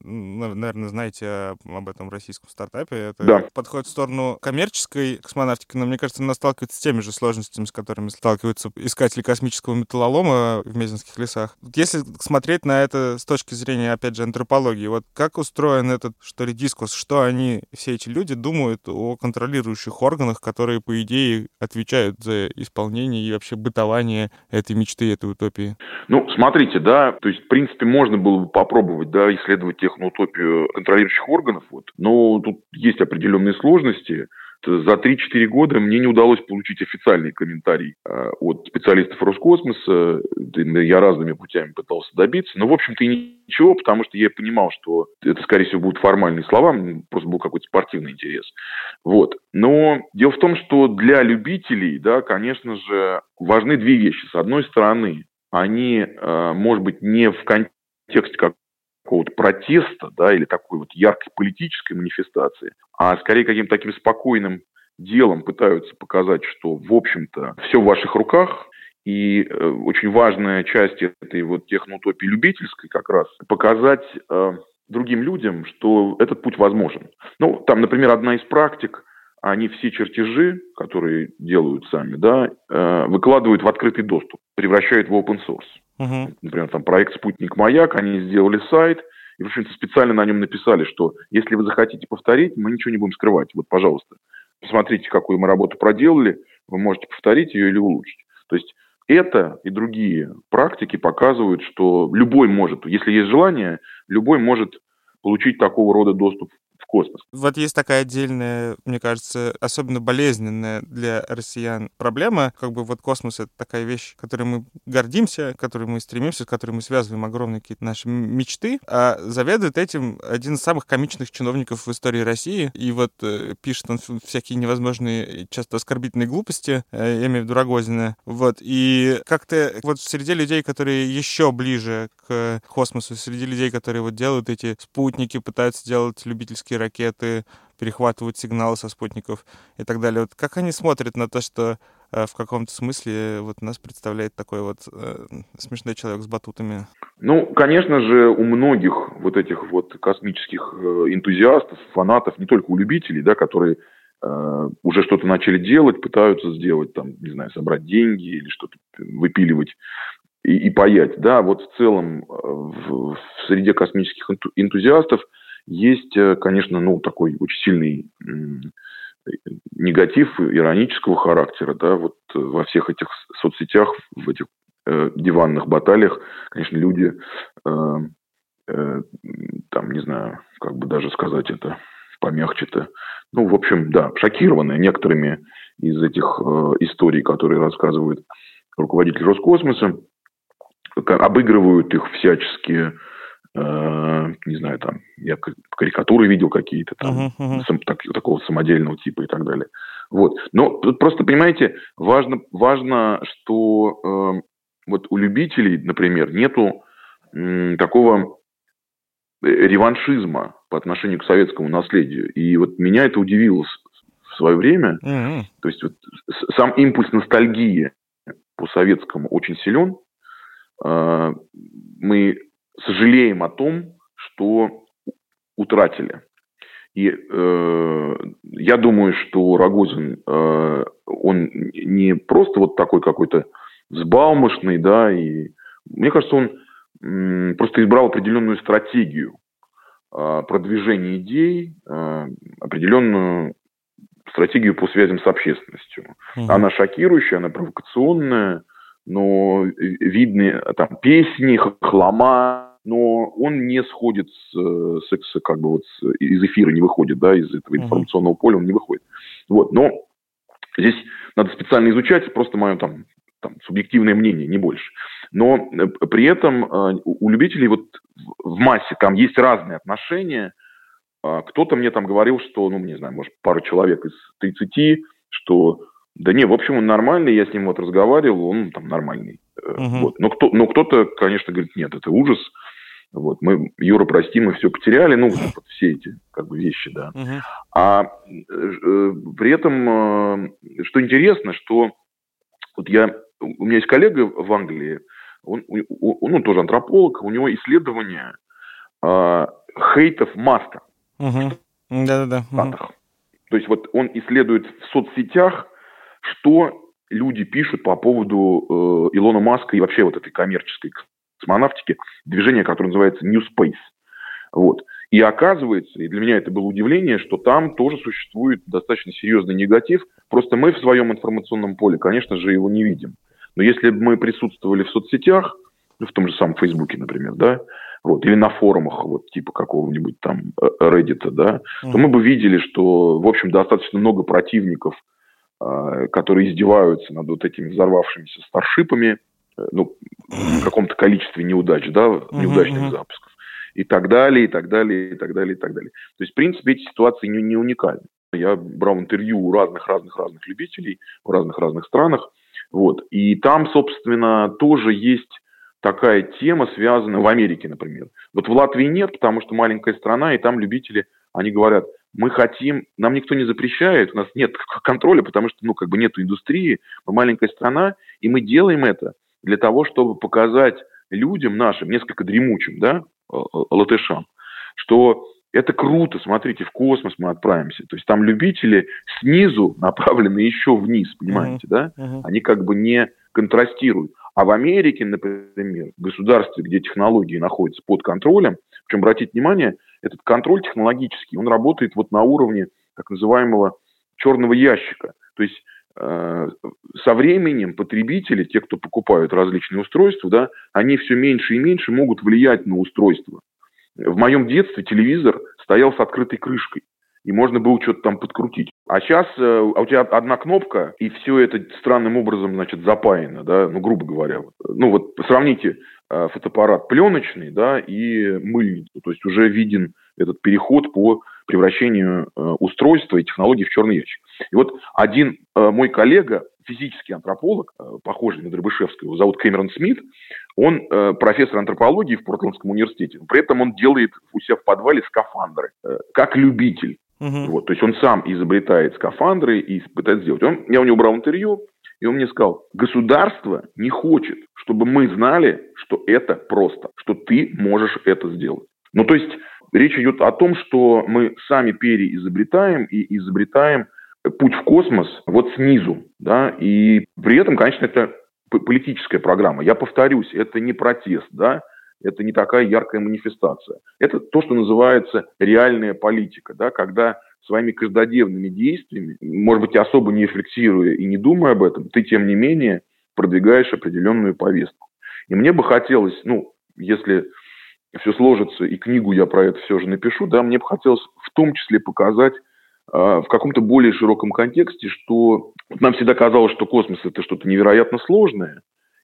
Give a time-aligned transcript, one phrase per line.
[0.04, 2.96] наверное, знаете об этом российском стартапе.
[2.96, 3.44] Это да.
[3.54, 7.72] подходит в сторону коммерческой космонавтики, но мне кажется, она сталкивается с теми же сложностями, с
[7.72, 11.58] которыми сталкиваются искатели космического металлолома в Мезенских лесах.
[11.76, 16.46] Если смотреть на это с точки зрения, опять же, антропологии, вот как устроен этот, что
[16.46, 21.48] ли, дискус, что они, все эти люди, думают о контролирующих органах, органах, которые, по идее,
[21.60, 25.76] отвечают за исполнение и вообще бытование этой мечты, этой утопии?
[26.08, 31.28] Ну, смотрите, да, то есть, в принципе, можно было бы попробовать, да, исследовать техноутопию контролирующих
[31.28, 34.28] органов, вот, но тут есть определенные сложности,
[34.66, 40.22] за 3-4 года мне не удалось получить официальный комментарий э, от специалистов Роскосмоса.
[40.56, 42.58] Я разными путями пытался добиться.
[42.58, 43.08] Но, в общем-то, и
[43.48, 46.76] ничего, потому что я понимал, что это, скорее всего, будут формальные слова,
[47.10, 48.46] просто был какой-то спортивный интерес.
[49.04, 49.36] Вот.
[49.54, 54.26] Но дело в том, что для любителей, да, конечно же, важны две вещи.
[54.28, 58.54] С одной стороны, они, э, может быть, не в контексте как
[59.12, 64.62] какого-то протеста, да, или такой вот яркой политической манифестации, а скорее каким-то таким спокойным
[64.98, 68.68] делом пытаются показать, что, в общем-то, все в ваших руках,
[69.04, 74.54] и э, очень важная часть этой вот техноутопии любительской как раз показать э,
[74.88, 77.10] другим людям, что этот путь возможен.
[77.38, 79.04] Ну, там, например, одна из практик,
[79.42, 85.40] они все чертежи, которые делают сами, да, э, выкладывают в открытый доступ, превращают в open
[85.48, 85.66] source.
[85.98, 86.36] Угу.
[86.42, 89.00] Например, там проект «Спутник Маяк», они сделали сайт,
[89.40, 92.98] и, в общем-то, специально на нем написали, что если вы захотите повторить, мы ничего не
[92.98, 93.50] будем скрывать.
[93.56, 94.18] Вот, пожалуйста,
[94.62, 96.38] посмотрите, какую мы работу проделали,
[96.68, 98.20] вы можете повторить ее или улучшить.
[98.48, 98.76] То есть
[99.08, 104.76] это и другие практики показывают, что любой может, если есть желание, любой может
[105.24, 106.52] получить такого рода доступ
[106.92, 107.22] космос.
[107.32, 112.54] Вот есть такая отдельная, мне кажется, особенно болезненная для россиян проблема.
[112.60, 116.72] Как бы вот космос— это такая вещь, которой мы гордимся, которой мы стремимся, с которой
[116.72, 118.80] мы связываем огромные какие-то наши мечты.
[118.88, 122.72] А заведует этим один из самых комичных чиновников в истории России.
[122.74, 127.54] И вот э, пишет он всякие невозможные, часто оскорбительные глупости, э, я имею в виду
[127.54, 128.18] Рогозина.
[128.26, 128.58] Вот.
[128.60, 134.50] И как-то вот среди людей, которые еще ближе к космосу, среди людей, которые вот делают
[134.50, 137.46] эти спутники, пытаются делать любительские ракеты,
[137.82, 139.44] перехватывают сигналы со спутников
[139.80, 140.22] и так далее.
[140.22, 141.78] Вот как они смотрят на то, что
[142.14, 145.26] э, в каком-то смысле вот нас представляет такой вот э,
[145.58, 146.86] смешной человек с батутами?
[147.20, 152.78] Ну, конечно же, у многих вот этих вот космических э, энтузиастов, фанатов, не только у
[152.78, 153.78] любителей, да, которые
[154.22, 159.74] э, уже что-то начали делать, пытаются сделать, там, не знаю, собрать деньги или что-то выпиливать
[160.44, 161.20] и, и паять.
[161.20, 163.18] Да, вот в целом в, в
[163.48, 165.22] среде космических энтузиастов–
[165.66, 168.12] есть, э, конечно, ну, такой очень сильный
[169.76, 173.08] негатив иронического характера, да, вот э, во всех этих
[173.42, 174.46] соцсетях, в этих
[174.86, 177.14] э, диванных баталиях, конечно, люди,
[177.66, 177.98] э,
[178.68, 179.02] э,
[179.70, 181.78] там, не знаю, как бы даже сказать это
[182.20, 182.88] помягче-то,
[183.34, 185.44] ну, в общем, да, шокированы некоторыми
[185.80, 188.24] из этих э, историй, которые рассказывают
[188.78, 189.98] руководитель Роскосмоса,
[190.96, 192.94] обыгрывают их всячески,
[193.54, 197.64] Э, не знаю, там, я карикатуры видел какие-то там, uh-huh, uh-huh.
[197.68, 199.68] Сам, так, такого самодельного типа и так далее.
[200.10, 200.34] Вот.
[200.54, 204.42] Но тут просто, понимаете, важно, важно что э,
[204.88, 206.84] вот у любителей, например, нету
[207.34, 208.38] э, такого
[209.42, 212.32] реваншизма по отношению к советскому наследию.
[212.32, 213.66] И вот меня это удивило
[214.30, 214.98] в свое время.
[215.04, 215.42] Uh-huh.
[215.62, 215.94] То есть вот
[216.56, 217.92] сам импульс ностальгии
[218.56, 219.98] по советскому очень силен.
[220.86, 221.34] Э,
[222.00, 222.38] мы
[222.86, 224.86] сожалеем о том, что
[225.58, 226.22] утратили.
[226.94, 233.46] И э, я думаю, что Рогозин, э, он не просто вот такой какой-то
[233.90, 235.50] взбалмошный, да, и
[235.90, 236.52] мне кажется, он
[237.02, 239.36] э, просто избрал определенную стратегию
[240.14, 242.28] э, продвижения идей, э,
[242.60, 243.56] определенную
[244.30, 246.04] стратегию по связям с общественностью.
[246.36, 246.46] Mm-hmm.
[246.50, 248.64] Она шокирующая, она провокационная,
[249.06, 256.04] но видны там песни, хлама, но он не сходит с, с как бы вот с,
[256.20, 259.04] из эфира не выходит, да, из этого информационного поля он не выходит.
[259.50, 259.90] Вот, но
[260.78, 260.96] здесь
[261.36, 263.06] надо специально изучать, просто мое там,
[263.40, 264.92] там субъективное мнение, не больше.
[265.32, 267.86] Но э, при этом э, у любителей вот
[268.44, 270.54] в массе там есть разные отношения
[271.24, 275.82] А кто-то мне там говорил, что, ну, не знаю, может, пару человек из 30, что
[276.16, 279.40] да не, в общем, он нормальный, я с ним вот разговаривал, он там нормальный.
[279.58, 280.02] Uh-huh.
[280.02, 280.20] Вот.
[280.20, 282.38] Но, кто, но кто-то, конечно, говорит, нет, это ужас.
[283.14, 287.12] Вот, мы, Юра, прости, мы все потеряли, ну, вот все эти как бы вещи, да.
[287.14, 287.40] Uh-huh.
[287.76, 291.92] А э, при этом, э, что интересно, что
[292.78, 295.00] вот я, у меня есть коллега в Англии,
[295.44, 298.34] он, он, он тоже антрополог, у него исследование
[299.04, 299.48] э,
[299.94, 300.82] хейтов маска.
[301.20, 301.58] Uh-huh.
[301.90, 302.46] Да-да-да.
[302.52, 302.90] Uh-huh.
[303.50, 305.68] То есть вот он исследует в соцсетях
[306.22, 310.92] что люди пишут по поводу э, Илона Маска и вообще вот этой коммерческой
[311.42, 313.74] космонавтики, движение, которое называется New Space.
[314.54, 314.84] Вот.
[315.10, 320.04] И оказывается, и для меня это было удивление, что там тоже существует достаточно серьезный негатив.
[320.30, 323.16] Просто мы в своем информационном поле, конечно же, его не видим.
[323.56, 325.58] Но если бы мы присутствовали в соцсетях,
[326.00, 327.60] ну, в том же самом Фейсбуке, например, да,
[328.04, 331.92] вот, или на форумах, вот, типа какого-нибудь там э, Reddit, да, mm.
[331.92, 334.96] то мы бы видели, что, в общем, достаточно много противников
[335.62, 339.18] а, которые издеваются над вот этими взорвавшимися старшипами, э,
[339.72, 339.96] ну,
[340.28, 342.92] в каком-то количестве неудач, да, неудачных uh-huh.
[342.92, 343.32] запусков,
[343.74, 345.92] и так далее, и так далее, и так далее, и так далее.
[346.18, 348.04] То есть, в принципе, эти ситуации не, не уникальны.
[348.34, 352.30] Я брал интервью у разных-разных-разных любителей в разных-разных странах,
[352.72, 355.42] вот, и там, собственно, тоже есть
[355.82, 358.08] такая тема, связанная в Америке, например.
[358.34, 362.86] Вот в Латвии нет, потому что маленькая страна, и там любители, они говорят– мы хотим,
[362.98, 366.80] нам никто не запрещает, у нас нет контроля, потому что, ну, как бы нет индустрии,
[367.06, 370.78] мы маленькая страна, и мы делаем это для того, чтобы показать
[371.10, 374.28] людям нашим, несколько дремучим, да, латышам,
[374.76, 377.84] что это круто, смотрите, в космос мы отправимся.
[377.90, 378.88] То есть там любители
[379.20, 381.70] снизу направлены еще вниз, понимаете, uh-huh.
[381.70, 381.94] да?
[381.98, 382.22] Uh-huh.
[382.24, 384.12] Они как бы не контрастируют.
[384.34, 390.22] А в Америке, например, в государстве, где технологии находятся под контролем, причем обратите внимание, этот
[390.24, 393.74] контроль технологический, он работает вот на уровне так называемого
[394.18, 395.14] черного ящика.
[395.36, 395.62] То есть э,
[395.96, 402.24] со временем потребители, те, кто покупают различные устройства, да, они все меньше и меньше могут
[402.24, 403.42] влиять на устройство.
[403.96, 406.84] В моем детстве телевизор стоял с открытой крышкой
[407.24, 408.72] и можно было что-то там подкрутить.
[408.88, 413.44] А сейчас э, а у тебя одна кнопка, и все это странным образом, значит, запаяно,
[413.44, 414.42] да, ну, грубо говоря.
[414.68, 415.78] Ну, вот сравните
[416.10, 422.42] э, фотоаппарат пленочный, да, и мыльницу, то есть уже виден этот переход по превращению э,
[422.60, 424.22] устройства и технологий в черный ящик.
[424.52, 429.70] И вот один э, мой коллега, физический антрополог, э, похожий на Дробышевского, его зовут Кэмерон
[429.70, 430.00] Смит,
[430.56, 430.88] он
[431.20, 433.20] профессор антропологии в Портландском университете.
[433.28, 435.72] При этом он делает у себя в подвале скафандры,
[436.14, 436.98] как любитель.
[437.22, 437.52] Угу.
[437.52, 440.44] Вот, то есть он сам изобретает скафандры и пытается сделать.
[440.44, 441.62] Он, я у него брал интервью,
[442.02, 447.52] и он мне сказал, государство не хочет, чтобы мы знали, что это просто, что ты
[447.58, 448.68] можешь это сделать.
[448.94, 449.32] Ну, то есть
[449.72, 453.88] речь идет о том, что мы сами переизобретаем и изобретаем
[454.40, 458.14] путь в космос вот снизу, да, и при этом, конечно, это
[458.50, 459.64] политическая программа.
[459.64, 461.62] Я повторюсь, это не протест, да,
[462.04, 463.80] это не такая яркая манифестация.
[464.00, 470.24] Это то, что называется реальная политика, да, когда своими каждодневными действиями, может быть, особо не
[470.24, 472.82] рефлексируя и не думая об этом, ты, тем не менее,
[473.16, 474.90] продвигаешь определенную повестку.
[475.28, 477.26] И мне бы хотелось, ну, если
[478.00, 481.32] все сложится, и книгу я про это все же напишу, да, мне бы хотелось в
[481.34, 487.00] том числе показать э, в каком-то более широком контексте, что нам всегда казалось, что космос
[487.04, 488.62] это что-то невероятно сложное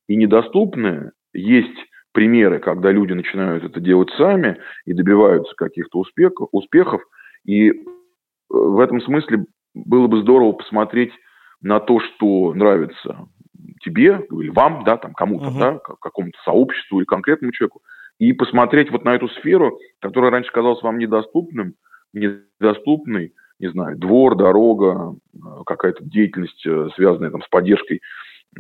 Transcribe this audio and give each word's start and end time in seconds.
и 0.08 0.16
недоступное. 0.16 1.12
Есть 1.34 1.78
примеры, 2.14 2.60
когда 2.60 2.92
люди 2.92 3.14
начинают 3.14 3.64
это 3.64 3.80
делать 3.80 4.10
сами 4.18 4.58
и 4.86 4.94
добиваются 4.94 5.54
каких-то 5.56 6.00
успехов, 6.00 6.48
успехов. 6.52 7.02
И 7.46 7.70
э, 7.70 7.74
в 8.50 8.80
этом 8.80 9.02
смысле 9.02 9.46
было 9.76 10.08
бы 10.08 10.22
здорово 10.22 10.54
посмотреть 10.54 11.12
на 11.62 11.80
то, 11.80 12.00
что 12.00 12.54
нравится 12.54 13.28
тебе 13.82 14.26
или 14.32 14.50
вам, 14.50 14.84
да, 14.86 14.98
там 14.98 15.14
кому-то, 15.14 15.48
uh-huh. 15.48 15.60
да, 15.60 15.80
какому-то 16.00 16.38
сообществу 16.44 17.00
или 17.00 17.06
конкретному 17.06 17.52
человеку, 17.52 17.82
и 18.20 18.34
посмотреть 18.34 18.92
вот 18.92 19.06
на 19.06 19.16
эту 19.16 19.30
сферу, 19.30 19.80
которая 20.00 20.32
раньше 20.32 20.52
казалась 20.52 20.82
вам 20.82 20.98
недоступным, 20.98 21.76
недоступной, 22.14 23.34
не 23.60 23.70
знаю, 23.70 23.98
двор, 23.98 24.36
дорога, 24.36 25.16
э, 25.34 25.38
какая-то 25.66 26.04
деятельность, 26.04 26.66
э, 26.66 26.90
связанная 26.96 27.32
там 27.32 27.42
с 27.42 27.48
поддержкой 27.48 28.02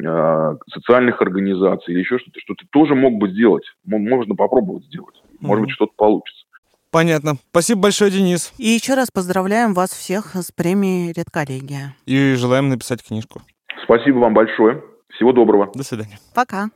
Э, 0.05 0.55
социальных 0.72 1.22
организаций 1.22 1.93
или 1.93 2.01
еще 2.01 2.20
что-то, 2.20 2.39
что 2.39 2.53
ты 2.53 2.66
тоже 2.72 2.93
мог 2.93 3.16
бы 3.16 3.30
сделать. 3.30 3.64
Можно 3.86 4.36
попробовать 4.36 4.86
сделать. 4.86 5.16
Может 5.39 5.66
быть, 5.66 5.74
что-то 5.74 5.93
получится. 5.95 6.45
Понятно. 6.91 7.36
Спасибо 7.49 7.82
большое, 7.82 8.12
Денис. 8.12 8.53
И 8.58 8.68
еще 8.68 8.93
раз 8.93 9.12
поздравляем 9.12 9.74
вас 9.74 9.91
всех 9.91 10.36
с 10.36 10.51
премией 10.51 11.14
«Редколлегия». 11.14 11.95
И 12.05 12.36
желаем 12.36 12.70
написать 12.70 13.05
книжку. 13.05 13.41
Спасибо 13.84 14.20
вам 14.20 14.34
большое. 14.34 14.84
Всего 15.10 15.32
доброго. 15.32 15.72
До 15.74 15.84
свидания. 15.84 16.20
Пока. 16.34 16.70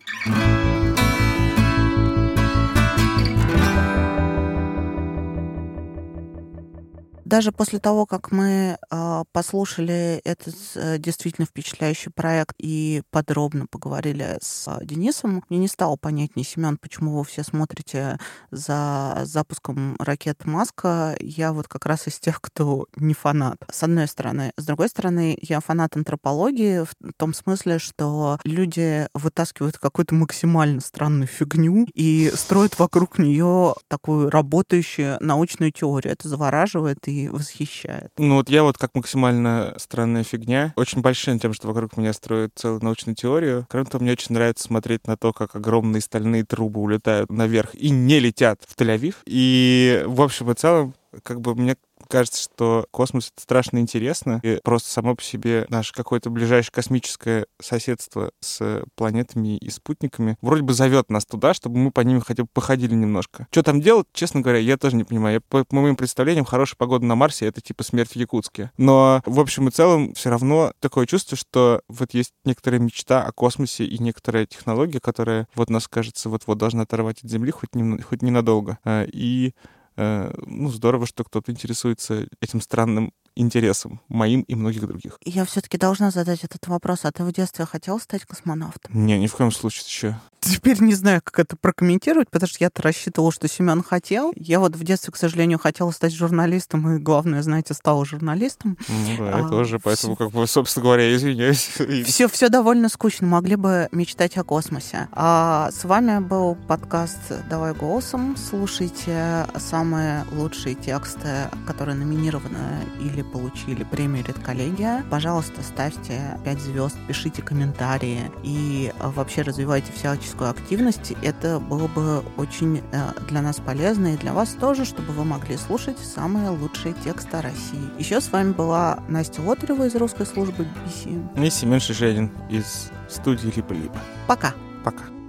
Даже 7.32 7.53
после 7.53 7.79
того, 7.79 8.05
как 8.05 8.34
мы 8.34 8.77
э, 8.91 9.23
послушали 9.32 10.19
этот 10.25 10.53
э, 10.75 10.97
действительно 10.97 11.47
впечатляющий 11.47 12.11
проект 12.11 12.53
и 12.57 13.03
подробно 13.09 13.67
поговорили 13.67 14.38
с 14.41 14.67
э, 14.67 14.86
Денисом, 14.86 15.41
мне 15.47 15.57
не 15.57 15.69
стало 15.69 15.95
понятнее, 15.95 16.43
Семен, 16.43 16.77
почему 16.77 17.17
вы 17.17 17.23
все 17.23 17.43
смотрите 17.43 18.19
за 18.51 19.21
запуском 19.23 19.95
ракет 19.97 20.43
Маска. 20.43 21.15
Я 21.21 21.53
вот 21.53 21.69
как 21.69 21.86
раз 21.86 22.05
из 22.09 22.19
тех, 22.19 22.41
кто 22.41 22.88
не 22.97 23.13
фанат, 23.13 23.63
с 23.71 23.82
одной 23.82 24.09
стороны. 24.09 24.51
С 24.57 24.65
другой 24.65 24.89
стороны, 24.89 25.38
я 25.41 25.61
фанат 25.61 25.95
антропологии 25.95 26.84
в 26.84 26.93
том 27.15 27.34
смысле, 27.34 27.79
что 27.79 28.39
люди 28.43 29.07
вытаскивают 29.13 29.77
какую-то 29.77 30.15
максимально 30.15 30.82
странную 30.82 31.27
фигню 31.27 31.88
и 31.93 32.29
строят 32.36 32.77
вокруг 32.77 33.19
нее 33.19 33.75
такую 33.88 34.29
работающую 34.29 35.15
научную 35.21 35.71
теорию. 35.71 36.11
Это 36.11 36.27
завораживает 36.27 37.07
и 37.07 37.20
восхищает. 37.30 38.11
Ну 38.17 38.36
вот 38.36 38.49
я 38.49 38.63
вот 38.63 38.78
как 38.78 38.95
максимально 38.95 39.76
странная 39.78 40.24
фигня, 40.24 40.74
очень 40.76 41.01
большим 41.01 41.39
тем, 41.39 41.53
что 41.53 41.67
вокруг 41.67 41.97
меня 41.97 42.13
строят 42.13 42.51
целую 42.55 42.84
научную 42.84 43.15
теорию. 43.15 43.65
Кроме 43.69 43.86
того, 43.86 44.03
мне 44.03 44.13
очень 44.13 44.34
нравится 44.34 44.63
смотреть 44.63 45.07
на 45.07 45.17
то, 45.17 45.34
как 45.34 45.55
огромные 45.55 46.01
стальные 46.01 46.45
трубы 46.45 46.82
улетают 46.82 47.32
наверх 47.32 47.76
и 47.76 47.89
не 47.89 48.19
летят 48.19 48.61
в 48.67 48.76
Тель-Авив. 48.76 49.15
И 49.26 50.03
в 50.05 50.22
общем 50.22 50.51
и 50.51 50.55
целом 50.55 50.93
как 51.24 51.41
бы 51.41 51.55
мне 51.55 51.76
кажется, 52.07 52.43
что 52.43 52.85
космос— 52.91 53.31
это 53.35 53.43
страшно 53.43 53.79
интересно, 53.79 54.39
и 54.43 54.59
просто 54.63 54.89
само 54.91 55.15
по 55.15 55.23
себе 55.23 55.65
наше 55.69 55.93
какое-то 55.93 56.29
ближайшее 56.29 56.73
космическое 56.73 57.45
соседство 57.59 58.31
с 58.39 58.83
планетами 58.95 59.57
и 59.57 59.69
спутниками 59.69 60.37
вроде 60.41 60.63
бы 60.63 60.73
зовет 60.73 61.09
нас 61.09 61.25
туда, 61.25 61.53
чтобы 61.53 61.77
мы 61.77 61.91
по 61.91 62.01
ним 62.01 62.21
хотя 62.21 62.43
бы 62.43 62.49
походили 62.51 62.93
немножко. 62.93 63.47
Что 63.51 63.63
там 63.63 63.81
делать, 63.81 64.07
честно 64.13 64.41
говоря, 64.41 64.59
я 64.59 64.77
тоже 64.77 64.95
не 64.95 65.03
понимаю. 65.03 65.35
Я, 65.35 65.41
по, 65.41 65.65
моим 65.75 65.95
представлениям, 65.95 66.45
хорошая 66.45 66.77
погода 66.77 67.05
на 67.05 67.15
Марсе— 67.15 67.45
это 67.47 67.61
типа 67.61 67.83
смерть 67.83 68.11
в 68.11 68.15
Якутске. 68.15 68.71
Но 68.77 69.21
в 69.25 69.39
общем 69.39 69.67
и 69.67 69.71
целом 69.71 70.13
все 70.13 70.29
равно 70.29 70.73
такое 70.79 71.05
чувство, 71.05 71.37
что 71.37 71.81
вот 71.87 72.13
есть 72.13 72.33
некоторая 72.45 72.79
мечта 72.79 73.23
о 73.23 73.31
космосе 73.31 73.85
и 73.85 73.97
некоторая 73.99 74.45
технология, 74.45 74.99
которая 74.99 75.47
вот 75.55 75.69
нас, 75.69 75.87
кажется, 75.87 76.29
вот-вот 76.29 76.57
должна 76.57 76.83
оторвать 76.83 77.23
от 77.23 77.29
Земли 77.29 77.51
хоть, 77.51 77.75
не, 77.75 78.01
хоть 78.01 78.21
ненадолго. 78.21 78.77
А, 78.83 79.03
и 79.03 79.41
Э, 79.41 79.51
ну, 79.95 80.69
здорово, 80.69 81.05
что 81.05 81.23
кто-то 81.23 81.51
интересуется 81.51 82.27
этим 82.39 82.61
странным 82.61 83.13
интересам 83.36 84.01
моим 84.07 84.41
и 84.41 84.55
многих 84.55 84.88
других. 84.88 85.17
Я 85.23 85.45
все-таки 85.45 85.77
должна 85.77 86.11
задать 86.11 86.43
этот 86.43 86.67
вопрос. 86.67 87.05
А 87.05 87.11
ты 87.11 87.23
в 87.23 87.32
детстве 87.32 87.65
хотел 87.65 87.99
стать 87.99 88.25
космонавтом? 88.25 89.05
Не, 89.05 89.17
ни 89.19 89.27
в 89.27 89.36
коем 89.36 89.51
случае 89.51 89.86
еще. 89.88 90.19
Теперь 90.41 90.82
не 90.82 90.95
знаю, 90.95 91.21
как 91.23 91.38
это 91.38 91.55
прокомментировать, 91.55 92.29
потому 92.32 92.49
что 92.49 92.57
я-то 92.63 92.82
рассчитывала, 92.82 93.32
что 93.32 93.47
Семен 93.47 93.84
хотел. 93.84 94.34
Я 94.36 94.59
вот 94.59 94.75
в 94.75 94.84
детстве, 94.84 95.13
к 95.13 95.15
сожалению, 95.15 95.59
хотела 95.59 95.91
стать 95.91 96.13
журналистом, 96.13 96.95
и 96.95 96.99
главное, 96.99 97.43
знаете, 97.43 97.75
стала 97.75 98.03
журналистом. 98.05 98.75
Ну 98.89 99.17
да, 99.19 99.38
я 99.38 99.45
а, 99.45 99.49
тоже, 99.49 99.77
поэтому, 99.77 100.15
как 100.15 100.32
бы, 100.32 100.47
собственно 100.47 100.84
говоря, 100.84 101.15
извиняюсь. 101.15 101.69
Все, 102.05 102.27
все 102.27 102.49
довольно 102.49 102.89
скучно, 102.89 103.27
могли 103.27 103.55
бы 103.55 103.88
мечтать 103.91 104.36
о 104.38 104.43
космосе. 104.43 105.07
А 105.11 105.69
с 105.71 105.84
вами 105.84 106.19
был 106.19 106.55
подкаст 106.67 107.19
«Давай 107.47 107.73
голосом». 107.73 108.36
Слушайте 108.36 109.45
самые 109.57 110.25
лучшие 110.32 110.73
тексты, 110.73 111.49
которые 111.67 111.95
номинированы 111.95 112.57
или 112.99 113.20
или 113.22 113.24
получили 113.24 113.84
премию 113.84 114.26
«Редколлегия», 114.26 115.03
пожалуйста, 115.09 115.61
ставьте 115.63 116.38
5 116.43 116.59
звезд, 116.59 116.97
пишите 117.07 117.41
комментарии 117.41 118.32
и 118.43 118.91
э, 118.93 119.09
вообще 119.09 119.41
развивайте 119.41 119.91
всяческую 119.91 120.49
активность. 120.49 121.13
Это 121.22 121.59
было 121.59 121.88
бы 121.88 122.24
очень 122.38 122.82
э, 122.91 123.11
для 123.28 123.41
нас 123.41 123.57
полезно 123.57 124.13
и 124.13 124.17
для 124.17 124.34
вас 124.34 124.49
тоже, 124.59 124.86
чтобы 124.86 125.13
вы 125.13 125.24
могли 125.24 125.57
слушать 125.57 125.97
самые 125.99 126.49
лучшие 126.49 126.93
тексты 127.03 127.38
о 127.38 127.41
России. 127.41 127.99
Еще 127.99 128.22
с 128.22 128.32
вами 128.32 128.51
была 128.51 129.03
Настя 129.07 129.41
Лотарева 129.41 129.86
из 129.86 129.95
русской 129.95 130.26
службы 130.26 130.65
BBC. 130.65 131.45
И 131.45 131.49
Семен 131.49 131.80
Шишенин 131.80 132.32
из 132.49 132.91
студии 133.09 133.47
Липа-Липа. 133.47 133.99
Пока. 134.28 134.53
Пока. 134.84 135.20